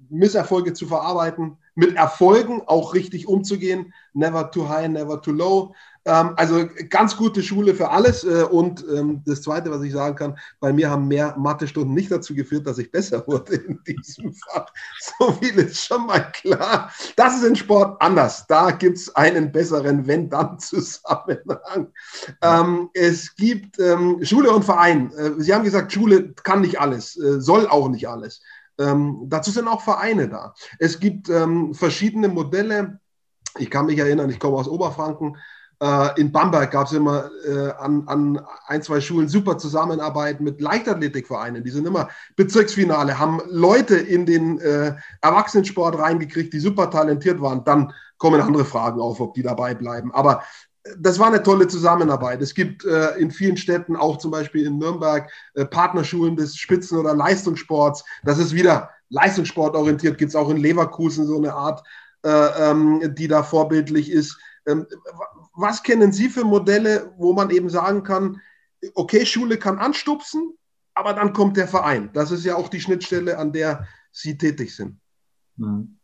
Misserfolge 0.09 0.73
zu 0.73 0.87
verarbeiten, 0.87 1.57
mit 1.77 1.95
Erfolgen 1.95 2.63
auch 2.65 2.95
richtig 2.95 3.27
umzugehen. 3.27 3.93
Never 4.13 4.49
too 4.49 4.67
high, 4.67 4.87
never 4.89 5.21
too 5.21 5.31
low. 5.31 5.75
Ähm, 6.05 6.31
also 6.37 6.67
ganz 6.89 7.17
gute 7.17 7.43
Schule 7.43 7.75
für 7.75 7.89
alles. 7.89 8.23
Äh, 8.23 8.43
und 8.43 8.83
ähm, 8.91 9.21
das 9.25 9.43
Zweite, 9.43 9.69
was 9.69 9.83
ich 9.83 9.93
sagen 9.93 10.15
kann, 10.15 10.39
bei 10.59 10.73
mir 10.73 10.89
haben 10.89 11.07
mehr 11.07 11.35
Mathestunden 11.37 11.93
nicht 11.93 12.11
dazu 12.11 12.33
geführt, 12.33 12.65
dass 12.65 12.79
ich 12.79 12.91
besser 12.91 13.23
wurde 13.27 13.55
in 13.55 13.79
diesem 13.85 14.33
Fach. 14.33 14.65
So 15.19 15.33
viel 15.33 15.55
ist 15.59 15.85
schon 15.85 16.07
mal 16.07 16.31
klar. 16.31 16.91
Das 17.15 17.35
ist 17.35 17.43
im 17.43 17.55
Sport 17.55 18.01
anders. 18.01 18.47
Da 18.47 18.71
gibt 18.71 18.97
es 18.97 19.15
einen 19.15 19.51
besseren 19.51 20.07
Wenn-Dann-Zusammenhang. 20.07 21.93
Ähm, 22.41 22.89
es 22.93 23.35
gibt 23.35 23.75
Schule 24.21 24.51
und 24.51 24.65
Verein. 24.65 25.11
Äh, 25.11 25.31
Sie 25.37 25.53
haben 25.53 25.63
gesagt, 25.63 25.91
Schule 25.91 26.33
kann 26.33 26.61
nicht 26.61 26.79
alles, 26.79 27.17
äh, 27.17 27.39
soll 27.39 27.67
auch 27.67 27.89
nicht 27.89 28.07
alles. 28.07 28.41
Ähm, 28.79 29.23
dazu 29.27 29.51
sind 29.51 29.67
auch 29.67 29.81
Vereine 29.81 30.29
da. 30.29 30.53
Es 30.79 30.99
gibt 30.99 31.29
ähm, 31.29 31.73
verschiedene 31.73 32.27
Modelle. 32.27 32.99
Ich 33.57 33.69
kann 33.69 33.87
mich 33.87 33.97
erinnern, 33.97 34.29
ich 34.29 34.39
komme 34.39 34.57
aus 34.57 34.67
Oberfranken. 34.67 35.37
Äh, 35.79 36.19
in 36.19 36.31
Bamberg 36.31 36.71
gab 36.71 36.87
es 36.87 36.93
immer 36.93 37.29
äh, 37.47 37.69
an, 37.71 38.07
an, 38.07 38.45
ein, 38.65 38.81
zwei 38.81 38.99
Schulen 38.99 39.27
super 39.27 39.57
Zusammenarbeit 39.57 40.41
mit 40.41 40.59
Leichtathletikvereinen. 40.59 41.63
Die 41.63 41.69
sind 41.69 41.85
immer 41.85 42.09
Bezirksfinale, 42.35 43.19
haben 43.19 43.41
Leute 43.47 43.95
in 43.95 44.25
den 44.25 44.59
äh, 44.59 44.95
Erwachsenensport 45.21 45.99
reingekriegt, 45.99 46.53
die 46.53 46.59
super 46.59 46.89
talentiert 46.89 47.41
waren. 47.41 47.63
Dann 47.63 47.93
kommen 48.17 48.41
andere 48.41 48.65
Fragen 48.65 48.99
auf, 48.99 49.19
ob 49.19 49.35
die 49.35 49.43
dabei 49.43 49.75
bleiben. 49.75 50.11
Aber 50.13 50.43
das 50.97 51.19
war 51.19 51.27
eine 51.27 51.43
tolle 51.43 51.67
Zusammenarbeit. 51.67 52.41
Es 52.41 52.53
gibt 52.53 52.85
äh, 52.85 53.15
in 53.17 53.31
vielen 53.31 53.57
Städten, 53.57 53.95
auch 53.95 54.17
zum 54.17 54.31
Beispiel 54.31 54.65
in 54.65 54.77
Nürnberg, 54.77 55.29
äh, 55.53 55.65
Partnerschulen 55.65 56.35
des 56.35 56.55
Spitzen- 56.57 56.97
oder 56.97 57.15
Leistungssports. 57.15 58.03
Das 58.23 58.37
ist 58.37 58.53
wieder 58.53 58.89
leistungssportorientiert, 59.09 60.17
gibt 60.17 60.29
es 60.29 60.35
auch 60.35 60.49
in 60.49 60.57
Leverkusen 60.57 61.25
so 61.25 61.37
eine 61.37 61.53
Art, 61.53 61.83
äh, 62.23 62.29
ähm, 62.29 63.15
die 63.15 63.27
da 63.27 63.43
vorbildlich 63.43 64.11
ist. 64.11 64.37
Ähm, 64.65 64.85
was 65.55 65.83
kennen 65.83 66.11
Sie 66.11 66.29
für 66.29 66.43
Modelle, 66.43 67.13
wo 67.17 67.33
man 67.33 67.49
eben 67.49 67.69
sagen 67.69 68.03
kann, 68.03 68.41
okay, 68.93 69.25
Schule 69.25 69.57
kann 69.57 69.79
anstupsen, 69.79 70.53
aber 70.93 71.13
dann 71.13 71.33
kommt 71.33 71.57
der 71.57 71.67
Verein. 71.67 72.09
Das 72.13 72.31
ist 72.31 72.45
ja 72.45 72.55
auch 72.55 72.69
die 72.69 72.81
Schnittstelle, 72.81 73.37
an 73.37 73.53
der 73.53 73.87
Sie 74.11 74.37
tätig 74.37 74.75
sind. 74.75 74.99
Mhm. 75.55 75.97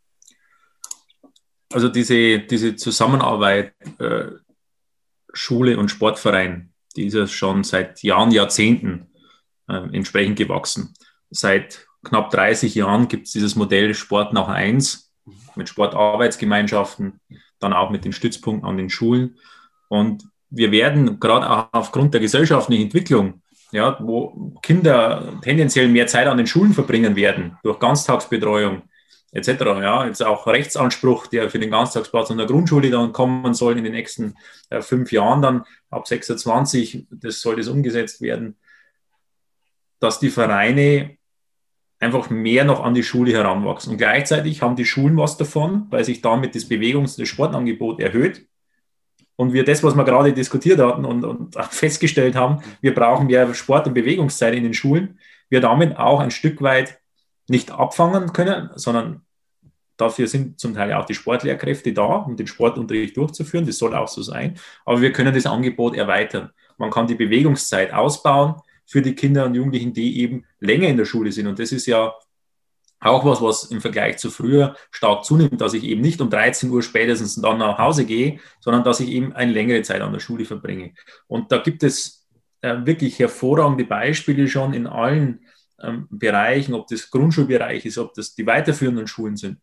Also 1.72 1.90
diese, 1.90 2.40
diese 2.40 2.76
Zusammenarbeit 2.76 3.74
äh, 4.00 4.32
Schule 5.34 5.78
und 5.78 5.90
Sportverein, 5.90 6.74
die 6.96 7.08
ist 7.08 7.16
ja 7.16 7.28
schon 7.28 7.64
seit 7.64 8.04
Jahren, 8.04 8.32
Jahrzehnten 8.32 9.08
äh, 9.68 9.76
entsprechend 9.92 10.38
gewachsen. 10.38 10.94
Seit 11.30 11.88
knapp 12.04 12.30
30 12.30 12.76
Jahren 12.76 13.08
gibt 13.08 13.28
es 13.28 13.34
dieses 13.34 13.56
Modell 13.56 13.94
Sport 13.94 14.34
nach 14.34 14.48
eins 14.48 15.12
mit 15.56 15.70
Sportarbeitsgemeinschaften, 15.70 17.20
dann 17.60 17.74
auch 17.74 17.90
mit 17.90 18.06
den 18.06 18.14
Stützpunkten 18.14 18.68
an 18.68 18.78
den 18.78 18.90
Schulen. 18.90 19.38
Und 19.88 20.24
wir 20.50 20.72
werden 20.72 21.20
gerade 21.20 21.50
auch 21.50 21.68
aufgrund 21.72 22.14
der 22.14 22.22
gesellschaftlichen 22.22 22.84
Entwicklung, 22.84 23.42
ja, 23.72 23.98
wo 24.00 24.54
Kinder 24.62 25.40
tendenziell 25.42 25.88
mehr 25.88 26.08
Zeit 26.08 26.28
an 26.28 26.38
den 26.38 26.48
Schulen 26.48 26.74
verbringen 26.74 27.16
werden, 27.16 27.58
durch 27.64 27.80
Ganztagsbetreuung 27.80 28.84
etc. 29.34 29.50
Ja, 29.82 30.06
jetzt 30.06 30.24
auch 30.24 30.48
Rechtsanspruch, 30.48 31.28
der 31.28 31.50
für 31.50 31.60
den 31.60 31.72
Ganztagsplatz 31.72 32.32
an 32.32 32.38
der 32.38 32.48
Grundschule 32.48 32.90
dann 32.90 33.12
kommen 33.12 33.54
soll 33.54 33.78
in 33.78 33.84
den 33.84 33.94
nächsten 33.94 34.36
äh, 34.70 34.82
fünf 34.82 35.12
Jahren, 35.12 35.42
dann 35.42 35.64
ab 35.90 36.08
26, 36.08 37.08
das 37.10 37.42
soll 37.42 37.56
das 37.56 37.68
umgesetzt 37.68 38.22
werden, 38.22 38.56
dass 40.00 40.20
die 40.20 40.30
Vereine 40.30 41.18
einfach 42.00 42.30
mehr 42.30 42.66
noch 42.66 42.84
an 42.84 42.94
die 42.94 43.04
Schule 43.04 43.32
heranwachsen. 43.32 43.94
Und 43.94 43.98
gleichzeitig 43.98 44.62
haben 44.62 44.76
die 44.76 44.86
Schulen 44.86 45.18
was 45.18 45.38
davon, 45.38 45.88
weil 45.90 46.04
sich 46.04 46.22
damit 46.22 46.54
das 46.54 46.70
Bewegungs- 46.70 47.18
das 47.18 47.28
Sportangebot 47.30 48.00
erhöht. 48.00 48.46
Und 49.36 49.54
wir 49.54 49.64
das, 49.64 49.82
was 49.84 49.96
wir 49.96 50.04
gerade 50.04 50.34
diskutiert 50.34 50.80
hatten 50.80 51.06
und, 51.06 51.24
und 51.24 51.56
festgestellt 51.72 52.36
haben, 52.36 52.62
wir 52.82 52.94
brauchen 52.94 53.28
mehr 53.28 53.52
Sport- 53.56 53.88
und 53.88 53.94
Bewegungszeit 53.94 54.54
in 54.54 54.64
den 54.64 54.74
Schulen, 54.74 55.18
wir 55.50 55.62
damit 55.62 55.98
auch 55.98 56.20
ein 56.20 56.32
Stück 56.32 56.62
weit 56.62 57.00
nicht 57.48 57.72
abfangen 57.72 58.34
können, 58.34 58.70
sondern 58.76 59.22
dafür 59.98 60.28
sind 60.28 60.60
zum 60.60 60.74
Teil 60.74 60.94
auch 60.94 61.06
die 61.06 61.14
Sportlehrkräfte 61.14 61.94
da, 61.94 62.04
um 62.04 62.36
den 62.36 62.48
Sportunterricht 62.48 63.16
durchzuführen. 63.18 63.66
Das 63.66 63.78
soll 63.78 63.96
auch 63.96 64.08
so 64.08 64.22
sein. 64.22 64.58
Aber 64.86 65.02
wir 65.02 65.12
können 65.12 65.34
das 65.34 65.46
Angebot 65.46 65.96
erweitern. 65.96 66.52
Man 66.78 66.90
kann 66.90 67.08
die 67.08 67.16
Bewegungszeit 67.16 67.94
ausbauen 67.94 68.56
für 68.86 69.02
die 69.02 69.16
Kinder 69.16 69.46
und 69.46 69.56
Jugendlichen, 69.56 69.94
die 69.94 70.20
eben 70.22 70.46
länger 70.60 70.88
in 70.88 70.98
der 70.98 71.06
Schule 71.06 71.32
sind. 71.32 71.48
Und 71.48 71.60
das 71.60 71.72
ist 71.72 71.86
ja 71.86 72.14
auch 73.00 73.26
was, 73.26 73.42
was 73.42 73.66
im 73.66 73.82
Vergleich 73.82 74.18
zu 74.18 74.32
früher 74.32 74.76
stark 74.92 75.26
zunimmt, 75.26 75.60
dass 75.60 75.74
ich 75.74 75.84
eben 75.84 76.02
nicht 76.02 76.22
um 76.22 76.30
13 76.30 76.70
Uhr 76.70 76.82
spätestens 76.82 77.36
dann 77.36 77.58
nach 77.58 77.78
Hause 77.78 78.06
gehe, 78.06 78.40
sondern 78.62 78.84
dass 78.84 79.00
ich 79.00 79.10
eben 79.10 79.34
eine 79.34 79.52
längere 79.52 79.82
Zeit 79.82 80.02
an 80.02 80.14
der 80.14 80.20
Schule 80.20 80.46
verbringe. 80.46 80.94
Und 81.28 81.52
da 81.52 81.58
gibt 81.58 81.84
es 81.84 82.26
äh, 82.62 82.78
wirklich 82.86 83.20
hervorragende 83.20 83.84
Beispiele 83.84 84.48
schon 84.48 84.74
in 84.74 84.88
allen 84.88 85.42
ähm, 85.84 86.08
Bereichen, 86.10 86.74
ob 86.74 86.88
das 86.88 87.10
Grundschulbereich 87.10 87.86
ist, 87.86 87.98
ob 87.98 88.14
das 88.14 88.36
die 88.36 88.46
weiterführenden 88.46 89.08
Schulen 89.08 89.38
sind, 89.38 89.60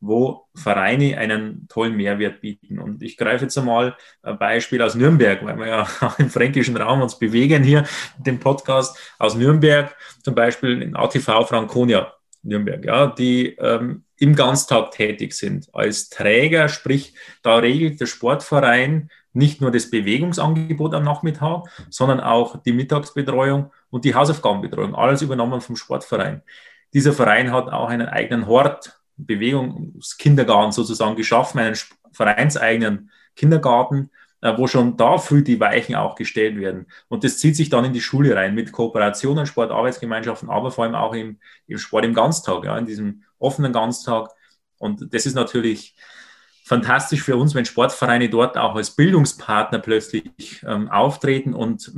wo 0.00 0.48
Vereine 0.54 1.16
einen 1.16 1.68
tollen 1.68 1.96
Mehrwert 1.96 2.40
bieten. 2.40 2.78
Und 2.78 3.02
ich 3.02 3.16
greife 3.16 3.44
jetzt 3.44 3.56
einmal 3.56 3.96
ein 4.22 4.38
Beispiel 4.38 4.82
aus 4.82 4.94
Nürnberg, 4.94 5.44
weil 5.44 5.56
wir 5.56 5.66
ja 5.66 6.14
im 6.18 6.28
fränkischen 6.28 6.76
Raum 6.76 7.02
uns 7.02 7.18
bewegen 7.18 7.62
hier, 7.62 7.84
den 8.18 8.40
Podcast 8.40 8.98
aus 9.18 9.36
Nürnberg, 9.36 9.96
zum 10.22 10.34
Beispiel 10.34 10.82
in 10.82 10.96
ATV 10.96 11.46
Franconia 11.46 12.12
Nürnberg, 12.42 12.84
ja, 12.84 13.06
die 13.06 13.54
ähm, 13.56 14.04
im 14.18 14.34
Ganztag 14.34 14.90
tätig 14.90 15.34
sind 15.34 15.68
als 15.72 16.08
Träger, 16.08 16.68
sprich, 16.68 17.14
da 17.42 17.56
regelt 17.56 18.00
der 18.00 18.06
Sportverein 18.06 19.10
nicht 19.32 19.60
nur 19.60 19.70
das 19.70 19.90
Bewegungsangebot 19.90 20.94
am 20.94 21.04
Nachmittag, 21.04 21.64
sondern 21.90 22.20
auch 22.20 22.62
die 22.62 22.72
Mittagsbetreuung 22.72 23.70
und 23.90 24.04
die 24.04 24.14
Hausaufgabenbetreuung, 24.14 24.94
alles 24.94 25.22
übernommen 25.22 25.60
vom 25.60 25.76
Sportverein. 25.76 26.42
Dieser 26.92 27.12
Verein 27.12 27.52
hat 27.52 27.68
auch 27.68 27.88
einen 27.88 28.08
eigenen 28.08 28.46
Hort, 28.46 29.00
Bewegungskindergarten 29.16 30.72
sozusagen 30.72 31.16
geschaffen, 31.16 31.60
einen 31.60 31.76
vereinseigenen 32.12 33.10
Kindergarten, 33.36 34.10
äh, 34.42 34.56
wo 34.56 34.66
schon 34.66 34.96
da 34.96 35.18
früh 35.18 35.42
die 35.42 35.60
Weichen 35.60 35.94
auch 35.94 36.14
gestellt 36.16 36.56
werden. 36.56 36.86
Und 37.08 37.24
das 37.24 37.38
zieht 37.38 37.56
sich 37.56 37.70
dann 37.70 37.84
in 37.84 37.92
die 37.92 38.00
Schule 38.00 38.34
rein 38.34 38.54
mit 38.54 38.72
Kooperationen, 38.72 39.46
Sportarbeitsgemeinschaften, 39.46 40.50
aber 40.50 40.70
vor 40.70 40.84
allem 40.84 40.94
auch 40.94 41.14
im, 41.14 41.38
im 41.66 41.78
Sport 41.78 42.04
im 42.04 42.14
Ganztag, 42.14 42.64
ja, 42.64 42.76
in 42.76 42.86
diesem 42.86 43.22
offenen 43.38 43.72
Ganztag. 43.72 44.30
Und 44.78 45.14
das 45.14 45.26
ist 45.26 45.34
natürlich 45.34 45.94
fantastisch 46.72 47.22
für 47.22 47.36
uns, 47.36 47.54
wenn 47.54 47.64
Sportvereine 47.64 48.28
dort 48.28 48.56
auch 48.56 48.74
als 48.74 48.90
Bildungspartner 48.90 49.78
plötzlich 49.78 50.62
ähm, 50.66 50.88
auftreten 50.88 51.54
und 51.54 51.92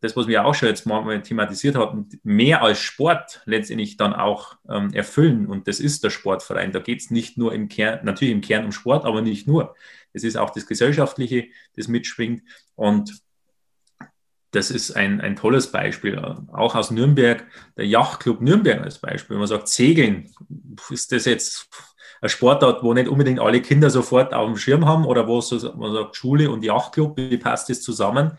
das, 0.00 0.16
was 0.16 0.26
wir 0.26 0.44
auch 0.44 0.54
schon 0.54 0.68
jetzt 0.68 0.86
mal 0.86 1.22
thematisiert 1.22 1.76
hatten, 1.76 2.08
mehr 2.22 2.62
als 2.62 2.78
Sport 2.78 3.42
letztendlich 3.46 3.96
dann 3.96 4.12
auch 4.12 4.56
ähm, 4.68 4.92
erfüllen. 4.92 5.46
Und 5.46 5.66
das 5.68 5.80
ist 5.80 6.04
der 6.04 6.10
Sportverein. 6.10 6.72
Da 6.72 6.80
geht 6.80 7.00
es 7.00 7.10
nicht 7.10 7.38
nur 7.38 7.54
im 7.54 7.68
Kern, 7.68 8.00
natürlich 8.04 8.34
im 8.34 8.42
Kern 8.42 8.66
um 8.66 8.72
Sport, 8.72 9.04
aber 9.04 9.22
nicht 9.22 9.46
nur. 9.46 9.74
Es 10.12 10.22
ist 10.22 10.36
auch 10.36 10.50
das 10.50 10.66
Gesellschaftliche, 10.66 11.48
das 11.74 11.88
mitschwingt. 11.88 12.42
Und 12.74 13.20
das 14.50 14.70
ist 14.70 14.92
ein, 14.92 15.20
ein 15.20 15.36
tolles 15.36 15.72
Beispiel. 15.72 16.18
Auch 16.18 16.74
aus 16.74 16.90
Nürnberg, 16.90 17.44
der 17.76 17.86
Yachtclub 17.86 18.40
Nürnberg 18.40 18.82
als 18.82 18.98
Beispiel. 18.98 19.34
Wenn 19.34 19.40
man 19.40 19.48
sagt, 19.48 19.68
Segeln, 19.68 20.30
ist 20.90 21.10
das 21.10 21.24
jetzt 21.24 21.68
ein 22.20 22.28
Sportart, 22.28 22.82
wo 22.82 22.94
nicht 22.94 23.08
unbedingt 23.08 23.40
alle 23.40 23.60
Kinder 23.60 23.90
sofort 23.90 24.34
auf 24.34 24.46
dem 24.46 24.56
Schirm 24.56 24.86
haben 24.86 25.04
oder 25.04 25.26
wo 25.26 25.40
so, 25.40 25.74
man 25.76 25.92
sagt, 25.92 26.16
Schule 26.16 26.50
und 26.50 26.64
Yachtclub, 26.64 27.16
wie 27.16 27.36
passt 27.36 27.68
das 27.68 27.82
zusammen? 27.82 28.32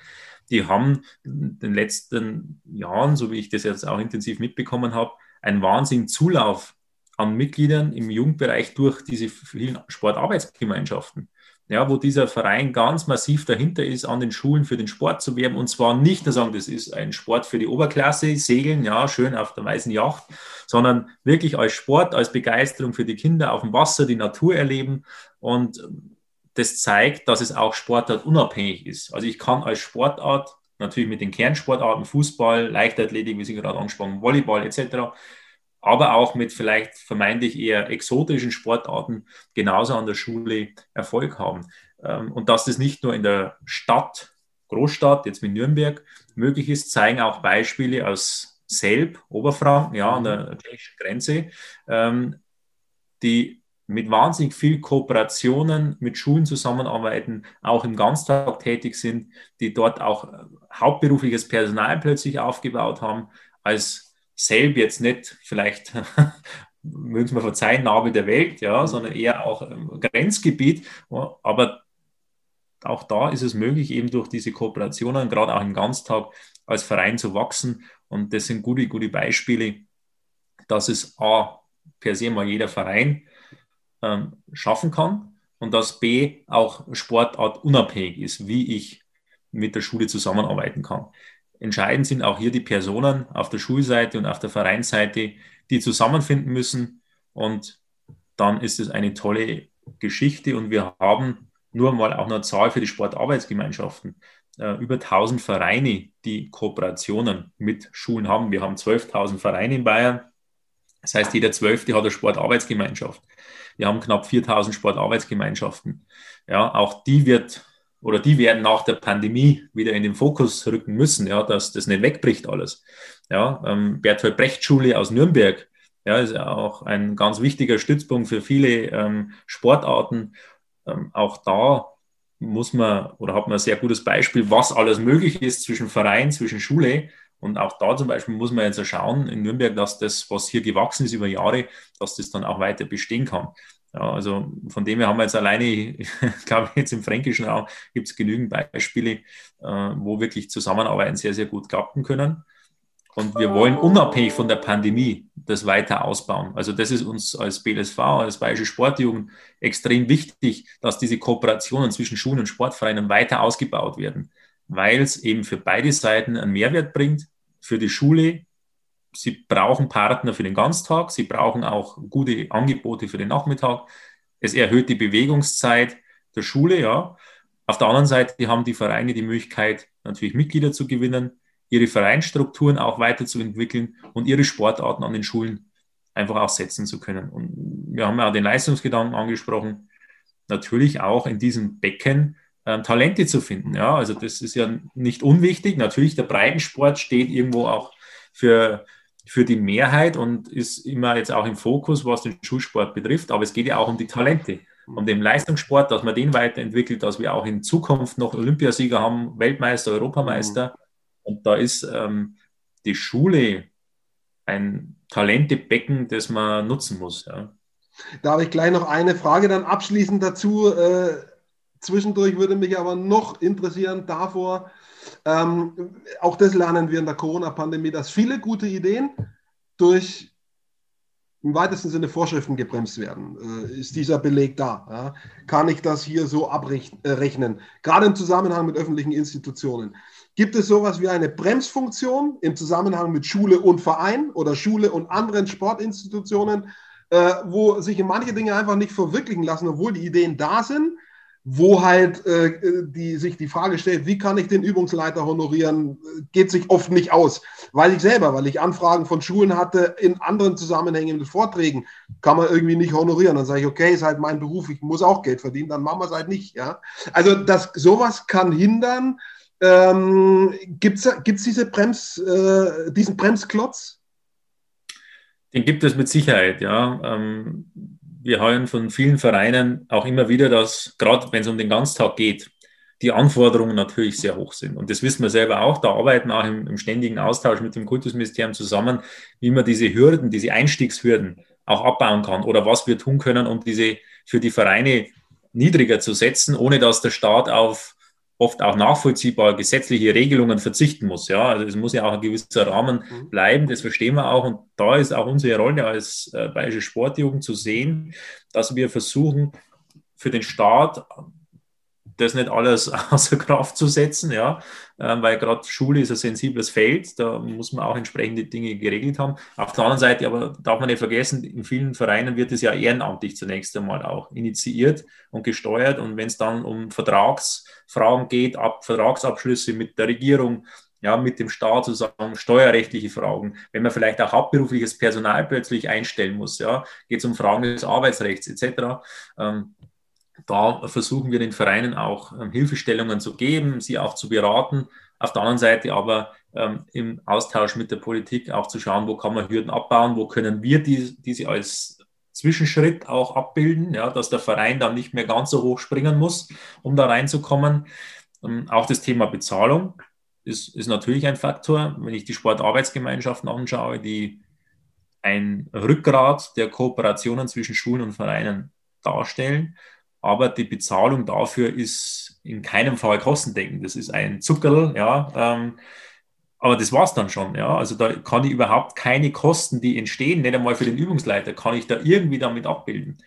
Die 0.49 0.65
haben 0.65 1.01
in 1.23 1.59
den 1.59 1.73
letzten 1.73 2.61
Jahren, 2.65 3.15
so 3.15 3.31
wie 3.31 3.39
ich 3.39 3.49
das 3.49 3.63
jetzt 3.63 3.87
auch 3.87 3.99
intensiv 3.99 4.39
mitbekommen 4.39 4.93
habe, 4.93 5.11
einen 5.41 5.61
Wahnsinn 5.61 6.07
Zulauf 6.07 6.75
an 7.17 7.35
Mitgliedern 7.35 7.93
im 7.93 8.09
Jugendbereich 8.09 8.73
durch 8.73 9.03
diese 9.03 9.29
vielen 9.29 9.79
Sportarbeitsgemeinschaften 9.87 11.29
ja, 11.69 11.89
wo 11.89 11.97
dieser 11.97 12.27
Verein 12.27 12.71
ganz 12.71 13.07
massiv 13.07 13.45
dahinter 13.45 13.83
ist, 13.83 14.05
an 14.05 14.19
den 14.19 14.31
Schulen 14.31 14.63
für 14.63 14.77
den 14.77 14.87
Sport 14.87 15.21
zu 15.21 15.35
werben. 15.35 15.57
Und 15.57 15.67
zwar 15.67 15.95
nicht 15.97 16.25
nur 16.25 16.33
sagen, 16.33 16.53
das 16.53 16.67
ist 16.67 16.93
ein 16.93 17.11
Sport 17.11 17.45
für 17.45 17.59
die 17.59 17.67
Oberklasse, 17.67 18.35
Segeln, 18.37 18.85
ja, 18.85 19.07
schön 19.07 19.35
auf 19.35 19.53
der 19.53 19.65
weißen 19.65 19.91
Yacht, 19.91 20.23
sondern 20.65 21.09
wirklich 21.23 21.57
als 21.57 21.73
Sport, 21.73 22.15
als 22.15 22.31
Begeisterung 22.31 22.93
für 22.93 23.05
die 23.05 23.15
Kinder 23.15 23.51
auf 23.51 23.61
dem 23.61 23.73
Wasser, 23.73 24.05
die 24.05 24.15
Natur 24.15 24.55
erleben. 24.55 25.03
Und 25.39 25.81
das 26.53 26.79
zeigt, 26.81 27.27
dass 27.27 27.41
es 27.41 27.51
auch 27.51 27.73
Sportart 27.73 28.25
unabhängig 28.25 28.85
ist. 28.85 29.13
Also 29.13 29.27
ich 29.27 29.37
kann 29.37 29.63
als 29.63 29.79
Sportart 29.79 30.55
natürlich 30.79 31.09
mit 31.09 31.21
den 31.21 31.31
Kernsportarten 31.31 32.05
Fußball, 32.05 32.67
Leichtathletik, 32.67 33.37
wie 33.37 33.45
Sie 33.45 33.55
gerade 33.55 33.77
angesprochen, 33.77 34.21
Volleyball 34.21 34.65
etc 34.65 35.11
aber 35.87 36.13
auch 36.13 36.35
mit 36.35 36.51
vielleicht 36.51 36.95
vermeintlich 36.95 37.57
eher 37.57 37.89
exotischen 37.89 38.51
Sportarten 38.51 39.25
genauso 39.53 39.95
an 39.95 40.05
der 40.05 40.15
Schule 40.15 40.69
Erfolg 40.93 41.39
haben. 41.39 41.67
Ähm, 42.03 42.31
und 42.31 42.49
dass 42.49 42.65
das 42.65 42.77
nicht 42.77 43.03
nur 43.03 43.13
in 43.13 43.23
der 43.23 43.57
Stadt, 43.65 44.33
Großstadt, 44.69 45.25
jetzt 45.25 45.41
mit 45.41 45.53
Nürnberg, 45.53 46.03
möglich 46.35 46.69
ist, 46.69 46.91
zeigen 46.91 47.21
auch 47.21 47.41
Beispiele 47.41 48.07
aus 48.07 48.61
Selb, 48.67 49.19
Oberfranken, 49.29 49.95
ja, 49.95 50.11
an 50.11 50.25
der 50.25 50.57
tschechischen 50.57 50.95
Grenze, 50.99 51.49
ähm, 51.87 52.35
die 53.23 53.63
mit 53.87 54.11
wahnsinnig 54.11 54.53
viel 54.53 54.81
Kooperationen 54.81 55.95
mit 56.01 56.17
Schulen 56.17 56.45
zusammenarbeiten, 56.45 57.45
auch 57.61 57.85
im 57.85 57.95
Ganztag 57.95 58.59
tätig 58.59 58.95
sind, 58.95 59.31
die 59.61 59.73
dort 59.73 60.01
auch 60.01 60.27
hauptberufliches 60.73 61.47
Personal 61.47 61.97
plötzlich 61.97 62.39
aufgebaut 62.39 63.01
haben, 63.01 63.29
als 63.63 64.06
selb 64.37 64.77
jetzt 64.77 65.01
nicht 65.01 65.37
vielleicht, 65.43 65.93
mögen 66.83 67.27
Sie 67.27 67.35
mir 67.35 67.41
verzeihen, 67.41 67.83
Nabel 67.83 68.13
der 68.13 68.27
Welt, 68.27 68.61
ja, 68.61 68.83
mhm. 68.83 68.87
sondern 68.87 69.11
eher 69.13 69.45
auch 69.45 69.67
Grenzgebiet. 69.99 70.87
Aber 71.43 71.81
auch 72.83 73.03
da 73.03 73.29
ist 73.29 73.41
es 73.41 73.53
möglich, 73.53 73.91
eben 73.91 74.09
durch 74.09 74.29
diese 74.29 74.51
Kooperationen, 74.51 75.29
gerade 75.29 75.55
auch 75.55 75.61
im 75.61 75.73
Ganztag, 75.73 76.27
als 76.65 76.83
Verein 76.83 77.17
zu 77.17 77.33
wachsen. 77.33 77.83
Und 78.07 78.33
das 78.33 78.47
sind 78.47 78.61
gute, 78.61 78.87
gute 78.87 79.09
Beispiele, 79.09 79.81
dass 80.67 80.87
es 80.87 81.17
A, 81.19 81.59
per 81.99 82.15
se 82.15 82.29
mal 82.29 82.47
jeder 82.47 82.67
Verein 82.67 83.27
ähm, 84.01 84.43
schaffen 84.53 84.91
kann 84.91 85.37
und 85.57 85.73
dass 85.73 85.99
B, 85.99 86.43
auch 86.47 86.85
Sportart 86.93 87.63
unabhängig 87.63 88.19
ist, 88.19 88.47
wie 88.47 88.75
ich 88.75 89.03
mit 89.51 89.75
der 89.75 89.81
Schule 89.81 90.07
zusammenarbeiten 90.07 90.83
kann. 90.83 91.07
Entscheidend 91.59 92.07
sind 92.07 92.21
auch 92.21 92.37
hier 92.39 92.51
die 92.51 92.61
Personen 92.61 93.27
auf 93.29 93.49
der 93.49 93.59
Schulseite 93.59 94.17
und 94.17 94.25
auf 94.25 94.39
der 94.39 94.49
Vereinsseite, 94.49 95.33
die 95.69 95.79
zusammenfinden 95.79 96.51
müssen. 96.51 97.01
Und 97.33 97.79
dann 98.35 98.61
ist 98.61 98.79
es 98.79 98.89
eine 98.89 99.13
tolle 99.13 99.67
Geschichte. 99.99 100.57
Und 100.57 100.69
wir 100.69 100.95
haben 100.99 101.49
nur 101.71 101.93
mal 101.93 102.13
auch 102.13 102.25
eine 102.25 102.41
Zahl 102.41 102.71
für 102.71 102.79
die 102.79 102.87
Sportarbeitsgemeinschaften. 102.87 104.15
Äh, 104.59 104.75
über 104.77 104.95
1000 104.95 105.41
Vereine, 105.41 106.09
die 106.25 106.49
Kooperationen 106.49 107.53
mit 107.57 107.89
Schulen 107.91 108.27
haben. 108.27 108.51
Wir 108.51 108.61
haben 108.61 108.75
12.000 108.75 109.37
Vereine 109.37 109.75
in 109.75 109.83
Bayern. 109.83 110.21
Das 111.01 111.13
heißt, 111.13 111.33
jeder 111.33 111.51
Zwölfte 111.51 111.93
hat 111.93 112.01
eine 112.01 112.11
Sportarbeitsgemeinschaft. 112.11 113.21
Wir 113.77 113.87
haben 113.87 113.99
knapp 113.99 114.25
4000 114.25 114.73
Sportarbeitsgemeinschaften. 114.75 116.05
Ja, 116.47 116.73
auch 116.73 117.03
die 117.03 117.25
wird 117.25 117.66
oder 118.01 118.19
die 118.19 118.37
werden 118.37 118.61
nach 118.61 118.83
der 118.83 118.93
Pandemie 118.93 119.67
wieder 119.73 119.93
in 119.93 120.03
den 120.03 120.15
Fokus 120.15 120.65
rücken 120.67 120.93
müssen, 120.93 121.27
ja, 121.27 121.43
dass 121.43 121.71
das 121.71 121.87
nicht 121.87 122.01
wegbricht 122.01 122.47
alles. 122.47 122.83
Ja, 123.29 123.61
ähm, 123.65 124.01
Bertolt 124.01 124.37
Brecht 124.37 124.63
Schule 124.63 124.97
aus 124.97 125.11
Nürnberg, 125.11 125.67
ja, 126.05 126.19
ist 126.19 126.37
auch 126.37 126.83
ein 126.83 127.17
ganz 127.17 127.41
wichtiger 127.41 127.79
Stützpunkt 127.79 128.29
für 128.29 128.41
viele 128.41 128.91
ähm, 128.91 129.33
Sportarten. 129.45 130.35
Ähm, 130.85 131.09
auch 131.13 131.43
da 131.43 131.87
muss 132.39 132.71
man 132.71 133.11
oder 133.17 133.33
hat 133.33 133.47
man 133.47 133.57
ein 133.57 133.59
sehr 133.59 133.75
gutes 133.75 134.03
Beispiel, 134.03 134.49
was 134.49 134.71
alles 134.71 134.99
möglich 134.99 135.41
ist 135.41 135.63
zwischen 135.63 135.89
Verein, 135.89 136.31
zwischen 136.31 136.61
Schule. 136.61 137.09
Und 137.39 137.57
auch 137.57 137.77
da 137.77 137.95
zum 137.97 138.07
Beispiel 138.07 138.35
muss 138.35 138.51
man 138.51 138.65
jetzt 138.65 138.83
schauen 138.87 139.27
in 139.27 139.41
Nürnberg, 139.41 139.75
dass 139.75 139.99
das, 139.99 140.29
was 140.31 140.47
hier 140.47 140.61
gewachsen 140.61 141.05
ist 141.05 141.13
über 141.13 141.27
Jahre, 141.27 141.67
dass 141.99 142.15
das 142.15 142.31
dann 142.31 142.43
auch 142.43 142.59
weiter 142.59 142.85
bestehen 142.85 143.25
kann. 143.25 143.49
Ja, 143.97 144.11
also 144.13 144.51
von 144.67 144.85
dem 144.85 144.99
her 144.99 145.07
haben 145.07 145.17
wir 145.17 145.23
jetzt 145.23 145.35
alleine, 145.35 145.95
glaube 146.45 146.69
ich, 146.69 146.75
jetzt 146.75 146.93
im 146.93 147.01
fränkischen 147.01 147.45
Raum 147.45 147.65
gibt 147.95 148.07
es 148.07 148.15
genügend 148.15 148.49
Beispiele, 148.49 149.11
äh, 149.11 149.21
wo 149.61 150.19
wirklich 150.19 150.51
Zusammenarbeiten 150.51 151.15
sehr, 151.15 151.33
sehr 151.33 151.47
gut 151.47 151.67
klappen 151.67 152.03
können. 152.03 152.43
Und 153.15 153.35
wir 153.39 153.51
wollen 153.51 153.75
unabhängig 153.75 154.31
von 154.31 154.47
der 154.47 154.57
Pandemie 154.57 155.25
das 155.33 155.65
weiter 155.65 156.05
ausbauen. 156.05 156.51
Also 156.53 156.71
das 156.71 156.91
ist 156.91 157.01
uns 157.01 157.35
als 157.35 157.63
BLSV, 157.63 157.97
als 157.97 158.37
Bayerische 158.37 158.67
Sportjugend 158.67 159.31
extrem 159.59 160.07
wichtig, 160.07 160.67
dass 160.81 160.99
diese 160.99 161.17
Kooperationen 161.17 161.89
zwischen 161.89 162.15
Schulen 162.15 162.37
und 162.37 162.45
Sportvereinen 162.45 163.09
weiter 163.09 163.41
ausgebaut 163.41 163.97
werden, 163.97 164.29
weil 164.67 165.01
es 165.01 165.17
eben 165.23 165.43
für 165.43 165.57
beide 165.57 165.91
Seiten 165.91 166.37
einen 166.37 166.51
Mehrwert 166.51 166.93
bringt, 166.93 167.27
für 167.59 167.79
die 167.79 167.89
Schule 167.89 168.45
sie 169.13 169.45
brauchen 169.47 169.89
Partner 169.89 170.33
für 170.33 170.43
den 170.43 170.53
Ganztag, 170.53 171.11
sie 171.11 171.23
brauchen 171.23 171.63
auch 171.63 171.97
gute 172.09 172.47
Angebote 172.49 173.07
für 173.07 173.17
den 173.17 173.29
Nachmittag. 173.29 173.87
Es 174.39 174.53
erhöht 174.53 174.89
die 174.89 174.95
Bewegungszeit 174.95 175.97
der 176.35 176.41
Schule, 176.43 176.79
ja. 176.79 177.17
Auf 177.65 177.77
der 177.77 177.87
anderen 177.87 178.05
Seite 178.05 178.47
haben 178.47 178.63
die 178.63 178.73
Vereine 178.73 179.13
die 179.13 179.21
Möglichkeit, 179.21 179.87
natürlich 180.03 180.35
Mitglieder 180.35 180.71
zu 180.71 180.87
gewinnen, 180.87 181.39
ihre 181.69 181.87
Vereinsstrukturen 181.87 182.77
auch 182.77 182.99
weiterzuentwickeln 182.99 183.95
und 184.13 184.25
ihre 184.27 184.43
Sportarten 184.43 185.03
an 185.03 185.13
den 185.13 185.23
Schulen 185.23 185.69
einfach 186.13 186.35
auch 186.37 186.49
setzen 186.49 186.85
zu 186.85 186.99
können. 186.99 187.29
Und 187.29 187.51
wir 187.91 188.07
haben 188.07 188.19
ja 188.19 188.31
den 188.31 188.43
Leistungsgedanken 188.43 189.15
angesprochen, 189.15 189.89
natürlich 190.47 191.01
auch 191.01 191.27
in 191.27 191.39
diesem 191.39 191.79
Becken 191.79 192.37
äh, 192.65 192.81
Talente 192.81 193.25
zu 193.25 193.41
finden. 193.41 193.75
Ja, 193.75 193.95
also 193.95 194.13
das 194.13 194.41
ist 194.41 194.55
ja 194.55 194.79
nicht 194.93 195.23
unwichtig. 195.23 195.77
Natürlich, 195.77 196.15
der 196.15 196.23
Breitensport 196.23 196.99
steht 196.99 197.29
irgendwo 197.29 197.67
auch 197.67 197.93
für 198.31 198.85
für 199.27 199.45
die 199.45 199.57
Mehrheit 199.57 200.17
und 200.17 200.47
ist 200.47 200.79
immer 200.79 201.17
jetzt 201.17 201.31
auch 201.31 201.45
im 201.45 201.55
Fokus, 201.55 202.05
was 202.05 202.23
den 202.23 202.39
Schulsport 202.41 202.95
betrifft. 202.95 203.31
Aber 203.31 203.43
es 203.43 203.53
geht 203.53 203.67
ja 203.67 203.77
auch 203.77 203.89
um 203.89 203.97
die 203.97 204.07
Talente, 204.07 204.61
um 204.87 205.05
den 205.05 205.21
Leistungssport, 205.21 205.91
dass 205.91 206.03
man 206.03 206.15
den 206.15 206.33
weiterentwickelt, 206.33 207.03
dass 207.03 207.19
wir 207.19 207.33
auch 207.33 207.45
in 207.45 207.61
Zukunft 207.61 208.17
noch 208.17 208.33
Olympiasieger 208.33 209.01
haben, 209.01 209.37
Weltmeister, 209.37 209.91
Europameister. 209.91 210.67
Mhm. 210.67 210.81
Und 211.23 211.45
da 211.45 211.55
ist 211.55 211.83
ähm, 211.83 212.37
die 212.85 212.95
Schule 212.95 213.65
ein 214.45 214.95
Talentebecken, 215.09 216.07
das 216.07 216.29
man 216.29 216.65
nutzen 216.65 216.99
muss. 216.99 217.25
Ja. 217.25 217.53
Da 218.21 218.31
habe 218.31 218.43
ich 218.43 218.49
gleich 218.49 218.71
noch 218.71 218.87
eine 218.87 219.15
Frage 219.15 219.49
dann 219.49 219.65
abschließend 219.65 220.23
dazu. 220.23 220.73
Äh, 220.73 221.17
zwischendurch 221.81 222.37
würde 222.37 222.55
mich 222.55 222.77
aber 222.77 222.95
noch 222.95 223.41
interessieren 223.41 224.05
davor, 224.05 224.71
ähm, 225.25 225.95
auch 226.21 226.35
das 226.35 226.53
lernen 226.53 226.89
wir 226.89 226.99
in 226.99 227.05
der 227.05 227.15
Corona-Pandemie, 227.15 227.91
dass 227.91 228.09
viele 228.09 228.39
gute 228.39 228.67
Ideen 228.67 229.11
durch 229.77 230.31
im 231.43 231.53
weitesten 231.53 231.89
Sinne 231.89 232.09
Vorschriften 232.09 232.55
gebremst 232.55 232.97
werden. 232.97 233.37
Äh, 233.69 233.79
ist 233.79 233.95
dieser 233.95 234.17
Beleg 234.19 234.57
da? 234.57 234.85
Ja? 234.89 235.13
Kann 235.45 235.69
ich 235.69 235.81
das 235.81 236.03
hier 236.03 236.27
so 236.27 236.49
abrechnen? 236.49 237.61
Gerade 237.83 238.05
im 238.05 238.15
Zusammenhang 238.15 238.65
mit 238.65 238.75
öffentlichen 238.75 239.11
Institutionen. 239.11 239.95
Gibt 240.35 240.55
es 240.55 240.67
sowas 240.67 240.99
wie 240.99 241.07
eine 241.07 241.29
Bremsfunktion 241.29 242.37
im 242.41 242.55
Zusammenhang 242.55 243.11
mit 243.11 243.25
Schule 243.25 243.59
und 243.59 243.79
Verein 243.79 244.31
oder 244.31 244.55
Schule 244.55 244.91
und 244.91 245.09
anderen 245.09 245.47
Sportinstitutionen, 245.47 246.69
äh, 247.11 247.33
wo 247.45 247.79
sich 247.81 248.03
manche 248.03 248.33
Dinge 248.33 248.55
einfach 248.55 248.75
nicht 248.75 248.91
verwirklichen 248.91 249.43
lassen, 249.43 249.67
obwohl 249.67 249.93
die 249.93 250.05
Ideen 250.05 250.37
da 250.37 250.63
sind? 250.63 250.97
Wo 251.49 251.81
halt 251.81 252.25
äh, 252.25 252.59
die, 252.87 253.15
sich 253.15 253.37
die 253.37 253.47
Frage 253.47 253.77
stellt, 253.77 254.05
wie 254.05 254.17
kann 254.17 254.37
ich 254.37 254.49
den 254.49 254.63
Übungsleiter 254.63 255.25
honorieren, 255.25 255.97
geht 256.33 256.51
sich 256.51 256.69
oft 256.69 256.91
nicht 256.91 257.13
aus. 257.13 257.41
Weil 257.71 257.93
ich 257.93 258.01
selber, 258.01 258.33
weil 258.33 258.47
ich 258.47 258.59
Anfragen 258.59 259.05
von 259.05 259.21
Schulen 259.21 259.55
hatte 259.55 259.95
in 259.97 260.19
anderen 260.19 260.57
Zusammenhängen 260.57 261.19
mit 261.19 261.27
Vorträgen, 261.29 261.85
kann 262.19 262.35
man 262.35 262.49
irgendwie 262.49 262.75
nicht 262.75 262.91
honorieren. 262.91 263.37
Dann 263.37 263.45
sage 263.45 263.61
ich, 263.61 263.65
okay, 263.65 263.93
ist 263.93 264.03
halt 264.03 264.19
mein 264.19 264.41
Beruf, 264.41 264.69
ich 264.69 264.81
muss 264.81 265.01
auch 265.01 265.21
Geld 265.21 265.39
verdienen, 265.39 265.69
dann 265.69 265.83
machen 265.83 266.01
wir 266.01 266.05
es 266.07 266.11
halt 266.11 266.27
nicht. 266.27 266.53
Ja? 266.53 266.81
Also 267.13 267.33
das, 267.35 267.71
sowas 267.75 268.27
kann 268.27 268.51
hindern. 268.51 269.17
Ähm, 269.61 270.53
Gibt 270.81 270.97
es 270.97 271.43
diese 271.45 271.67
Brems, 271.67 272.17
äh, 272.17 272.91
diesen 272.91 273.15
Bremsklotz? 273.15 274.01
Den 275.53 275.63
gibt 275.63 275.85
es 275.85 275.95
mit 275.95 276.09
Sicherheit, 276.09 276.59
ja. 276.59 276.99
Ähm, 277.05 277.71
wir 278.27 278.41
hören 278.41 278.67
von 278.67 278.89
vielen 278.89 279.17
Vereinen 279.19 279.85
auch 279.87 280.05
immer 280.05 280.27
wieder, 280.27 280.49
dass 280.49 280.95
gerade 280.97 281.31
wenn 281.31 281.43
es 281.43 281.47
um 281.47 281.57
den 281.57 281.69
Ganztag 281.69 282.17
geht, 282.17 282.51
die 283.01 283.13
Anforderungen 283.13 283.73
natürlich 283.73 284.17
sehr 284.17 284.35
hoch 284.35 284.51
sind. 284.51 284.75
Und 284.75 284.89
das 284.89 285.01
wissen 285.01 285.23
wir 285.23 285.29
selber 285.29 285.61
auch. 285.61 285.77
Da 285.77 285.93
arbeiten 285.93 286.27
wir 286.27 286.37
auch 286.37 286.43
im, 286.43 286.67
im 286.67 286.77
ständigen 286.77 287.19
Austausch 287.19 287.61
mit 287.61 287.73
dem 287.75 287.85
Kultusministerium 287.85 288.53
zusammen, 288.53 288.99
wie 289.39 289.49
man 289.49 289.63
diese 289.63 289.93
Hürden, 289.93 290.29
diese 290.29 290.51
Einstiegshürden 290.51 291.37
auch 291.65 291.85
abbauen 291.85 292.21
kann 292.21 292.43
oder 292.43 292.65
was 292.65 292.85
wir 292.85 292.97
tun 292.97 293.17
können, 293.17 293.47
um 293.47 293.63
diese 293.63 293.95
für 294.25 294.41
die 294.41 294.51
Vereine 294.51 295.05
niedriger 295.53 296.01
zu 296.01 296.13
setzen, 296.13 296.53
ohne 296.57 296.79
dass 296.79 296.99
der 296.99 297.11
Staat 297.11 297.49
auf 297.49 297.95
oft 298.39 298.61
auch 298.61 298.75
nachvollziehbar 298.75 299.55
gesetzliche 299.55 300.13
Regelungen 300.13 300.59
verzichten 300.59 301.07
muss. 301.07 301.27
Ja, 301.27 301.49
also 301.49 301.65
es 301.65 301.75
muss 301.75 301.93
ja 301.93 302.05
auch 302.05 302.13
ein 302.13 302.21
gewisser 302.21 302.67
Rahmen 302.67 303.03
mhm. 303.09 303.29
bleiben, 303.29 303.67
das 303.67 303.81
verstehen 303.81 304.15
wir 304.15 304.31
auch. 304.31 304.45
Und 304.45 304.59
da 304.75 304.95
ist 304.95 305.13
auch 305.13 305.25
unsere 305.25 305.59
Rolle 305.59 305.85
als 305.85 306.31
äh, 306.33 306.47
Bayerische 306.49 306.81
Sportjugend 306.81 307.43
zu 307.43 307.53
sehen, 307.53 308.13
dass 308.53 308.75
wir 308.75 308.89
versuchen, 308.89 309.51
für 310.15 310.31
den 310.31 310.43
Staat 310.43 311.05
das 312.17 312.33
nicht 312.33 312.49
alles 312.49 312.89
außer 313.11 313.37
Kraft 313.37 313.77
zu 313.77 313.87
setzen, 313.87 314.31
ja, 314.31 314.59
ähm, 314.99 315.21
weil 315.21 315.37
gerade 315.37 315.67
Schule 315.67 316.01
ist 316.01 316.11
ein 316.11 316.17
sensibles 316.17 316.69
Feld, 316.69 317.17
da 317.19 317.39
muss 317.39 317.71
man 317.71 317.85
auch 317.85 317.95
entsprechende 317.95 318.45
Dinge 318.45 318.75
geregelt 318.75 319.19
haben. 319.19 319.35
Auf 319.55 319.73
der 319.73 319.85
anderen 319.85 319.99
Seite 319.99 320.27
aber 320.27 320.57
darf 320.61 320.79
man 320.79 320.87
nicht 320.87 320.99
vergessen, 320.99 321.43
in 321.43 321.63
vielen 321.63 321.93
Vereinen 321.93 322.35
wird 322.35 322.51
es 322.51 322.61
ja 322.61 322.73
ehrenamtlich 322.73 323.37
zunächst 323.37 323.77
einmal 323.77 324.03
auch 324.03 324.31
initiiert 324.31 325.05
und 325.31 325.43
gesteuert 325.43 325.99
und 325.99 326.17
wenn 326.17 326.27
es 326.27 326.37
dann 326.37 326.65
um 326.65 326.91
Vertragsfragen 326.91 328.27
geht, 328.27 328.57
ab, 328.57 328.83
Vertragsabschlüsse 328.83 329.73
mit 329.73 329.97
der 329.97 330.07
Regierung, 330.07 330.65
ja, 331.01 331.15
mit 331.15 331.39
dem 331.39 331.49
Staat 331.49 331.85
zusammen, 331.85 332.35
steuerrechtliche 332.35 333.09
Fragen, 333.09 333.55
wenn 333.71 333.83
man 333.83 333.91
vielleicht 333.91 334.19
auch 334.19 334.31
hauptberufliches 334.31 334.97
Personal 334.97 335.45
plötzlich 335.45 335.89
einstellen 335.89 336.35
muss, 336.35 336.57
ja, 336.59 336.83
geht 337.07 337.19
es 337.19 337.25
um 337.25 337.35
Fragen 337.35 337.63
des 337.63 337.83
Arbeitsrechts 337.83 338.47
etc. 338.47 338.99
Ähm, 339.37 339.75
da 340.47 340.87
versuchen 340.87 341.31
wir 341.31 341.39
den 341.39 341.51
Vereinen 341.51 341.93
auch 341.93 342.31
ähm, 342.31 342.51
Hilfestellungen 342.51 343.19
zu 343.19 343.35
geben, 343.35 343.81
sie 343.81 343.99
auch 343.99 344.15
zu 344.15 344.29
beraten. 344.29 344.87
Auf 345.19 345.33
der 345.33 345.41
anderen 345.41 345.57
Seite 345.57 345.93
aber 345.93 346.33
ähm, 346.55 346.85
im 346.93 347.21
Austausch 347.25 347.75
mit 347.75 347.91
der 347.91 347.97
Politik 347.97 348.49
auch 348.49 348.67
zu 348.67 348.79
schauen, 348.79 349.07
wo 349.07 349.17
kann 349.17 349.33
man 349.33 349.49
Hürden 349.49 349.69
abbauen, 349.69 350.15
wo 350.15 350.27
können 350.27 350.63
wir 350.63 350.81
die, 350.81 351.17
diese 351.21 351.49
als 351.49 351.99
Zwischenschritt 352.31 353.07
auch 353.09 353.35
abbilden, 353.35 353.93
ja, 353.93 354.09
dass 354.09 354.29
der 354.29 354.39
Verein 354.39 354.79
dann 354.79 354.93
nicht 354.93 355.13
mehr 355.13 355.25
ganz 355.25 355.49
so 355.49 355.63
hoch 355.63 355.79
springen 355.79 356.17
muss, 356.17 356.49
um 356.81 356.95
da 356.95 357.07
reinzukommen. 357.07 357.87
Ähm, 358.43 358.69
auch 358.69 358.85
das 358.85 359.01
Thema 359.01 359.25
Bezahlung 359.25 360.01
ist, 360.45 360.75
ist 360.75 360.87
natürlich 360.87 361.27
ein 361.27 361.35
Faktor. 361.35 361.97
Wenn 361.99 362.13
ich 362.13 362.23
die 362.23 362.33
Sportarbeitsgemeinschaften 362.33 363.49
anschaue, 363.49 363.99
die 363.99 364.41
ein 365.21 365.69
Rückgrat 365.73 366.55
der 366.55 366.69
Kooperationen 366.69 367.49
zwischen 367.49 367.75
Schulen 367.75 368.01
und 368.01 368.13
Vereinen 368.13 368.71
darstellen, 369.03 369.75
aber 370.27 370.49
die 370.49 370.65
Bezahlung 370.65 371.25
dafür 371.25 371.73
ist 371.73 372.41
in 372.43 372.61
keinem 372.61 372.97
Fall 372.97 373.17
kostendeckend. 373.17 373.85
Das 373.85 373.95
ist 373.95 374.13
ein 374.13 374.41
Zuckerl, 374.41 374.93
ja. 374.93 375.31
Ähm, 375.33 375.79
aber 376.59 376.75
das 376.75 376.91
war 376.91 377.05
es 377.05 377.13
dann 377.13 377.29
schon. 377.29 377.55
Ja? 377.55 377.77
Also 377.77 377.95
da 377.95 378.11
kann 378.13 378.43
ich 378.43 378.51
überhaupt 378.51 378.97
keine 378.97 379.31
Kosten, 379.31 379.79
die 379.79 379.97
entstehen, 379.97 380.41
nicht 380.41 380.53
einmal 380.53 380.75
für 380.75 380.83
den 380.83 380.97
Übungsleiter, 380.97 381.53
kann 381.53 381.75
ich 381.75 381.87
da 381.87 382.01
irgendwie 382.03 382.39
damit 382.39 382.65
abbilden. 382.65 383.19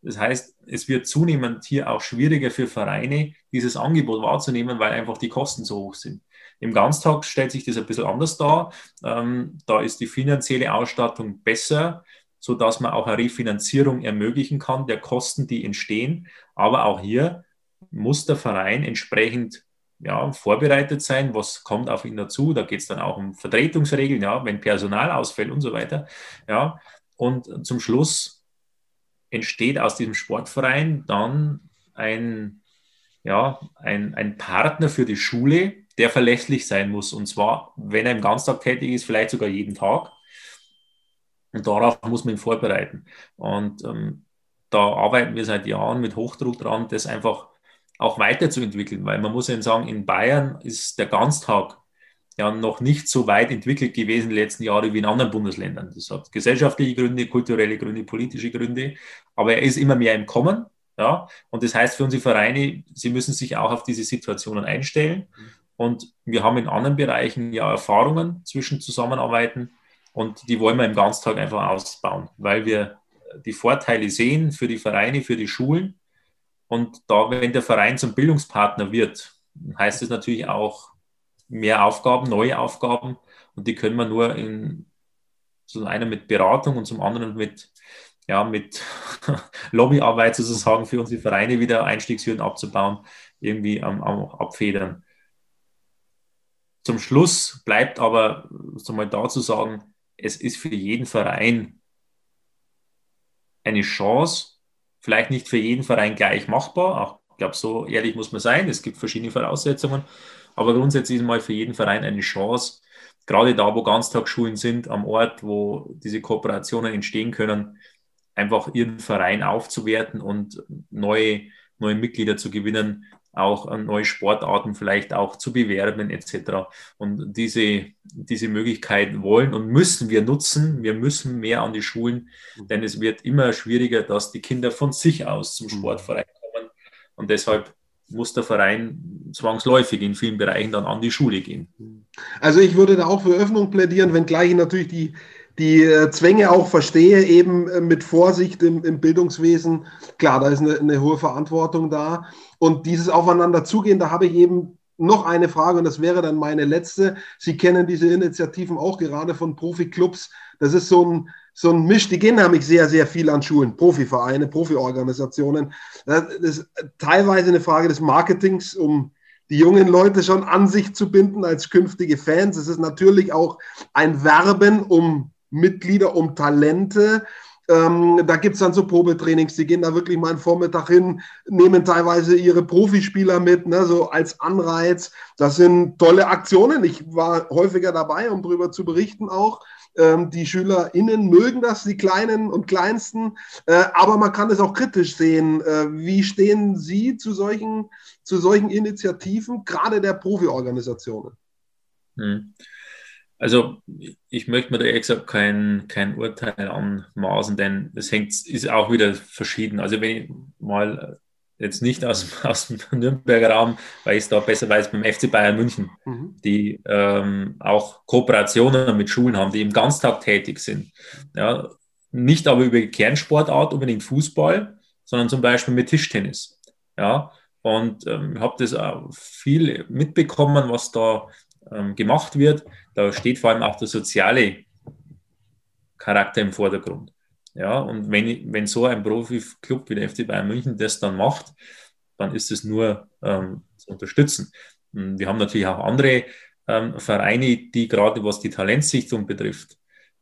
Das 0.00 0.18
heißt, 0.18 0.56
es 0.66 0.88
wird 0.88 1.06
zunehmend 1.06 1.66
hier 1.66 1.90
auch 1.90 2.00
schwieriger 2.00 2.50
für 2.50 2.68
Vereine, 2.68 3.34
dieses 3.52 3.76
Angebot 3.76 4.22
wahrzunehmen, 4.22 4.78
weil 4.78 4.92
einfach 4.92 5.18
die 5.18 5.28
Kosten 5.28 5.66
so 5.66 5.76
hoch 5.76 5.94
sind. 5.94 6.22
Im 6.58 6.72
Ganztag 6.72 7.26
stellt 7.26 7.50
sich 7.50 7.66
das 7.66 7.76
ein 7.76 7.84
bisschen 7.84 8.06
anders 8.06 8.38
dar. 8.38 8.72
Ähm, 9.04 9.58
da 9.66 9.82
ist 9.82 10.00
die 10.00 10.06
finanzielle 10.06 10.72
Ausstattung 10.72 11.42
besser, 11.42 12.02
sodass 12.38 12.80
man 12.80 12.92
auch 12.92 13.06
eine 13.06 13.18
Refinanzierung 13.18 14.02
ermöglichen 14.02 14.58
kann 14.58 14.86
der 14.86 15.00
Kosten, 15.00 15.46
die 15.46 15.64
entstehen. 15.64 16.28
Aber 16.54 16.84
auch 16.84 17.00
hier 17.00 17.44
muss 17.90 18.26
der 18.26 18.36
Verein 18.36 18.84
entsprechend 18.84 19.64
ja, 19.98 20.32
vorbereitet 20.32 21.02
sein, 21.02 21.34
was 21.34 21.64
kommt 21.64 21.88
auf 21.88 22.04
ihn 22.04 22.16
dazu. 22.16 22.52
Da 22.52 22.62
geht 22.62 22.80
es 22.80 22.86
dann 22.86 23.00
auch 23.00 23.16
um 23.16 23.34
Vertretungsregeln, 23.34 24.22
ja, 24.22 24.44
wenn 24.44 24.60
Personal 24.60 25.10
ausfällt 25.10 25.50
und 25.50 25.60
so 25.60 25.72
weiter. 25.72 26.06
Ja. 26.48 26.78
Und 27.16 27.66
zum 27.66 27.80
Schluss 27.80 28.44
entsteht 29.30 29.78
aus 29.78 29.96
diesem 29.96 30.14
Sportverein 30.14 31.04
dann 31.06 31.70
ein, 31.94 32.60
ja, 33.24 33.58
ein, 33.76 34.14
ein 34.14 34.36
Partner 34.36 34.88
für 34.88 35.06
die 35.06 35.16
Schule, 35.16 35.74
der 35.98 36.10
verlässlich 36.10 36.66
sein 36.66 36.90
muss. 36.90 37.12
Und 37.12 37.26
zwar, 37.26 37.72
wenn 37.76 38.06
er 38.06 38.12
im 38.12 38.20
Ganztag 38.20 38.60
tätig 38.60 38.90
ist, 38.90 39.04
vielleicht 39.04 39.30
sogar 39.30 39.48
jeden 39.48 39.74
Tag. 39.74 40.12
Und 41.56 41.66
darauf 41.66 42.00
muss 42.02 42.24
man 42.24 42.34
ihn 42.34 42.38
vorbereiten. 42.38 43.04
Und 43.36 43.84
ähm, 43.84 44.24
da 44.70 44.78
arbeiten 44.78 45.34
wir 45.34 45.44
seit 45.44 45.66
Jahren 45.66 46.00
mit 46.00 46.16
Hochdruck 46.16 46.58
dran, 46.58 46.88
das 46.88 47.06
einfach 47.06 47.48
auch 47.98 48.18
weiterzuentwickeln, 48.18 49.04
weil 49.04 49.18
man 49.20 49.32
muss 49.32 49.48
ja 49.48 49.60
sagen, 49.62 49.88
in 49.88 50.04
Bayern 50.04 50.60
ist 50.62 50.98
der 50.98 51.06
Ganztag 51.06 51.78
ja 52.38 52.50
noch 52.50 52.80
nicht 52.80 53.08
so 53.08 53.26
weit 53.26 53.50
entwickelt 53.50 53.94
gewesen 53.94 54.28
die 54.28 54.34
letzten 54.34 54.64
Jahre 54.64 54.92
wie 54.92 54.98
in 54.98 55.06
anderen 55.06 55.30
Bundesländern. 55.30 55.90
Das 55.94 56.10
hat 56.10 56.30
gesellschaftliche 56.30 56.94
Gründe, 56.94 57.26
kulturelle 57.26 57.78
Gründe, 57.78 58.04
politische 58.04 58.50
Gründe, 58.50 58.94
aber 59.34 59.54
er 59.54 59.62
ist 59.62 59.78
immer 59.78 59.96
mehr 59.96 60.14
im 60.14 60.26
Kommen. 60.26 60.66
Ja, 60.98 61.28
und 61.50 61.62
das 61.62 61.74
heißt 61.74 61.96
für 61.96 62.04
unsere 62.04 62.22
Vereine, 62.22 62.82
sie 62.94 63.10
müssen 63.10 63.34
sich 63.34 63.56
auch 63.56 63.70
auf 63.70 63.82
diese 63.82 64.02
Situationen 64.02 64.64
einstellen. 64.64 65.26
Und 65.76 66.14
wir 66.24 66.42
haben 66.42 66.56
in 66.56 66.68
anderen 66.68 66.96
Bereichen 66.96 67.52
ja 67.52 67.70
Erfahrungen 67.70 68.42
zwischen 68.44 68.80
Zusammenarbeiten 68.80 69.72
und 70.16 70.48
die 70.48 70.58
wollen 70.60 70.78
wir 70.78 70.86
im 70.86 70.94
Ganztag 70.94 71.36
einfach 71.36 71.68
ausbauen, 71.68 72.30
weil 72.38 72.64
wir 72.64 72.98
die 73.44 73.52
Vorteile 73.52 74.08
sehen 74.08 74.50
für 74.50 74.66
die 74.66 74.78
Vereine, 74.78 75.20
für 75.20 75.36
die 75.36 75.46
Schulen 75.46 76.00
und 76.68 77.02
da, 77.06 77.30
wenn 77.30 77.52
der 77.52 77.60
Verein 77.60 77.98
zum 77.98 78.14
Bildungspartner 78.14 78.90
wird, 78.90 79.34
heißt 79.78 80.02
es 80.02 80.08
natürlich 80.08 80.48
auch 80.48 80.90
mehr 81.48 81.84
Aufgaben, 81.84 82.30
neue 82.30 82.58
Aufgaben. 82.58 83.18
Und 83.54 83.66
die 83.66 83.74
können 83.74 83.96
wir 83.96 84.06
nur 84.06 84.34
in, 84.34 84.86
zum 85.66 85.86
einen 85.86 86.08
mit 86.08 86.28
Beratung 86.28 86.78
und 86.78 86.86
zum 86.86 87.02
anderen 87.02 87.34
mit, 87.34 87.70
ja, 88.26 88.42
mit 88.42 88.82
Lobbyarbeit 89.70 90.34
sozusagen 90.34 90.86
für 90.86 91.00
unsere 91.00 91.20
Vereine 91.20 91.60
wieder 91.60 91.84
Einstiegshürden 91.84 92.40
abzubauen, 92.40 93.04
irgendwie 93.38 93.82
am, 93.82 94.02
am 94.02 94.24
abfedern. 94.24 95.04
Zum 96.84 96.98
Schluss 96.98 97.62
bleibt 97.64 97.98
aber, 97.98 98.48
mal 98.88 99.08
dazu 99.08 99.40
sagen, 99.40 99.82
es 100.16 100.36
ist 100.36 100.56
für 100.56 100.74
jeden 100.74 101.06
Verein 101.06 101.80
eine 103.64 103.82
Chance, 103.82 104.56
Vielleicht 105.06 105.30
nicht 105.30 105.46
für 105.46 105.56
jeden 105.56 105.84
Verein 105.84 106.16
gleich 106.16 106.48
machbar. 106.48 107.00
Auch, 107.00 107.20
ich 107.30 107.36
glaube, 107.36 107.54
so 107.54 107.86
ehrlich 107.86 108.16
muss 108.16 108.32
man 108.32 108.40
sein. 108.40 108.68
Es 108.68 108.82
gibt 108.82 108.96
verschiedene 108.96 109.30
Voraussetzungen. 109.30 110.02
Aber 110.56 110.74
grundsätzlich 110.74 111.18
ist 111.18 111.24
mal 111.24 111.38
für 111.38 111.52
jeden 111.52 111.74
Verein 111.74 112.02
eine 112.02 112.22
Chance, 112.22 112.80
gerade 113.24 113.54
da, 113.54 113.72
wo 113.72 113.84
Ganztagsschulen 113.84 114.56
sind, 114.56 114.88
am 114.88 115.04
Ort, 115.04 115.44
wo 115.44 115.88
diese 115.94 116.20
Kooperationen 116.20 116.92
entstehen 116.92 117.30
können, 117.30 117.78
einfach 118.34 118.74
ihren 118.74 118.98
Verein 118.98 119.44
aufzuwerten 119.44 120.20
und 120.20 120.60
neue, 120.90 121.42
neue 121.78 121.94
Mitglieder 121.94 122.36
zu 122.36 122.50
gewinnen, 122.50 123.04
auch 123.36 123.70
neue 123.76 124.04
Sportarten 124.04 124.74
vielleicht 124.74 125.12
auch 125.12 125.36
zu 125.36 125.52
bewerben 125.52 126.10
etc. 126.10 126.68
Und 126.96 127.36
diese, 127.36 127.86
diese 128.02 128.48
Möglichkeit 128.48 129.20
wollen 129.20 129.52
und 129.52 129.68
müssen 129.68 130.08
wir 130.08 130.22
nutzen. 130.22 130.82
Wir 130.82 130.94
müssen 130.94 131.38
mehr 131.38 131.62
an 131.62 131.74
die 131.74 131.82
Schulen, 131.82 132.30
mhm. 132.56 132.68
denn 132.68 132.82
es 132.82 133.00
wird 133.00 133.22
immer 133.22 133.52
schwieriger, 133.52 134.02
dass 134.02 134.32
die 134.32 134.40
Kinder 134.40 134.70
von 134.70 134.92
sich 134.92 135.26
aus 135.26 135.54
zum 135.54 135.66
mhm. 135.66 135.70
Sportverein 135.70 136.24
kommen. 136.40 136.70
Und 137.14 137.30
deshalb 137.30 137.74
muss 138.08 138.32
der 138.32 138.42
Verein 138.42 139.30
zwangsläufig 139.32 140.00
in 140.00 140.14
vielen 140.14 140.38
Bereichen 140.38 140.72
dann 140.72 140.84
an 140.84 141.00
die 141.00 141.10
Schule 141.10 141.40
gehen. 141.40 141.68
Also 142.40 142.60
ich 142.60 142.74
würde 142.76 142.96
da 142.96 143.06
auch 143.06 143.22
für 143.22 143.34
Öffnung 143.34 143.70
plädieren, 143.70 144.14
wenngleich 144.14 144.50
ich 144.50 144.56
natürlich 144.56 144.88
die 144.88 145.12
die 145.58 145.82
äh, 145.82 146.10
Zwänge 146.10 146.50
auch 146.50 146.68
verstehe, 146.68 147.24
eben 147.24 147.68
äh, 147.68 147.80
mit 147.80 148.04
Vorsicht 148.04 148.62
im, 148.62 148.84
im 148.84 149.00
Bildungswesen. 149.00 149.86
Klar, 150.18 150.40
da 150.40 150.48
ist 150.48 150.60
eine, 150.60 150.78
eine, 150.78 151.00
hohe 151.00 151.18
Verantwortung 151.18 151.88
da. 151.88 152.26
Und 152.58 152.86
dieses 152.86 153.08
Aufeinander 153.08 153.64
zugehen, 153.64 153.98
da 153.98 154.10
habe 154.10 154.26
ich 154.26 154.34
eben 154.34 154.78
noch 154.98 155.26
eine 155.26 155.48
Frage 155.48 155.78
und 155.78 155.84
das 155.84 156.00
wäre 156.00 156.22
dann 156.22 156.36
meine 156.36 156.64
letzte. 156.64 157.16
Sie 157.38 157.56
kennen 157.56 157.86
diese 157.86 158.12
Initiativen 158.12 158.78
auch 158.78 158.98
gerade 158.98 159.34
von 159.34 159.56
Profiklubs. 159.56 160.30
Das 160.58 160.74
ist 160.74 160.88
so 160.88 161.04
ein, 161.04 161.28
so 161.52 161.70
ein 161.70 161.84
Misch, 161.84 162.08
die 162.08 162.18
gehen 162.18 162.36
nämlich 162.36 162.66
sehr, 162.66 162.88
sehr 162.88 163.06
viel 163.06 163.30
an 163.30 163.42
Schulen, 163.42 163.76
Profivereine, 163.76 164.48
Profiorganisationen. 164.48 165.72
Das 166.04 166.24
ist 166.34 166.66
teilweise 166.98 167.48
eine 167.48 167.60
Frage 167.60 167.88
des 167.88 168.00
Marketings, 168.00 168.74
um 168.74 169.12
die 169.48 169.58
jungen 169.58 169.88
Leute 169.88 170.22
schon 170.22 170.44
an 170.44 170.66
sich 170.66 170.94
zu 170.94 171.10
binden 171.10 171.44
als 171.44 171.70
künftige 171.70 172.16
Fans. 172.16 172.56
Es 172.56 172.68
ist 172.68 172.80
natürlich 172.80 173.32
auch 173.32 173.58
ein 173.92 174.24
Werben 174.24 174.82
um 174.82 175.30
Mitglieder, 175.56 176.14
um 176.14 176.34
Talente. 176.34 177.24
Ähm, 177.68 178.22
da 178.26 178.36
gibt 178.36 178.54
es 178.54 178.60
dann 178.60 178.72
so 178.72 178.86
Probetrainings, 178.86 179.56
die 179.56 179.66
gehen 179.66 179.82
da 179.82 179.92
wirklich 179.92 180.16
mal 180.18 180.30
einen 180.30 180.38
Vormittag 180.38 180.86
hin, 180.88 181.20
nehmen 181.48 181.84
teilweise 181.84 182.36
ihre 182.36 182.62
Profispieler 182.62 183.40
mit, 183.40 183.66
ne, 183.66 183.84
so 183.84 184.10
als 184.10 184.38
Anreiz. 184.40 185.10
Das 185.36 185.56
sind 185.56 185.98
tolle 185.98 186.28
Aktionen. 186.28 186.84
Ich 186.84 187.04
war 187.12 187.48
häufiger 187.50 187.90
dabei, 187.90 188.30
um 188.30 188.42
darüber 188.42 188.70
zu 188.70 188.84
berichten 188.84 189.28
auch. 189.28 189.60
Ähm, 189.96 190.30
die 190.30 190.46
SchülerInnen 190.46 191.28
mögen 191.28 191.60
das, 191.60 191.82
die 191.82 191.96
Kleinen 191.96 192.50
und 192.50 192.66
Kleinsten, 192.66 193.36
äh, 193.64 193.84
aber 193.94 194.16
man 194.16 194.32
kann 194.32 194.50
es 194.50 194.60
auch 194.60 194.74
kritisch 194.74 195.16
sehen. 195.16 195.60
Äh, 195.62 195.92
wie 195.92 196.22
stehen 196.22 196.76
Sie 196.76 197.16
zu 197.16 197.32
solchen, 197.32 197.88
zu 198.22 198.36
solchen 198.36 198.70
Initiativen, 198.70 199.64
gerade 199.64 200.00
der 200.00 200.14
Profiorganisationen? 200.14 201.32
Hm. 202.16 202.54
Also 203.38 203.82
ich 204.30 204.48
möchte 204.48 204.72
mir 204.72 204.78
da 204.78 204.86
ehrlich 204.86 205.02
gesagt 205.02 205.26
kein, 205.26 205.84
kein 205.88 206.16
Urteil 206.16 206.68
anmaßen, 206.68 207.56
denn 207.56 207.92
es 207.94 208.10
hängt, 208.10 208.32
ist 208.46 208.68
auch 208.70 208.90
wieder 208.90 209.14
verschieden. 209.14 209.78
Also 209.78 210.00
wenn 210.00 210.16
ich 210.16 210.30
mal 210.58 211.18
jetzt 211.58 211.82
nicht 211.82 212.04
aus, 212.04 212.26
aus 212.44 212.68
dem 212.68 212.78
Nürnberger 212.98 213.50
Raum, 213.50 213.78
weil 214.04 214.16
ich 214.16 214.24
es 214.24 214.28
da 214.28 214.40
besser 214.40 214.68
weiß, 214.68 214.90
beim 214.90 215.04
FC 215.04 215.30
Bayern 215.30 215.56
München, 215.56 215.90
mhm. 216.04 216.36
die 216.44 216.80
ähm, 216.86 217.56
auch 217.58 218.06
Kooperationen 218.06 218.96
mit 218.96 219.10
Schulen 219.10 219.36
haben, 219.36 219.52
die 219.52 219.62
im 219.62 219.72
Ganztag 219.72 220.20
tätig 220.22 220.58
sind. 220.58 220.92
Ja, 221.34 221.68
nicht 222.12 222.48
aber 222.48 222.64
über 222.64 222.80
Kernsportart, 222.80 223.74
unbedingt 223.74 224.02
Fußball, 224.02 224.78
sondern 225.04 225.28
zum 225.28 225.40
Beispiel 225.40 225.74
mit 225.74 225.88
Tischtennis. 225.88 226.58
Ja, 226.96 227.32
und 227.62 228.06
ähm, 228.06 228.40
habe 228.40 228.54
das 228.58 228.74
auch 228.74 229.10
viel 229.12 229.84
mitbekommen, 229.88 230.70
was 230.70 230.92
da 230.92 231.26
ähm, 231.70 231.94
gemacht 231.94 232.38
wird, 232.38 232.64
da 232.96 233.12
steht 233.12 233.38
vor 233.38 233.50
allem 233.50 233.62
auch 233.62 233.76
der 233.76 233.88
soziale 233.88 234.64
Charakter 235.98 236.40
im 236.40 236.52
Vordergrund. 236.52 237.12
Ja, 237.54 237.78
und 237.78 238.10
wenn, 238.10 238.52
wenn 238.52 238.66
so 238.66 238.86
ein 238.86 239.02
Profi-Club 239.02 239.88
wie 239.90 239.94
der 239.94 240.08
FC 240.08 240.26
Bayern 240.26 240.48
München 240.48 240.76
das 240.76 240.98
dann 240.98 241.16
macht, 241.16 241.52
dann 242.16 242.34
ist 242.34 242.50
es 242.50 242.64
nur 242.64 243.08
ähm, 243.22 243.62
zu 243.76 243.90
unterstützen. 243.90 244.50
Und 244.92 245.18
wir 245.18 245.28
haben 245.28 245.38
natürlich 245.38 245.66
auch 245.66 245.84
andere 245.84 246.24
ähm, 246.68 246.98
Vereine, 246.98 247.56
die 247.56 247.86
gerade 247.86 248.24
was 248.24 248.40
die 248.40 248.50
Talentsichtung 248.50 249.26
betrifft, 249.26 249.76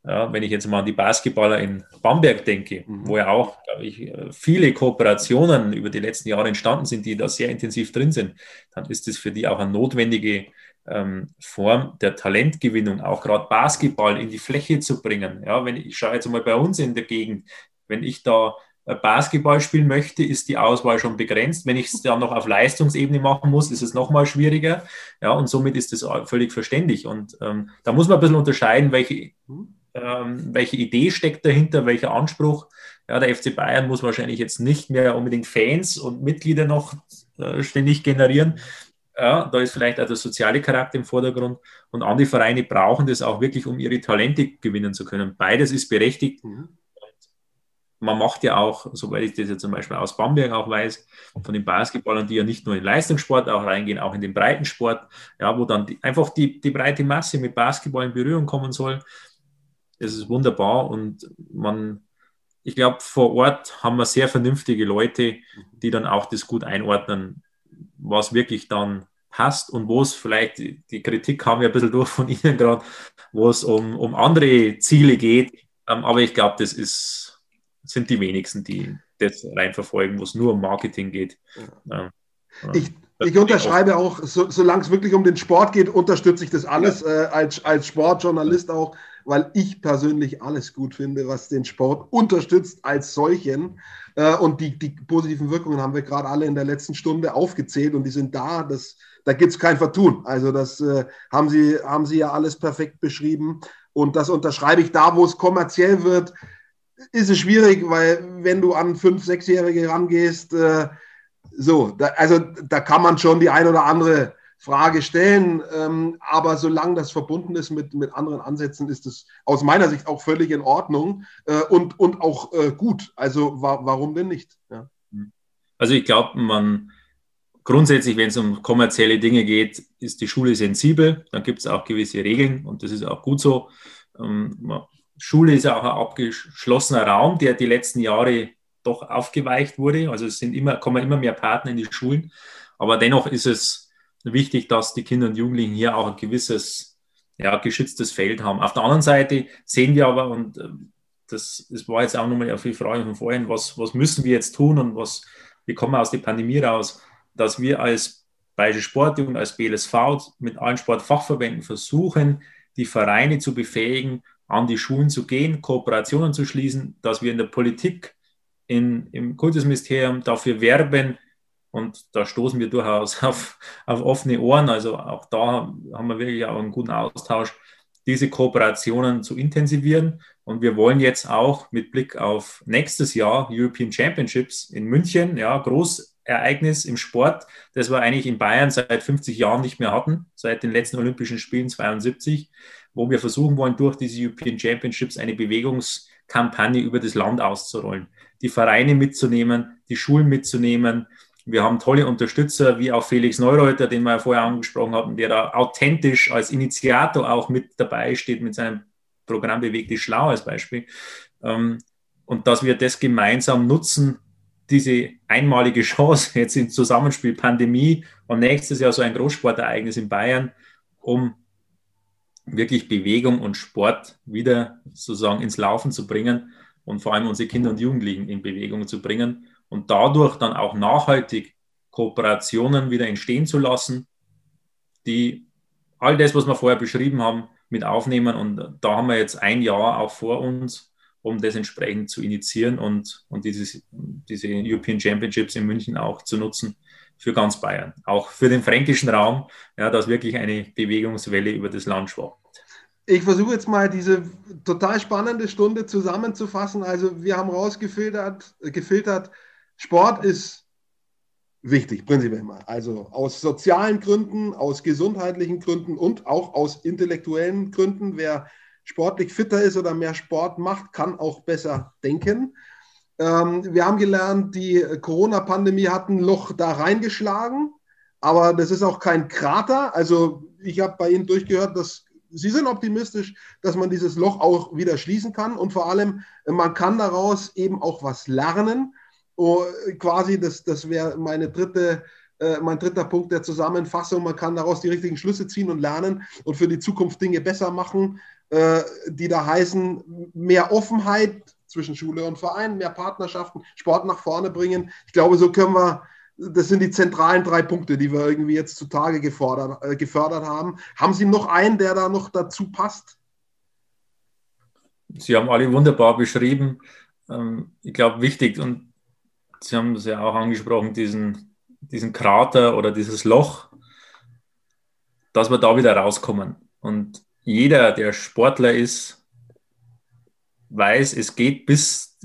ja, 0.06 0.32
wenn 0.32 0.42
ich 0.42 0.50
jetzt 0.50 0.66
mal 0.66 0.80
an 0.80 0.86
die 0.86 0.92
Basketballer 0.92 1.60
in 1.60 1.82
Bamberg 2.02 2.44
denke, 2.44 2.84
mhm. 2.86 3.06
wo 3.06 3.16
ja 3.16 3.28
auch, 3.28 3.62
glaube 3.62 3.86
ich, 3.86 4.12
viele 4.32 4.74
Kooperationen 4.74 5.72
über 5.72 5.90
die 5.90 6.00
letzten 6.00 6.28
Jahre 6.28 6.48
entstanden 6.48 6.86
sind, 6.86 7.06
die 7.06 7.16
da 7.16 7.28
sehr 7.28 7.48
intensiv 7.48 7.92
drin 7.92 8.12
sind, 8.12 8.34
dann 8.74 8.84
ist 8.86 9.08
es 9.08 9.16
für 9.16 9.32
die 9.32 9.46
auch 9.46 9.60
eine 9.60 9.70
notwendige 9.70 10.46
ähm, 10.86 11.28
Form 11.40 11.96
der 12.00 12.16
Talentgewinnung, 12.16 13.00
auch 13.00 13.22
gerade 13.22 13.46
Basketball 13.48 14.20
in 14.20 14.28
die 14.28 14.38
Fläche 14.38 14.80
zu 14.80 15.00
bringen. 15.00 15.42
Ja, 15.46 15.64
wenn 15.64 15.76
ich, 15.76 15.96
schaue 15.96 16.14
jetzt 16.14 16.28
mal 16.28 16.42
bei 16.42 16.54
uns 16.54 16.78
in 16.78 16.94
der 16.94 17.04
Gegend, 17.04 17.48
wenn 17.88 18.02
ich 18.02 18.22
da 18.22 18.54
äh, 18.86 18.94
Basketball 18.94 19.60
spielen 19.60 19.88
möchte, 19.88 20.22
ist 20.22 20.48
die 20.48 20.58
Auswahl 20.58 20.98
schon 20.98 21.16
begrenzt. 21.16 21.66
Wenn 21.66 21.76
ich 21.76 21.92
es 21.92 22.02
dann 22.02 22.20
noch 22.20 22.32
auf 22.32 22.46
Leistungsebene 22.46 23.20
machen 23.20 23.50
muss, 23.50 23.70
ist 23.70 23.82
es 23.82 23.94
nochmal 23.94 24.26
schwieriger. 24.26 24.84
Ja, 25.22 25.32
und 25.32 25.48
somit 25.48 25.76
ist 25.76 25.92
es 25.92 26.06
völlig 26.26 26.52
verständlich. 26.52 27.06
Und 27.06 27.36
ähm, 27.40 27.70
da 27.82 27.92
muss 27.92 28.08
man 28.08 28.18
ein 28.18 28.20
bisschen 28.20 28.36
unterscheiden, 28.36 28.92
welche, 28.92 29.30
ähm, 29.94 30.54
welche 30.54 30.76
Idee 30.76 31.10
steckt 31.10 31.44
dahinter, 31.46 31.86
welcher 31.86 32.12
Anspruch. 32.12 32.68
Ja, 33.08 33.20
der 33.20 33.34
FC 33.34 33.54
Bayern 33.54 33.88
muss 33.88 34.02
wahrscheinlich 34.02 34.38
jetzt 34.38 34.60
nicht 34.60 34.88
mehr 34.90 35.14
unbedingt 35.14 35.46
Fans 35.46 35.98
und 35.98 36.22
Mitglieder 36.22 36.64
noch 36.64 36.94
äh, 37.36 37.62
ständig 37.62 38.02
generieren, 38.02 38.58
Ja, 39.16 39.44
da 39.44 39.60
ist 39.60 39.72
vielleicht 39.72 40.00
auch 40.00 40.06
der 40.06 40.16
soziale 40.16 40.60
Charakter 40.60 40.98
im 40.98 41.04
Vordergrund 41.04 41.58
und 41.90 42.02
andere 42.02 42.26
Vereine 42.26 42.64
brauchen 42.64 43.06
das 43.06 43.22
auch 43.22 43.40
wirklich, 43.40 43.64
um 43.66 43.78
ihre 43.78 44.00
Talente 44.00 44.56
gewinnen 44.56 44.92
zu 44.92 45.04
können. 45.04 45.36
Beides 45.36 45.70
ist 45.70 45.88
berechtigt. 45.88 46.42
Mhm. 46.42 46.68
Man 48.00 48.18
macht 48.18 48.42
ja 48.42 48.56
auch, 48.56 48.88
soweit 48.92 49.22
ich 49.22 49.32
das 49.34 49.48
ja 49.48 49.56
zum 49.56 49.70
Beispiel 49.70 49.96
aus 49.96 50.16
Bamberg 50.16 50.52
auch 50.52 50.68
weiß, 50.68 51.06
von 51.42 51.54
den 51.54 51.64
Basketballern, 51.64 52.26
die 52.26 52.34
ja 52.34 52.44
nicht 52.44 52.66
nur 52.66 52.76
in 52.76 52.82
Leistungssport 52.82 53.48
auch 53.48 53.64
reingehen, 53.64 53.98
auch 53.98 54.14
in 54.14 54.20
den 54.20 54.34
Breitensport, 54.34 55.08
ja, 55.38 55.56
wo 55.56 55.64
dann 55.64 55.86
die, 55.86 55.98
einfach 56.02 56.30
die, 56.30 56.60
die 56.60 56.70
breite 56.72 57.04
Masse 57.04 57.38
mit 57.38 57.54
Basketball 57.54 58.06
in 58.06 58.12
Berührung 58.12 58.46
kommen 58.46 58.72
soll. 58.72 58.98
Das 60.00 60.12
ist 60.12 60.28
wunderbar 60.28 60.90
und 60.90 61.26
man, 61.52 62.02
ich 62.64 62.74
glaube, 62.74 62.98
vor 63.00 63.32
Ort 63.32 63.82
haben 63.82 63.96
wir 63.96 64.06
sehr 64.06 64.28
vernünftige 64.28 64.84
Leute, 64.84 65.36
die 65.72 65.90
dann 65.90 66.04
auch 66.04 66.26
das 66.26 66.46
gut 66.46 66.64
einordnen, 66.64 67.44
was 67.98 68.32
wirklich 68.32 68.68
dann 68.68 69.06
passt 69.30 69.70
und 69.70 69.88
wo 69.88 70.02
es 70.02 70.14
vielleicht, 70.14 70.58
die 70.58 71.02
Kritik 71.02 71.40
kam 71.40 71.60
ja 71.60 71.68
ein 71.68 71.72
bisschen 71.72 71.90
durch 71.90 72.08
von 72.08 72.28
Ihnen 72.44 72.56
gerade, 72.56 72.84
wo 73.32 73.48
es 73.48 73.64
um, 73.64 73.98
um 73.98 74.14
andere 74.14 74.78
Ziele 74.78 75.16
geht. 75.16 75.52
Ähm, 75.88 76.04
aber 76.04 76.20
ich 76.20 76.34
glaube, 76.34 76.56
das 76.58 76.72
ist, 76.72 77.42
sind 77.82 78.10
die 78.10 78.20
wenigsten, 78.20 78.64
die 78.64 78.96
das 79.18 79.44
rein 79.56 79.74
verfolgen, 79.74 80.18
wo 80.18 80.22
es 80.22 80.34
nur 80.34 80.52
um 80.52 80.60
Marketing 80.60 81.10
geht. 81.10 81.38
Ja. 81.84 82.10
Ich, 82.72 82.92
ich 83.18 83.38
unterschreibe 83.38 83.96
auch, 83.96 84.22
so, 84.22 84.50
solange 84.50 84.82
es 84.82 84.90
wirklich 84.90 85.14
um 85.14 85.24
den 85.24 85.36
Sport 85.36 85.72
geht, 85.72 85.88
unterstütze 85.88 86.44
ich 86.44 86.50
das 86.50 86.64
alles 86.64 87.00
ja. 87.00 87.24
äh, 87.24 87.26
als, 87.26 87.64
als 87.64 87.86
Sportjournalist 87.86 88.70
auch, 88.70 88.96
weil 89.24 89.50
ich 89.54 89.80
persönlich 89.80 90.42
alles 90.42 90.72
gut 90.72 90.94
finde, 90.94 91.26
was 91.26 91.48
den 91.48 91.64
Sport 91.64 92.12
unterstützt 92.12 92.84
als 92.84 93.14
solchen. 93.14 93.80
Äh, 94.14 94.36
und 94.36 94.60
die, 94.60 94.78
die 94.78 94.90
positiven 94.90 95.50
Wirkungen 95.50 95.80
haben 95.80 95.94
wir 95.94 96.02
gerade 96.02 96.28
alle 96.28 96.46
in 96.46 96.54
der 96.54 96.64
letzten 96.64 96.94
Stunde 96.94 97.34
aufgezählt 97.34 97.94
und 97.94 98.04
die 98.04 98.10
sind 98.10 98.34
da. 98.34 98.62
Das, 98.62 98.96
da 99.24 99.32
gibt 99.32 99.52
es 99.52 99.58
kein 99.58 99.78
Vertun. 99.78 100.22
Also 100.24 100.52
das 100.52 100.80
äh, 100.80 101.04
haben, 101.32 101.48
Sie, 101.48 101.76
haben 101.78 102.06
Sie 102.06 102.18
ja 102.18 102.32
alles 102.32 102.58
perfekt 102.58 103.00
beschrieben. 103.00 103.60
Und 103.92 104.16
das 104.16 104.28
unterschreibe 104.28 104.82
ich 104.82 104.92
da, 104.92 105.16
wo 105.16 105.24
es 105.24 105.38
kommerziell 105.38 106.02
wird, 106.04 106.34
ist 107.12 107.30
es 107.30 107.38
schwierig, 107.38 107.88
weil 107.88 108.24
wenn 108.42 108.60
du 108.60 108.74
an 108.74 108.96
fünf, 108.96 109.24
sechsjährige 109.24 109.88
rangehst, 109.88 110.52
äh, 110.52 110.88
so, 111.56 111.90
da, 111.90 112.06
also 112.16 112.38
da 112.38 112.80
kann 112.80 113.02
man 113.02 113.18
schon 113.18 113.40
die 113.40 113.50
ein 113.50 113.66
oder 113.66 113.84
andere 113.84 114.34
Frage 114.64 115.02
stellen, 115.02 115.62
ähm, 115.76 116.16
aber 116.20 116.56
solange 116.56 116.94
das 116.94 117.12
verbunden 117.12 117.54
ist 117.54 117.68
mit, 117.70 117.92
mit 117.92 118.14
anderen 118.14 118.40
Ansätzen, 118.40 118.88
ist 118.88 119.04
es 119.04 119.26
aus 119.44 119.62
meiner 119.62 119.90
Sicht 119.90 120.06
auch 120.06 120.22
völlig 120.22 120.50
in 120.50 120.62
Ordnung 120.62 121.24
äh, 121.44 121.60
und, 121.68 122.00
und 122.00 122.22
auch 122.22 122.50
äh, 122.54 122.72
gut. 122.72 123.12
Also 123.14 123.60
wa 123.60 123.80
warum 123.82 124.14
denn 124.14 124.28
nicht? 124.28 124.56
Ja. 124.70 124.88
Also 125.76 125.92
ich 125.92 126.06
glaube, 126.06 126.38
man 126.38 126.90
grundsätzlich, 127.62 128.16
wenn 128.16 128.28
es 128.28 128.38
um 128.38 128.62
kommerzielle 128.62 129.18
Dinge 129.18 129.44
geht, 129.44 129.82
ist 130.00 130.22
die 130.22 130.28
Schule 130.28 130.54
sensibel. 130.54 131.26
Dann 131.30 131.42
gibt 131.42 131.58
es 131.58 131.66
auch 131.66 131.84
gewisse 131.84 132.24
Regeln 132.24 132.64
und 132.64 132.82
das 132.82 132.90
ist 132.90 133.04
auch 133.04 133.20
gut 133.20 133.40
so. 133.40 133.68
Ähm, 134.18 134.72
Schule 135.18 135.54
ist 135.54 135.66
auch 135.66 135.82
ein 135.82 135.90
abgeschlossener 135.90 137.06
Raum, 137.06 137.38
der 137.38 137.52
die 137.52 137.66
letzten 137.66 138.00
Jahre 138.00 138.48
doch 138.82 139.02
aufgeweicht 139.02 139.78
wurde. 139.78 140.10
Also 140.10 140.24
es 140.24 140.38
sind 140.38 140.54
immer, 140.54 140.76
kommen 140.76 141.02
immer 141.02 141.18
mehr 141.18 141.34
Partner 141.34 141.70
in 141.72 141.76
die 141.76 141.88
Schulen. 141.90 142.32
Aber 142.78 142.96
dennoch 142.96 143.26
ist 143.26 143.46
es 143.46 143.83
wichtig, 144.32 144.68
dass 144.68 144.94
die 144.94 145.04
Kinder 145.04 145.26
und 145.28 145.36
Jugendlichen 145.36 145.74
hier 145.74 145.96
auch 145.96 146.06
ein 146.06 146.16
gewisses 146.16 146.98
ja, 147.36 147.56
geschütztes 147.56 148.12
Feld 148.12 148.42
haben. 148.42 148.60
Auf 148.60 148.72
der 148.72 148.82
anderen 148.82 149.02
Seite 149.02 149.46
sehen 149.64 149.94
wir 149.94 150.06
aber, 150.06 150.28
und 150.28 150.58
äh, 150.58 150.68
das, 151.28 151.66
das 151.68 151.88
war 151.88 152.02
jetzt 152.02 152.16
auch 152.16 152.26
nochmal 152.26 152.50
auf 152.50 152.62
die 152.62 152.72
Frage 152.72 153.02
von 153.04 153.14
vorhin, 153.14 153.48
was, 153.48 153.76
was 153.78 153.94
müssen 153.94 154.24
wir 154.24 154.32
jetzt 154.32 154.54
tun 154.54 154.78
und 154.78 154.96
was, 154.96 155.22
wie 155.66 155.74
kommen 155.74 155.92
wir 155.92 156.00
aus 156.00 156.10
der 156.10 156.18
Pandemie 156.18 156.58
raus, 156.58 157.02
dass 157.34 157.60
wir 157.60 157.80
als 157.80 158.26
Bayerische 158.56 158.82
Sportjugend, 158.82 159.36
als 159.36 159.56
BLSV 159.56 159.94
mit 160.38 160.58
allen 160.58 160.76
Sportfachverbänden 160.76 161.62
versuchen, 161.62 162.42
die 162.76 162.84
Vereine 162.84 163.38
zu 163.38 163.52
befähigen, 163.52 164.22
an 164.46 164.66
die 164.66 164.78
Schulen 164.78 165.10
zu 165.10 165.26
gehen, 165.26 165.60
Kooperationen 165.60 166.32
zu 166.32 166.44
schließen, 166.44 166.96
dass 167.02 167.22
wir 167.22 167.32
in 167.32 167.38
der 167.38 167.46
Politik, 167.46 168.14
in, 168.66 169.08
im 169.08 169.36
Kultusministerium 169.36 170.22
dafür 170.22 170.60
werben, 170.60 171.18
und 171.74 172.14
da 172.14 172.24
stoßen 172.24 172.60
wir 172.60 172.70
durchaus 172.70 173.22
auf, 173.24 173.58
auf 173.84 174.00
offene 174.00 174.40
Ohren. 174.40 174.68
Also 174.68 174.96
auch 174.96 175.26
da 175.26 175.74
haben 175.92 176.06
wir 176.08 176.18
wirklich 176.18 176.44
auch 176.44 176.58
einen 176.58 176.70
guten 176.70 176.92
Austausch, 176.92 177.52
diese 178.06 178.30
Kooperationen 178.30 179.24
zu 179.24 179.36
intensivieren. 179.36 180.22
Und 180.44 180.62
wir 180.62 180.76
wollen 180.76 181.00
jetzt 181.00 181.28
auch 181.28 181.72
mit 181.72 181.90
Blick 181.90 182.16
auf 182.16 182.62
nächstes 182.66 183.14
Jahr 183.14 183.48
European 183.50 183.90
Championships 183.90 184.70
in 184.70 184.84
München, 184.84 185.36
ja, 185.36 185.58
Großereignis 185.58 186.84
im 186.84 186.96
Sport, 186.96 187.44
das 187.72 187.90
wir 187.90 188.00
eigentlich 188.00 188.26
in 188.26 188.38
Bayern 188.38 188.70
seit 188.70 189.02
50 189.02 189.36
Jahren 189.36 189.62
nicht 189.62 189.80
mehr 189.80 189.90
hatten, 189.90 190.26
seit 190.36 190.62
den 190.62 190.70
letzten 190.70 190.98
Olympischen 190.98 191.38
Spielen 191.38 191.68
72, 191.68 192.52
wo 192.92 193.10
wir 193.10 193.18
versuchen 193.18 193.56
wollen, 193.56 193.76
durch 193.76 193.96
diese 193.96 194.22
European 194.22 194.58
Championships 194.58 195.16
eine 195.16 195.34
Bewegungskampagne 195.34 196.80
über 196.80 197.00
das 197.00 197.14
Land 197.14 197.40
auszurollen, 197.40 198.06
die 198.42 198.50
Vereine 198.50 198.94
mitzunehmen, 198.94 199.80
die 199.88 199.96
Schulen 199.96 200.28
mitzunehmen, 200.28 201.06
wir 201.46 201.62
haben 201.62 201.78
tolle 201.78 202.06
Unterstützer, 202.06 202.78
wie 202.78 202.90
auch 202.90 203.04
Felix 203.04 203.38
Neureuter, 203.38 203.86
den 203.86 204.02
wir 204.02 204.12
ja 204.12 204.18
vorher 204.18 204.44
angesprochen 204.44 204.94
hatten, 204.94 205.16
der 205.16 205.28
da 205.28 205.50
authentisch 205.50 206.30
als 206.32 206.50
Initiator 206.50 207.30
auch 207.30 207.48
mit 207.48 207.72
dabei 207.76 208.14
steht 208.14 208.42
mit 208.42 208.54
seinem 208.54 208.82
Programm 209.26 209.60
Bewegt 209.60 209.90
ist 209.90 210.02
schlau 210.02 210.28
als 210.28 210.44
Beispiel. 210.44 210.86
Ähm, 211.42 211.78
und 212.24 212.46
dass 212.46 212.62
wir 212.62 212.76
das 212.76 212.98
gemeinsam 212.98 213.66
nutzen, 213.66 214.18
diese 214.70 215.10
einmalige 215.28 215.82
Chance 215.82 216.38
jetzt 216.38 216.56
im 216.56 216.70
Zusammenspiel 216.70 217.34
Pandemie 217.34 218.04
und 218.26 218.40
nächstes 218.40 218.80
Jahr 218.80 218.92
so 218.92 219.02
ein 219.02 219.14
Großsportereignis 219.14 219.98
in 219.98 220.08
Bayern, 220.08 220.52
um 220.98 221.34
wirklich 222.46 222.88
Bewegung 222.88 223.40
und 223.40 223.56
Sport 223.56 224.18
wieder 224.24 224.80
sozusagen 224.92 225.42
ins 225.42 225.58
Laufen 225.58 225.92
zu 225.92 226.06
bringen 226.06 226.52
und 226.84 227.00
vor 227.00 227.14
allem 227.14 227.26
unsere 227.26 227.48
Kinder 227.48 227.70
und 227.70 227.80
Jugendlichen 227.80 228.28
in 228.28 228.42
Bewegung 228.42 228.86
zu 228.86 229.00
bringen 229.00 229.46
und 229.74 229.90
dadurch 229.90 230.36
dann 230.36 230.52
auch 230.52 230.74
nachhaltig 230.74 231.56
Kooperationen 231.90 232.90
wieder 232.90 233.08
entstehen 233.08 233.44
zu 233.44 233.58
lassen, 233.58 234.06
die 235.04 235.48
all 235.98 236.16
das, 236.16 236.32
was 236.32 236.46
wir 236.46 236.54
vorher 236.54 236.78
beschrieben 236.78 237.20
haben, 237.20 237.48
mit 237.70 237.82
aufnehmen. 237.82 238.36
Und 238.36 238.78
da 238.80 238.96
haben 238.96 239.08
wir 239.08 239.18
jetzt 239.18 239.42
ein 239.42 239.62
Jahr 239.62 239.98
auch 239.98 240.12
vor 240.12 240.40
uns, 240.40 240.92
um 241.22 241.40
das 241.40 241.56
entsprechend 241.56 242.08
zu 242.08 242.22
initiieren 242.22 242.78
und, 242.78 243.26
und 243.28 243.44
dieses, 243.44 243.82
diese 243.90 244.46
European 244.48 245.00
Championships 245.00 245.56
in 245.56 245.66
München 245.66 245.96
auch 245.96 246.22
zu 246.22 246.36
nutzen 246.36 246.76
für 247.18 247.32
ganz 247.32 247.60
Bayern. 247.60 247.94
Auch 248.04 248.28
für 248.28 248.48
den 248.48 248.62
fränkischen 248.62 249.08
Raum, 249.08 249.48
ja, 249.76 249.90
dass 249.90 250.06
wirklich 250.06 250.36
eine 250.36 250.66
Bewegungswelle 250.76 251.50
über 251.50 251.68
das 251.68 251.86
Land 251.86 252.10
schwappt. 252.10 252.38
Ich 253.06 253.22
versuche 253.22 253.54
jetzt 253.54 253.66
mal 253.66 253.90
diese 253.90 254.22
total 254.64 255.00
spannende 255.00 255.48
Stunde 255.48 255.84
zusammenzufassen. 255.84 256.84
Also 256.84 257.24
wir 257.24 257.36
haben 257.36 257.50
rausgefiltert, 257.50 258.54
gefiltert, 258.60 259.30
Sport 259.76 260.24
ist 260.24 260.66
wichtig, 261.62 262.06
prinzipiell 262.06 262.42
mal. 262.42 262.62
Also 262.66 263.08
aus 263.10 263.40
sozialen 263.40 264.00
Gründen, 264.00 264.54
aus 264.54 264.82
gesundheitlichen 264.82 265.60
Gründen 265.60 265.96
und 265.96 266.26
auch 266.26 266.54
aus 266.54 266.84
intellektuellen 266.84 267.70
Gründen. 267.70 268.16
Wer 268.16 268.46
sportlich 268.84 269.32
fitter 269.32 269.62
ist 269.62 269.76
oder 269.76 269.94
mehr 269.94 270.14
Sport 270.14 270.58
macht, 270.58 270.92
kann 270.92 271.18
auch 271.18 271.40
besser 271.40 271.94
denken. 272.02 272.54
Ähm, 273.18 273.74
wir 273.74 273.86
haben 273.86 273.98
gelernt, 273.98 274.54
die 274.54 274.84
Corona-Pandemie 275.00 275.88
hat 275.88 276.08
ein 276.08 276.18
Loch 276.18 276.52
da 276.52 276.72
reingeschlagen, 276.72 277.72
aber 278.20 278.52
das 278.52 278.70
ist 278.70 278.82
auch 278.82 278.98
kein 278.98 279.28
Krater. 279.28 279.94
Also 279.94 280.44
ich 280.62 280.80
habe 280.80 280.96
bei 280.98 281.10
Ihnen 281.10 281.26
durchgehört, 281.26 281.76
dass 281.76 282.04
Sie 282.36 282.50
sind 282.50 282.66
optimistisch, 282.66 283.34
dass 283.62 283.76
man 283.76 283.90
dieses 283.90 284.16
Loch 284.16 284.40
auch 284.40 284.76
wieder 284.76 284.98
schließen 284.98 285.32
kann 285.32 285.56
und 285.56 285.72
vor 285.72 285.88
allem, 285.88 286.22
man 286.46 286.74
kann 286.74 286.98
daraus 286.98 287.54
eben 287.54 287.80
auch 287.80 288.02
was 288.02 288.26
lernen. 288.26 288.92
Oh, 289.36 289.64
quasi, 289.98 290.38
das, 290.38 290.62
das 290.62 290.88
wäre 290.88 291.16
meine 291.16 291.48
dritte, 291.48 292.04
äh, 292.38 292.58
mein 292.60 292.78
dritter 292.78 293.04
Punkt 293.04 293.32
der 293.32 293.42
Zusammenfassung. 293.42 294.22
Man 294.22 294.36
kann 294.36 294.56
daraus 294.56 294.80
die 294.80 294.88
richtigen 294.88 295.16
Schlüsse 295.16 295.46
ziehen 295.46 295.70
und 295.70 295.80
lernen 295.80 296.22
und 296.44 296.56
für 296.56 296.68
die 296.68 296.78
Zukunft 296.78 297.20
Dinge 297.20 297.40
besser 297.40 297.70
machen, 297.70 298.20
äh, 298.50 298.82
die 299.08 299.28
da 299.28 299.44
heißen, 299.44 300.30
mehr 300.34 300.72
Offenheit 300.72 301.42
zwischen 301.66 301.96
Schule 301.96 302.24
und 302.24 302.38
Verein, 302.38 302.78
mehr 302.78 302.90
Partnerschaften, 302.90 303.62
Sport 303.74 304.06
nach 304.06 304.18
vorne 304.18 304.50
bringen. 304.50 304.90
Ich 305.06 305.12
glaube, 305.12 305.36
so 305.36 305.50
können 305.50 305.74
wir, 305.74 306.02
das 306.36 306.68
sind 306.68 306.80
die 306.80 306.90
zentralen 306.90 307.42
drei 307.42 307.62
Punkte, 307.62 307.98
die 307.98 308.12
wir 308.12 308.28
irgendwie 308.28 308.54
jetzt 308.54 308.76
zutage 308.76 309.20
gefordert, 309.20 309.82
äh, 309.84 309.96
gefördert 309.96 310.44
haben. 310.44 310.78
Haben 310.96 311.14
Sie 311.14 311.24
noch 311.24 311.46
einen, 311.46 311.78
der 311.78 311.94
da 311.94 312.08
noch 312.08 312.28
dazu 312.28 312.70
passt? 312.70 313.18
Sie 315.16 315.36
haben 315.36 315.48
alle 315.50 315.72
wunderbar 315.72 316.16
beschrieben. 316.16 316.78
Ähm, 317.28 317.72
ich 317.82 317.92
glaube, 317.92 318.20
wichtig 318.20 318.58
und 318.58 318.92
Sie 319.64 319.76
haben 319.76 319.96
es 319.96 320.04
ja 320.04 320.20
auch 320.20 320.34
angesprochen, 320.34 320.92
diesen, 320.92 321.56
diesen 321.80 322.12
Krater 322.12 322.76
oder 322.76 322.92
dieses 322.92 323.24
Loch, 323.24 323.68
dass 325.32 325.50
wir 325.50 325.58
da 325.58 325.76
wieder 325.76 325.96
rauskommen. 325.96 326.56
Und 326.80 327.22
jeder, 327.42 327.92
der 327.92 328.12
Sportler 328.12 328.72
ist, 328.72 329.24
weiß, 330.68 331.16
es 331.16 331.34
geht 331.34 331.66
bis 331.66 332.18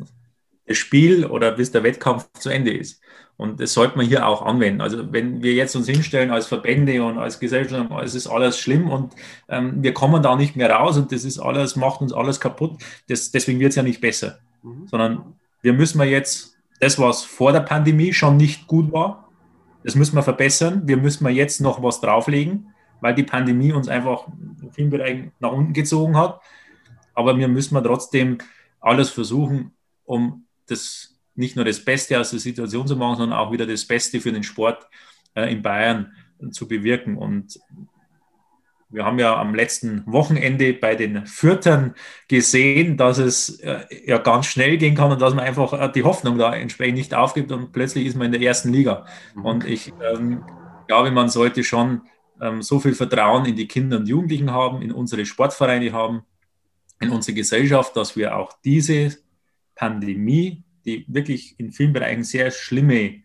das 0.66 0.78
Spiel 0.78 1.26
oder 1.26 1.52
bis 1.52 1.72
der 1.72 1.84
Wettkampf 1.84 2.30
zu 2.34 2.50
Ende 2.50 2.74
ist. 2.74 3.02
Und 3.38 3.62
das 3.62 3.74
sollte 3.74 3.96
man 3.96 4.06
hier 4.06 4.28
auch 4.28 4.42
anwenden. 4.42 4.82
Also 4.82 5.14
wenn 5.14 5.42
wir 5.42 5.54
jetzt 5.54 5.74
uns 5.78 5.88
hinstellen 5.88 6.32
als 6.32 6.48
Verbände 6.48 7.02
und 7.02 7.18
als 7.18 7.40
Gesellschaft, 7.40 7.90
es 8.04 8.16
ist 8.16 8.28
alles 8.28 8.60
schlimm 8.60 8.90
und 8.90 9.14
ähm, 9.48 9.82
wir 9.82 9.94
kommen 9.94 10.22
da 10.22 10.36
nicht 10.36 10.58
mehr 10.58 10.70
raus 10.70 10.98
und 10.98 11.14
das 11.14 11.24
ist 11.24 11.40
alles, 11.40 11.78
macht 11.78 12.02
uns 12.02 12.12
alles 12.12 12.42
kaputt, 12.42 12.82
das, 13.08 13.32
deswegen 13.32 13.62
wird 13.62 13.70
es 13.70 13.78
ja 13.78 13.84
nicht 13.84 14.02
besser. 14.02 14.40
Mhm. 14.62 14.88
Sondern 14.88 15.36
wir 15.62 15.72
müssen 15.72 16.00
wir 16.00 16.06
jetzt 16.06 16.59
das, 16.80 16.98
was 17.00 17.24
vor 17.24 17.52
der 17.52 17.62
Pandemie 17.62 18.14
schon 18.14 18.38
nicht 18.38 18.68
gut 18.68 18.92
war, 18.92 19.30
das 19.84 19.96
müssen 19.96 20.16
wir 20.16 20.24
verbessern. 20.24 20.84
Wir 20.86 20.98
müssen 20.98 21.28
jetzt 21.30 21.62
noch 21.62 21.82
was 21.82 22.02
drauflegen, 22.02 22.74
weil 23.02 23.16
die 23.16 23.24
Pandemie 23.24 23.72
uns 23.72 23.88
einfach 23.88 24.28
in 24.62 24.72
vielen 24.72 24.90
Bereichen 24.90 25.32
nach 25.40 25.52
unten 25.52 25.74
gezogen 25.74 26.18
hat. 26.18 26.42
Aber 27.14 27.38
wir 27.38 27.48
müssen 27.48 27.82
trotzdem 27.84 28.38
alles 28.80 29.10
versuchen, 29.10 29.72
um 30.06 30.46
das 30.68 31.16
nicht 31.36 31.56
nur 31.56 31.66
das 31.66 31.84
Beste 31.84 32.20
aus 32.20 32.32
der 32.32 32.40
Situation 32.40 32.88
zu 32.88 32.96
machen, 32.96 33.18
sondern 33.18 33.40
auch 33.40 33.52
wieder 33.52 33.66
das 33.66 33.86
Beste 33.86 34.20
für 34.20 34.32
den 34.32 34.44
Sport 34.44 34.86
äh, 35.36 35.52
in 35.52 35.62
Bayern 35.62 36.14
zu 36.52 36.68
bewirken. 36.68 37.18
Und 37.18 37.60
wir 38.90 39.06
haben 39.06 39.20
ja 39.20 39.40
am 39.40 39.54
letzten 39.54 40.04
Wochenende 40.06 40.74
bei 40.74 40.96
den 40.96 41.26
Fürtern 41.26 41.94
gesehen, 42.28 42.98
dass 42.98 43.18
es 43.18 43.60
äh, 43.60 43.82
ja 44.06 44.18
ganz 44.18 44.48
schnell 44.48 44.78
gehen 44.78 44.96
kann 44.96 45.12
und 45.12 45.22
dass 45.22 45.34
man 45.34 45.46
einfach 45.46 45.74
äh, 45.74 45.92
die 45.92 46.04
Hoffnung 46.04 46.38
da 46.38 46.56
entsprechend 46.56 46.98
nicht 46.98 47.14
aufgibt 47.14 47.52
und 47.52 47.72
plötzlich 47.72 48.06
ist 48.06 48.16
man 48.16 48.26
in 48.26 48.32
der 48.34 48.42
ersten 48.42 48.74
Liga. 48.74 49.06
Mhm. 49.36 49.46
Und 49.46 49.66
ich 49.66 49.94
ähm, 50.14 50.44
glaube, 50.88 51.12
man 51.12 51.30
sollte 51.30 51.64
schon 51.64 52.02
ähm, 52.42 52.62
so 52.62 52.80
viel 52.80 52.96
Vertrauen 52.96 53.46
in 53.46 53.56
die 53.56 53.68
Kinder 53.68 53.98
und 53.98 54.08
Jugendlichen 54.08 54.52
haben, 54.52 54.82
in 54.82 54.92
unsere 54.92 55.26
Sportvereine 55.26 55.94
haben, 55.94 56.24
in 57.00 57.12
unsere 57.12 57.36
Gesellschaft, 57.36 57.96
dass 57.96 58.16
wir 58.16 58.36
auch 58.36 58.54
diese 58.64 59.18
Pandemie 59.76 60.64
die 60.86 61.06
wirklich 61.08 61.60
in 61.60 61.72
vielen 61.72 61.94
Bereichen 61.94 62.24
sehr 62.24 62.52
schlimme 62.52 63.22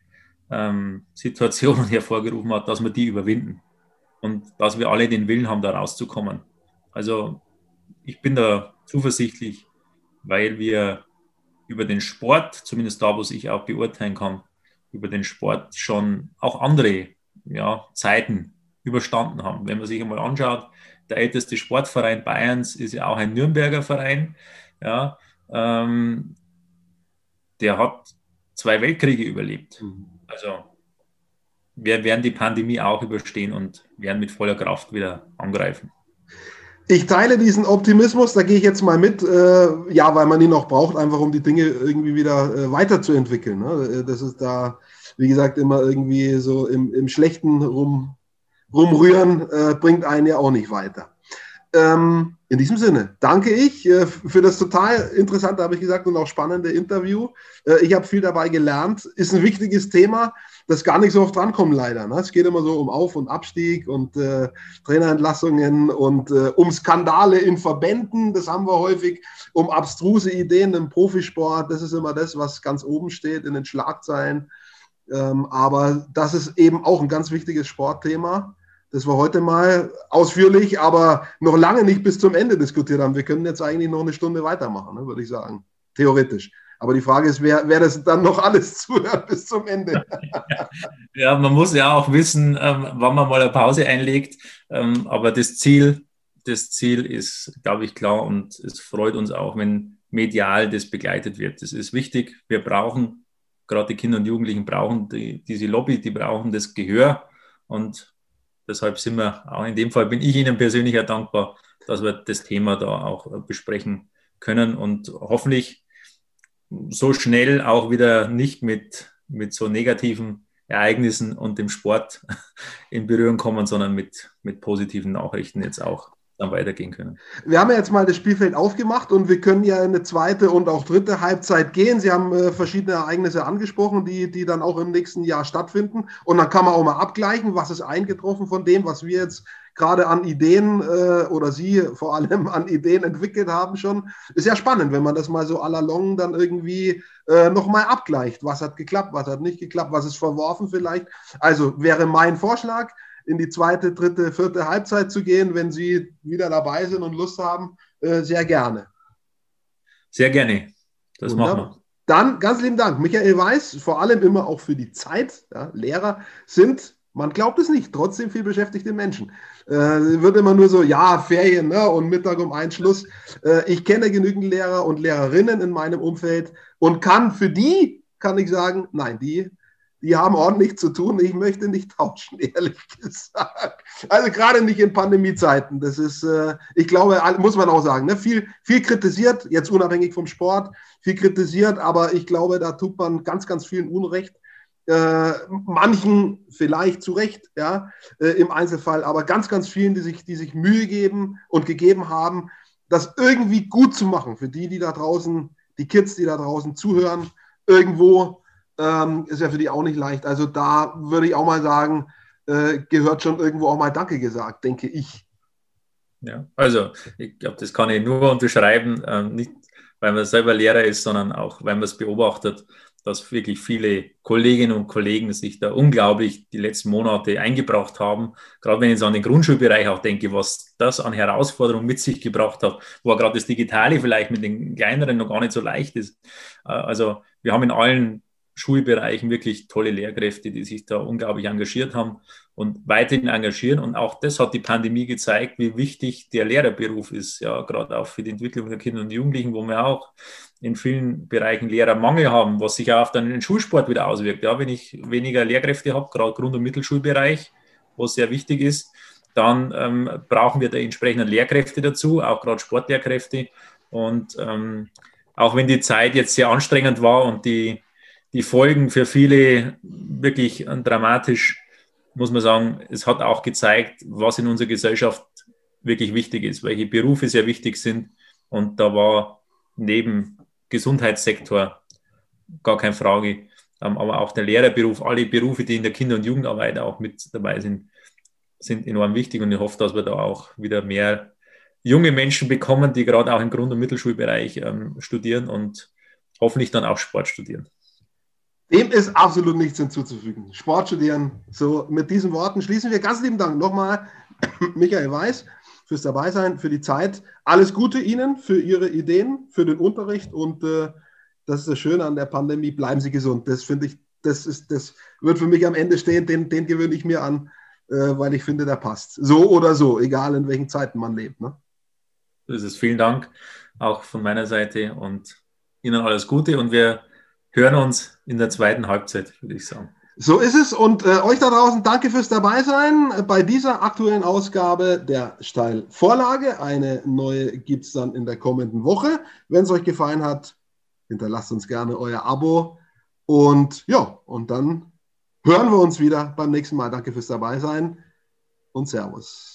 ähm, 0.50 1.06
Situationen 1.14 1.86
hervorgerufen 1.88 2.52
hat, 2.52 2.68
dass 2.68 2.82
wir 2.82 2.90
die 2.90 3.06
überwinden 3.06 3.60
und 4.24 4.54
dass 4.58 4.78
wir 4.78 4.88
alle 4.88 5.06
den 5.06 5.28
Willen 5.28 5.50
haben, 5.50 5.60
da 5.60 5.72
rauszukommen. 5.72 6.40
Also 6.92 7.42
ich 8.04 8.22
bin 8.22 8.34
da 8.34 8.72
zuversichtlich, 8.86 9.66
weil 10.22 10.58
wir 10.58 11.04
über 11.68 11.84
den 11.84 12.00
Sport, 12.00 12.54
zumindest 12.54 13.02
da, 13.02 13.14
wo 13.18 13.20
ich 13.20 13.50
auch 13.50 13.66
beurteilen 13.66 14.14
kann, 14.14 14.42
über 14.92 15.08
den 15.08 15.24
Sport 15.24 15.74
schon 15.74 16.30
auch 16.38 16.62
andere 16.62 17.08
ja, 17.44 17.84
Zeiten 17.92 18.54
überstanden 18.82 19.42
haben. 19.42 19.68
Wenn 19.68 19.76
man 19.76 19.86
sich 19.86 20.00
einmal 20.00 20.18
anschaut, 20.18 20.70
der 21.10 21.18
älteste 21.18 21.58
Sportverein 21.58 22.24
Bayerns 22.24 22.76
ist 22.76 22.94
ja 22.94 23.06
auch 23.08 23.18
ein 23.18 23.34
Nürnberger 23.34 23.82
Verein. 23.82 24.36
Ja, 24.82 25.18
ähm, 25.52 26.34
der 27.60 27.76
hat 27.76 28.14
zwei 28.54 28.80
Weltkriege 28.80 29.24
überlebt. 29.24 29.82
Mhm. 29.82 30.06
Also 30.28 30.64
wir 31.76 32.04
werden 32.04 32.22
die 32.22 32.30
Pandemie 32.30 32.80
auch 32.80 33.02
überstehen 33.02 33.52
und 33.52 33.84
werden 33.96 34.20
mit 34.20 34.30
voller 34.30 34.54
Kraft 34.54 34.92
wieder 34.92 35.26
angreifen. 35.38 35.90
Ich 36.86 37.06
teile 37.06 37.38
diesen 37.38 37.64
Optimismus, 37.64 38.34
da 38.34 38.42
gehe 38.42 38.58
ich 38.58 38.62
jetzt 38.62 38.82
mal 38.82 38.98
mit, 38.98 39.22
äh, 39.22 39.68
ja, 39.90 40.14
weil 40.14 40.26
man 40.26 40.40
ihn 40.42 40.50
noch 40.50 40.68
braucht, 40.68 40.96
einfach 40.96 41.18
um 41.18 41.32
die 41.32 41.40
Dinge 41.40 41.62
irgendwie 41.62 42.14
wieder 42.14 42.54
äh, 42.54 42.70
weiterzuentwickeln. 42.70 43.58
Ne? 43.60 44.04
Das 44.06 44.20
ist 44.20 44.40
da, 44.42 44.78
wie 45.16 45.28
gesagt, 45.28 45.56
immer 45.56 45.80
irgendwie 45.80 46.34
so 46.34 46.66
im, 46.66 46.92
im 46.92 47.08
Schlechten 47.08 47.62
rum, 47.62 48.16
rumrühren, 48.72 49.48
äh, 49.50 49.74
bringt 49.80 50.04
einen 50.04 50.26
ja 50.26 50.36
auch 50.36 50.50
nicht 50.50 50.70
weiter. 50.70 51.13
Ähm, 51.74 52.36
in 52.48 52.58
diesem 52.58 52.76
Sinne 52.76 53.16
danke 53.18 53.50
ich 53.50 53.84
äh, 53.84 54.06
für 54.06 54.40
das 54.40 54.58
total 54.58 55.10
interessante, 55.16 55.60
habe 55.60 55.74
ich 55.74 55.80
gesagt, 55.80 56.06
und 56.06 56.16
auch 56.16 56.28
spannende 56.28 56.70
Interview. 56.70 57.30
Äh, 57.66 57.84
ich 57.84 57.92
habe 57.94 58.06
viel 58.06 58.20
dabei 58.20 58.48
gelernt. 58.48 59.06
Ist 59.16 59.34
ein 59.34 59.42
wichtiges 59.42 59.90
Thema, 59.90 60.32
das 60.68 60.84
gar 60.84 61.00
nicht 61.00 61.12
so 61.12 61.22
oft 61.22 61.34
drankommt, 61.34 61.74
leider. 61.74 62.06
Ne? 62.06 62.14
Es 62.20 62.30
geht 62.30 62.46
immer 62.46 62.62
so 62.62 62.78
um 62.78 62.88
Auf- 62.88 63.16
und 63.16 63.26
Abstieg 63.26 63.88
und 63.88 64.16
äh, 64.16 64.50
Trainerentlassungen 64.84 65.90
und 65.90 66.30
äh, 66.30 66.52
um 66.54 66.70
Skandale 66.70 67.38
in 67.38 67.58
Verbänden. 67.58 68.32
Das 68.32 68.46
haben 68.46 68.66
wir 68.66 68.78
häufig. 68.78 69.24
Um 69.52 69.70
abstruse 69.70 70.30
Ideen 70.30 70.74
im 70.74 70.90
Profisport. 70.90 71.72
Das 71.72 71.82
ist 71.82 71.92
immer 71.92 72.12
das, 72.12 72.36
was 72.36 72.62
ganz 72.62 72.84
oben 72.84 73.10
steht 73.10 73.46
in 73.46 73.54
den 73.54 73.64
Schlagzeilen. 73.64 74.48
Ähm, 75.12 75.46
aber 75.46 76.06
das 76.14 76.34
ist 76.34 76.56
eben 76.56 76.84
auch 76.84 77.02
ein 77.02 77.08
ganz 77.08 77.32
wichtiges 77.32 77.66
Sportthema 77.66 78.54
das 78.94 79.08
wir 79.08 79.16
heute 79.16 79.40
mal 79.40 79.92
ausführlich, 80.08 80.78
aber 80.78 81.26
noch 81.40 81.56
lange 81.56 81.82
nicht 81.82 82.04
bis 82.04 82.16
zum 82.16 82.36
Ende 82.36 82.56
diskutiert 82.56 83.00
haben. 83.00 83.16
Wir 83.16 83.24
können 83.24 83.44
jetzt 83.44 83.60
eigentlich 83.60 83.90
noch 83.90 84.02
eine 84.02 84.12
Stunde 84.12 84.44
weitermachen, 84.44 84.94
ne, 84.94 85.04
würde 85.04 85.20
ich 85.20 85.28
sagen, 85.28 85.64
theoretisch. 85.96 86.52
Aber 86.78 86.94
die 86.94 87.00
Frage 87.00 87.28
ist, 87.28 87.42
wer, 87.42 87.64
wer 87.66 87.80
das 87.80 88.04
dann 88.04 88.22
noch 88.22 88.38
alles 88.38 88.78
zuhört 88.86 89.26
bis 89.26 89.46
zum 89.46 89.66
Ende. 89.66 90.04
ja, 91.16 91.36
man 91.36 91.52
muss 91.52 91.74
ja 91.74 91.92
auch 91.92 92.12
wissen, 92.12 92.56
ähm, 92.60 92.86
wann 92.94 93.16
man 93.16 93.28
mal 93.28 93.42
eine 93.42 93.50
Pause 93.50 93.84
einlegt. 93.84 94.40
Ähm, 94.70 95.08
aber 95.08 95.32
das 95.32 95.56
Ziel, 95.56 96.06
das 96.44 96.70
Ziel 96.70 97.04
ist, 97.04 97.58
glaube 97.64 97.84
ich, 97.86 97.96
klar 97.96 98.22
und 98.22 98.56
es 98.60 98.78
freut 98.78 99.16
uns 99.16 99.32
auch, 99.32 99.56
wenn 99.56 99.98
medial 100.10 100.70
das 100.70 100.88
begleitet 100.88 101.38
wird. 101.38 101.62
Das 101.62 101.72
ist 101.72 101.92
wichtig. 101.94 102.36
Wir 102.46 102.62
brauchen, 102.62 103.26
gerade 103.66 103.88
die 103.88 103.96
Kinder 103.96 104.18
und 104.18 104.26
Jugendlichen 104.26 104.64
brauchen 104.64 105.08
die, 105.08 105.42
diese 105.42 105.66
Lobby, 105.66 106.00
die 106.00 106.12
brauchen 106.12 106.52
das 106.52 106.74
Gehör. 106.74 107.28
Und 107.66 108.13
deshalb 108.68 108.98
sind 108.98 109.16
wir, 109.16 109.50
auch 109.50 109.64
in 109.64 109.76
dem 109.76 109.90
Fall 109.90 110.06
bin 110.06 110.20
ich 110.20 110.36
Ihnen 110.36 110.58
persönlich 110.58 110.94
ja 110.94 111.02
dankbar, 111.02 111.58
dass 111.86 112.02
wir 112.02 112.12
das 112.12 112.44
Thema 112.44 112.76
da 112.76 113.02
auch 113.02 113.26
äh, 113.26 113.40
besprechen 113.46 114.10
können 114.40 114.76
und 114.76 115.08
hoffentlich 115.08 115.84
so 116.88 117.12
schnell 117.12 117.60
auch 117.60 117.90
wieder 117.90 118.28
nicht 118.28 118.62
mit, 118.62 119.12
mit 119.28 119.52
so 119.54 119.68
negativen 119.68 120.46
Ereignissen 120.66 121.36
und 121.36 121.58
dem 121.58 121.68
Sport 121.68 122.24
in 122.90 123.06
Berührung 123.06 123.36
kommen, 123.36 123.66
sondern 123.66 123.94
mit, 123.94 124.30
mit 124.42 124.60
positiven 124.60 125.12
Nachrichten 125.12 125.62
jetzt 125.62 125.80
auch 125.82 126.13
dann 126.38 126.50
weitergehen 126.50 126.90
können. 126.90 127.18
Wir 127.44 127.60
haben 127.60 127.70
ja 127.70 127.76
jetzt 127.76 127.92
mal 127.92 128.06
das 128.06 128.16
Spielfeld 128.16 128.54
aufgemacht 128.54 129.12
und 129.12 129.28
wir 129.28 129.40
können 129.40 129.64
ja 129.64 129.76
in 129.78 129.90
eine 129.94 130.02
zweite 130.02 130.50
und 130.50 130.68
auch 130.68 130.84
dritte 130.84 131.20
Halbzeit 131.20 131.72
gehen. 131.72 132.00
Sie 132.00 132.10
haben 132.10 132.32
äh, 132.32 132.52
verschiedene 132.52 132.94
Ereignisse 132.94 133.44
angesprochen, 133.44 134.04
die, 134.04 134.30
die 134.30 134.44
dann 134.44 134.62
auch 134.62 134.78
im 134.78 134.90
nächsten 134.90 135.22
Jahr 135.22 135.44
stattfinden. 135.44 136.08
Und 136.24 136.38
dann 136.38 136.50
kann 136.50 136.64
man 136.64 136.74
auch 136.74 136.84
mal 136.84 136.98
abgleichen, 136.98 137.54
was 137.54 137.70
ist 137.70 137.82
eingetroffen 137.82 138.46
von 138.46 138.64
dem, 138.64 138.84
was 138.84 139.04
wir 139.04 139.18
jetzt 139.18 139.44
gerade 139.76 140.06
an 140.06 140.24
Ideen 140.24 140.80
äh, 140.82 141.26
oder 141.26 141.52
Sie 141.52 141.80
vor 141.94 142.14
allem 142.14 142.46
an 142.48 142.68
Ideen 142.68 143.04
entwickelt 143.04 143.48
haben 143.48 143.76
schon. 143.76 144.08
Ist 144.34 144.46
ja 144.46 144.56
spannend, 144.56 144.92
wenn 144.92 145.02
man 145.02 145.14
das 145.14 145.28
mal 145.28 145.46
so 145.46 145.62
à 145.62 145.68
la 145.68 145.80
long 145.80 146.16
dann 146.16 146.34
irgendwie 146.34 147.02
äh, 147.28 147.50
nochmal 147.50 147.84
abgleicht. 147.84 148.42
Was 148.44 148.60
hat 148.60 148.76
geklappt, 148.76 149.12
was 149.12 149.26
hat 149.26 149.40
nicht 149.40 149.60
geklappt, 149.60 149.92
was 149.92 150.06
ist 150.06 150.18
verworfen 150.18 150.68
vielleicht. 150.68 151.06
Also 151.40 151.80
wäre 151.80 152.06
mein 152.06 152.36
Vorschlag, 152.36 152.92
in 153.26 153.38
die 153.38 153.48
zweite, 153.48 153.92
dritte, 153.92 154.32
vierte 154.32 154.68
Halbzeit 154.68 155.10
zu 155.10 155.22
gehen, 155.22 155.54
wenn 155.54 155.72
Sie 155.72 156.14
wieder 156.22 156.50
dabei 156.50 156.86
sind 156.86 157.02
und 157.02 157.14
Lust 157.14 157.38
haben, 157.38 157.76
äh, 158.00 158.22
sehr 158.22 158.44
gerne. 158.44 158.86
Sehr 160.10 160.30
gerne. 160.30 160.68
Das 161.18 161.32
Wunderbar. 161.32 161.56
machen 161.56 161.70
wir. 161.76 161.84
Dann 162.06 162.38
ganz 162.38 162.60
lieben 162.60 162.76
Dank. 162.76 163.00
Michael 163.00 163.36
Weiß, 163.36 163.76
vor 163.76 164.00
allem 164.00 164.22
immer 164.22 164.46
auch 164.46 164.60
für 164.60 164.76
die 164.76 164.92
Zeit. 164.92 165.44
Ja, 165.54 165.70
Lehrer 165.72 166.20
sind, 166.46 166.96
man 167.14 167.32
glaubt 167.32 167.58
es 167.58 167.70
nicht, 167.70 167.92
trotzdem 167.92 168.30
viel 168.30 168.42
beschäftigte 168.42 168.92
Menschen. 168.92 169.32
Äh, 169.66 169.72
wird 169.72 170.36
immer 170.36 170.52
nur 170.52 170.68
so, 170.68 170.82
ja, 170.82 171.18
Ferien 171.18 171.68
ne, 171.68 171.88
und 171.88 172.08
Mittag 172.08 172.40
um 172.40 172.52
einen 172.52 172.72
Schluss. 172.72 173.06
Äh, 173.42 173.72
ich 173.72 173.84
kenne 173.86 174.10
genügend 174.10 174.44
Lehrer 174.44 174.84
und 174.84 175.00
Lehrerinnen 175.00 175.62
in 175.62 175.70
meinem 175.70 176.00
Umfeld 176.00 176.52
und 176.78 177.00
kann 177.00 177.32
für 177.32 177.48
die, 177.48 178.04
kann 178.18 178.36
ich 178.36 178.50
sagen, 178.50 178.88
nein, 178.92 179.18
die 179.18 179.50
die 180.04 180.16
haben 180.16 180.34
ordentlich 180.34 180.76
zu 180.76 180.90
tun. 180.90 181.18
Ich 181.18 181.32
möchte 181.32 181.66
nicht 181.66 181.90
tauschen, 181.96 182.38
ehrlich 182.38 182.76
gesagt. 183.00 183.82
Also 184.10 184.30
gerade 184.30 184.60
nicht 184.62 184.78
in 184.78 184.92
Pandemiezeiten. 184.92 185.80
Das 185.80 185.98
ist, 185.98 186.22
äh, 186.22 186.56
ich 186.74 186.86
glaube, 186.86 187.20
muss 187.38 187.56
man 187.56 187.70
auch 187.70 187.82
sagen, 187.82 188.06
ne? 188.06 188.16
viel, 188.16 188.46
viel 188.62 188.82
kritisiert, 188.82 189.46
jetzt 189.50 189.70
unabhängig 189.70 190.12
vom 190.12 190.26
Sport, 190.26 190.74
viel 191.00 191.14
kritisiert, 191.14 191.78
aber 191.78 192.12
ich 192.12 192.26
glaube, 192.26 192.58
da 192.58 192.72
tut 192.72 192.98
man 192.98 193.24
ganz, 193.24 193.46
ganz 193.46 193.64
vielen 193.64 193.88
Unrecht. 193.88 194.34
Äh, 194.86 195.32
manchen 195.48 196.44
vielleicht 196.50 197.02
zu 197.02 197.12
Recht, 197.12 197.50
ja, 197.56 197.90
äh, 198.20 198.28
im 198.32 198.50
Einzelfall, 198.50 199.02
aber 199.02 199.24
ganz, 199.24 199.48
ganz 199.48 199.66
vielen, 199.66 199.94
die 199.94 200.02
sich, 200.02 200.26
die 200.26 200.36
sich 200.36 200.52
Mühe 200.52 200.86
geben 200.86 201.38
und 201.48 201.64
gegeben 201.64 202.10
haben, 202.10 202.50
das 202.90 203.14
irgendwie 203.16 203.66
gut 203.66 203.94
zu 203.94 204.04
machen 204.04 204.36
für 204.36 204.50
die, 204.50 204.68
die 204.68 204.78
da 204.78 204.92
draußen, 204.92 205.56
die 205.78 205.88
Kids, 205.88 206.16
die 206.16 206.26
da 206.26 206.36
draußen 206.36 206.76
zuhören, 206.76 207.30
irgendwo 207.66 208.43
ähm, 208.78 209.24
ist 209.28 209.40
ja 209.40 209.50
für 209.50 209.58
die 209.58 209.68
auch 209.68 209.82
nicht 209.82 209.96
leicht. 209.96 210.26
Also 210.26 210.46
da 210.46 210.94
würde 210.96 211.26
ich 211.26 211.34
auch 211.34 211.46
mal 211.46 211.62
sagen, 211.62 212.06
äh, 212.46 212.78
gehört 212.88 213.22
schon 213.22 213.38
irgendwo 213.38 213.68
auch 213.68 213.78
mal 213.78 213.90
Danke 213.90 214.18
gesagt, 214.18 214.64
denke 214.64 214.86
ich. 214.86 215.26
Ja, 216.20 216.46
also 216.56 216.92
ich 217.18 217.38
glaube, 217.38 217.56
das 217.58 217.72
kann 217.72 217.90
ich 217.90 218.02
nur 218.02 218.32
unterschreiben, 218.32 219.02
ähm, 219.06 219.34
nicht 219.34 219.50
weil 220.04 220.12
man 220.12 220.26
selber 220.26 220.52
Lehrer 220.52 220.84
ist, 220.84 221.02
sondern 221.02 221.32
auch, 221.32 221.64
weil 221.64 221.76
man 221.76 221.84
es 221.84 221.96
beobachtet, 221.96 222.66
dass 223.04 223.32
wirklich 223.32 223.58
viele 223.58 224.10
Kolleginnen 224.22 224.76
und 224.76 224.86
Kollegen 224.86 225.32
sich 225.32 225.60
da 225.60 225.72
unglaublich 225.72 226.50
die 226.50 226.58
letzten 226.58 226.90
Monate 226.90 227.40
eingebracht 227.40 228.00
haben. 228.00 228.34
Gerade 228.60 228.82
wenn 228.82 228.90
ich 228.90 228.98
so 228.98 229.06
an 229.06 229.14
den 229.14 229.22
Grundschulbereich 229.22 229.88
auch 229.88 230.00
denke, 230.00 230.30
was 230.30 230.74
das 230.76 231.00
an 231.00 231.14
Herausforderungen 231.14 231.86
mit 231.86 232.00
sich 232.00 232.20
gebracht 232.20 232.62
hat, 232.62 232.82
wo 233.02 233.16
gerade 233.16 233.34
das 233.34 233.46
Digitale 233.46 233.98
vielleicht 233.98 234.30
mit 234.30 234.42
den 234.42 234.74
kleineren 234.74 235.16
noch 235.16 235.28
gar 235.30 235.40
nicht 235.40 235.52
so 235.52 235.62
leicht 235.62 235.96
ist. 235.96 236.18
Äh, 236.66 236.72
also 236.72 237.22
wir 237.40 237.54
haben 237.54 237.62
in 237.62 237.70
allen 237.70 238.22
Schulbereichen 238.54 239.30
wirklich 239.30 239.68
tolle 239.68 239.90
Lehrkräfte, 239.90 240.50
die 240.50 240.64
sich 240.64 240.86
da 240.86 240.96
unglaublich 240.96 241.46
engagiert 241.46 241.94
haben 241.94 242.18
und 242.54 242.78
weiterhin 242.86 243.28
engagieren. 243.28 243.80
Und 243.80 243.96
auch 243.96 244.20
das 244.20 244.38
hat 244.38 244.54
die 244.54 244.60
Pandemie 244.60 245.06
gezeigt, 245.06 245.58
wie 245.58 245.76
wichtig 245.76 246.30
der 246.30 246.44
Lehrerberuf 246.44 247.10
ist, 247.10 247.40
ja, 247.40 247.62
gerade 247.62 247.98
auch 247.98 248.06
für 248.06 248.22
die 248.22 248.30
Entwicklung 248.30 248.68
der 248.68 248.78
Kinder 248.78 249.00
und 249.00 249.10
Jugendlichen, 249.10 249.54
wo 249.54 249.66
wir 249.66 249.84
auch 249.84 250.12
in 250.60 250.76
vielen 250.76 251.28
Bereichen 251.28 251.68
Lehrermangel 251.68 252.30
haben, 252.30 252.60
was 252.60 252.76
sich 252.76 252.92
auch 252.92 253.10
dann 253.10 253.26
in 253.26 253.32
den 253.32 253.42
Schulsport 253.42 253.88
wieder 253.88 254.06
auswirkt. 254.06 254.44
Ja, 254.44 254.58
wenn 254.58 254.68
ich 254.68 254.98
weniger 255.04 255.44
Lehrkräfte 255.44 255.92
habe, 255.92 256.08
gerade 256.12 256.32
Grund- 256.32 256.54
und 256.54 256.62
Mittelschulbereich, 256.62 257.52
was 257.96 258.14
sehr 258.14 258.30
wichtig 258.30 258.60
ist, 258.60 258.90
dann 259.34 259.74
ähm, 259.76 260.08
brauchen 260.28 260.60
wir 260.60 260.70
da 260.70 260.78
entsprechende 260.78 261.24
Lehrkräfte 261.24 261.82
dazu, 261.82 262.22
auch 262.22 262.40
gerade 262.40 262.60
Sportlehrkräfte. 262.60 263.48
Und 263.90 264.36
ähm, 264.38 264.90
auch 265.34 265.56
wenn 265.56 265.66
die 265.66 265.80
Zeit 265.80 266.14
jetzt 266.14 266.34
sehr 266.34 266.48
anstrengend 266.48 267.02
war 267.02 267.24
und 267.24 267.44
die, 267.44 267.82
die 268.34 268.42
Folgen 268.42 268.90
für 268.90 269.06
viele 269.06 269.78
wirklich 269.82 270.66
dramatisch, 270.66 271.62
muss 272.14 272.32
man 272.32 272.42
sagen, 272.42 272.80
es 272.90 273.06
hat 273.06 273.22
auch 273.22 273.42
gezeigt, 273.42 274.02
was 274.06 274.38
in 274.38 274.48
unserer 274.48 274.68
Gesellschaft 274.68 275.24
wirklich 275.82 276.14
wichtig 276.14 276.42
ist, 276.42 276.64
welche 276.64 276.86
Berufe 276.86 277.28
sehr 277.28 277.46
wichtig 277.46 277.76
sind. 277.76 278.10
Und 278.48 278.80
da 278.80 278.92
war 278.92 279.40
neben 279.76 280.38
Gesundheitssektor 280.68 281.80
gar 282.62 282.76
keine 282.76 282.92
Frage, 282.92 283.46
ähm, 283.80 283.98
aber 283.98 284.20
auch 284.20 284.32
der 284.32 284.44
Lehrerberuf, 284.44 285.00
alle 285.02 285.26
Berufe, 285.26 285.64
die 285.64 285.76
in 285.76 285.82
der 285.84 285.92
Kinder- 285.92 286.16
und 286.16 286.26
Jugendarbeit 286.26 286.78
auch 286.78 286.98
mit 286.98 287.32
dabei 287.32 287.60
sind, 287.60 287.88
sind 288.58 288.86
enorm 288.86 289.14
wichtig. 289.14 289.42
Und 289.42 289.52
ich 289.52 289.60
hoffe, 289.60 289.78
dass 289.78 289.94
wir 289.94 290.02
da 290.02 290.14
auch 290.14 290.50
wieder 290.56 290.82
mehr 290.82 291.32
junge 291.84 292.10
Menschen 292.10 292.48
bekommen, 292.48 292.92
die 292.92 293.04
gerade 293.04 293.32
auch 293.32 293.40
im 293.40 293.50
Grund- 293.50 293.72
und 293.72 293.78
Mittelschulbereich 293.78 294.56
ähm, 294.56 294.96
studieren 294.98 295.48
und 295.48 295.92
hoffentlich 296.40 296.72
dann 296.72 296.84
auch 296.84 296.98
Sport 296.98 297.28
studieren. 297.28 297.68
Dem 298.72 298.90
ist 298.90 299.14
absolut 299.14 299.56
nichts 299.56 299.78
hinzuzufügen. 299.78 300.52
Sport 300.52 300.88
studieren. 300.88 301.32
So, 301.50 301.86
mit 301.90 302.10
diesen 302.10 302.32
Worten 302.32 302.62
schließen 302.62 302.90
wir. 302.90 302.98
Ganz 302.98 303.22
lieben 303.22 303.38
Dank 303.38 303.58
nochmal, 303.58 304.08
Michael 304.74 305.10
Weiß, 305.10 305.44
fürs 305.86 306.02
Dabeisein, 306.02 306.58
für 306.58 306.70
die 306.70 306.80
Zeit. 306.80 307.22
Alles 307.44 307.74
Gute 307.74 307.98
Ihnen 307.98 308.36
für 308.36 308.60
Ihre 308.60 308.88
Ideen, 308.88 309.48
für 309.50 309.66
den 309.66 309.78
Unterricht 309.78 310.32
und 310.32 310.64
äh, 310.64 310.88
das 311.46 311.60
ist 311.60 311.68
das 311.68 311.78
Schöne 311.78 312.04
an 312.04 312.16
der 312.16 312.24
Pandemie. 312.24 312.70
Bleiben 312.70 313.02
Sie 313.02 313.10
gesund. 313.10 313.46
Das 313.48 313.64
finde 313.64 313.86
ich, 313.86 313.98
das 314.22 314.46
ist, 314.46 314.70
das 314.70 314.94
wird 315.20 315.38
für 315.38 315.46
mich 315.46 315.66
am 315.66 315.74
Ende 315.74 315.98
stehen. 315.98 316.26
Den, 316.26 316.48
den 316.48 316.66
gewöhne 316.66 316.94
ich 316.94 317.04
mir 317.04 317.22
an, 317.22 317.50
äh, 317.88 317.94
weil 317.94 318.32
ich 318.32 318.44
finde, 318.44 318.64
der 318.64 318.76
passt. 318.76 319.14
So 319.14 319.50
oder 319.50 319.74
so, 319.74 320.00
egal 320.00 320.34
in 320.36 320.48
welchen 320.48 320.70
Zeiten 320.70 320.98
man 320.98 321.14
lebt. 321.14 321.42
Ne? 321.42 321.54
Das 322.46 322.62
ist 322.62 322.78
vielen 322.78 322.96
Dank 322.98 323.28
auch 323.78 324.04
von 324.04 324.22
meiner 324.22 324.46
Seite 324.46 324.94
und 324.94 325.36
Ihnen 325.82 326.00
alles 326.00 326.26
Gute 326.26 326.58
und 326.58 326.70
wir 326.70 327.02
hören 327.54 327.76
uns 327.76 328.18
in 328.26 328.38
der 328.38 328.50
zweiten 328.50 328.86
Halbzeit, 328.86 329.32
würde 329.40 329.54
ich 329.54 329.66
sagen. 329.66 329.88
So 330.16 330.38
ist 330.38 330.54
es 330.54 330.72
und 330.72 331.04
äh, 331.04 331.20
euch 331.22 331.40
da 331.40 331.50
draußen 331.50 331.82
danke 331.82 332.08
fürs 332.08 332.28
Dabeisein 332.28 333.26
bei 333.26 333.42
dieser 333.42 333.82
aktuellen 333.82 334.22
Ausgabe 334.22 334.98
der 334.98 335.36
Steilvorlage. 335.40 336.60
Eine 336.60 337.02
neue 337.04 337.58
gibt 337.58 337.84
es 337.84 337.92
dann 337.92 338.14
in 338.14 338.24
der 338.24 338.36
kommenden 338.36 338.84
Woche. 338.84 339.20
Wenn 339.48 339.64
es 339.64 339.70
euch 339.70 339.82
gefallen 339.82 340.22
hat, 340.22 340.56
hinterlasst 341.08 341.50
uns 341.50 341.66
gerne 341.66 341.98
euer 341.98 342.24
Abo 342.24 342.78
und 343.26 343.84
ja, 343.88 344.18
und 344.26 344.52
dann 344.52 344.92
hören 345.44 345.70
wir 345.70 345.78
uns 345.78 345.98
wieder 345.98 346.32
beim 346.36 346.52
nächsten 346.52 346.76
Mal. 346.76 346.90
Danke 346.90 347.12
fürs 347.12 347.26
Dabeisein 347.26 347.98
und 348.72 348.88
Servus. 348.88 349.53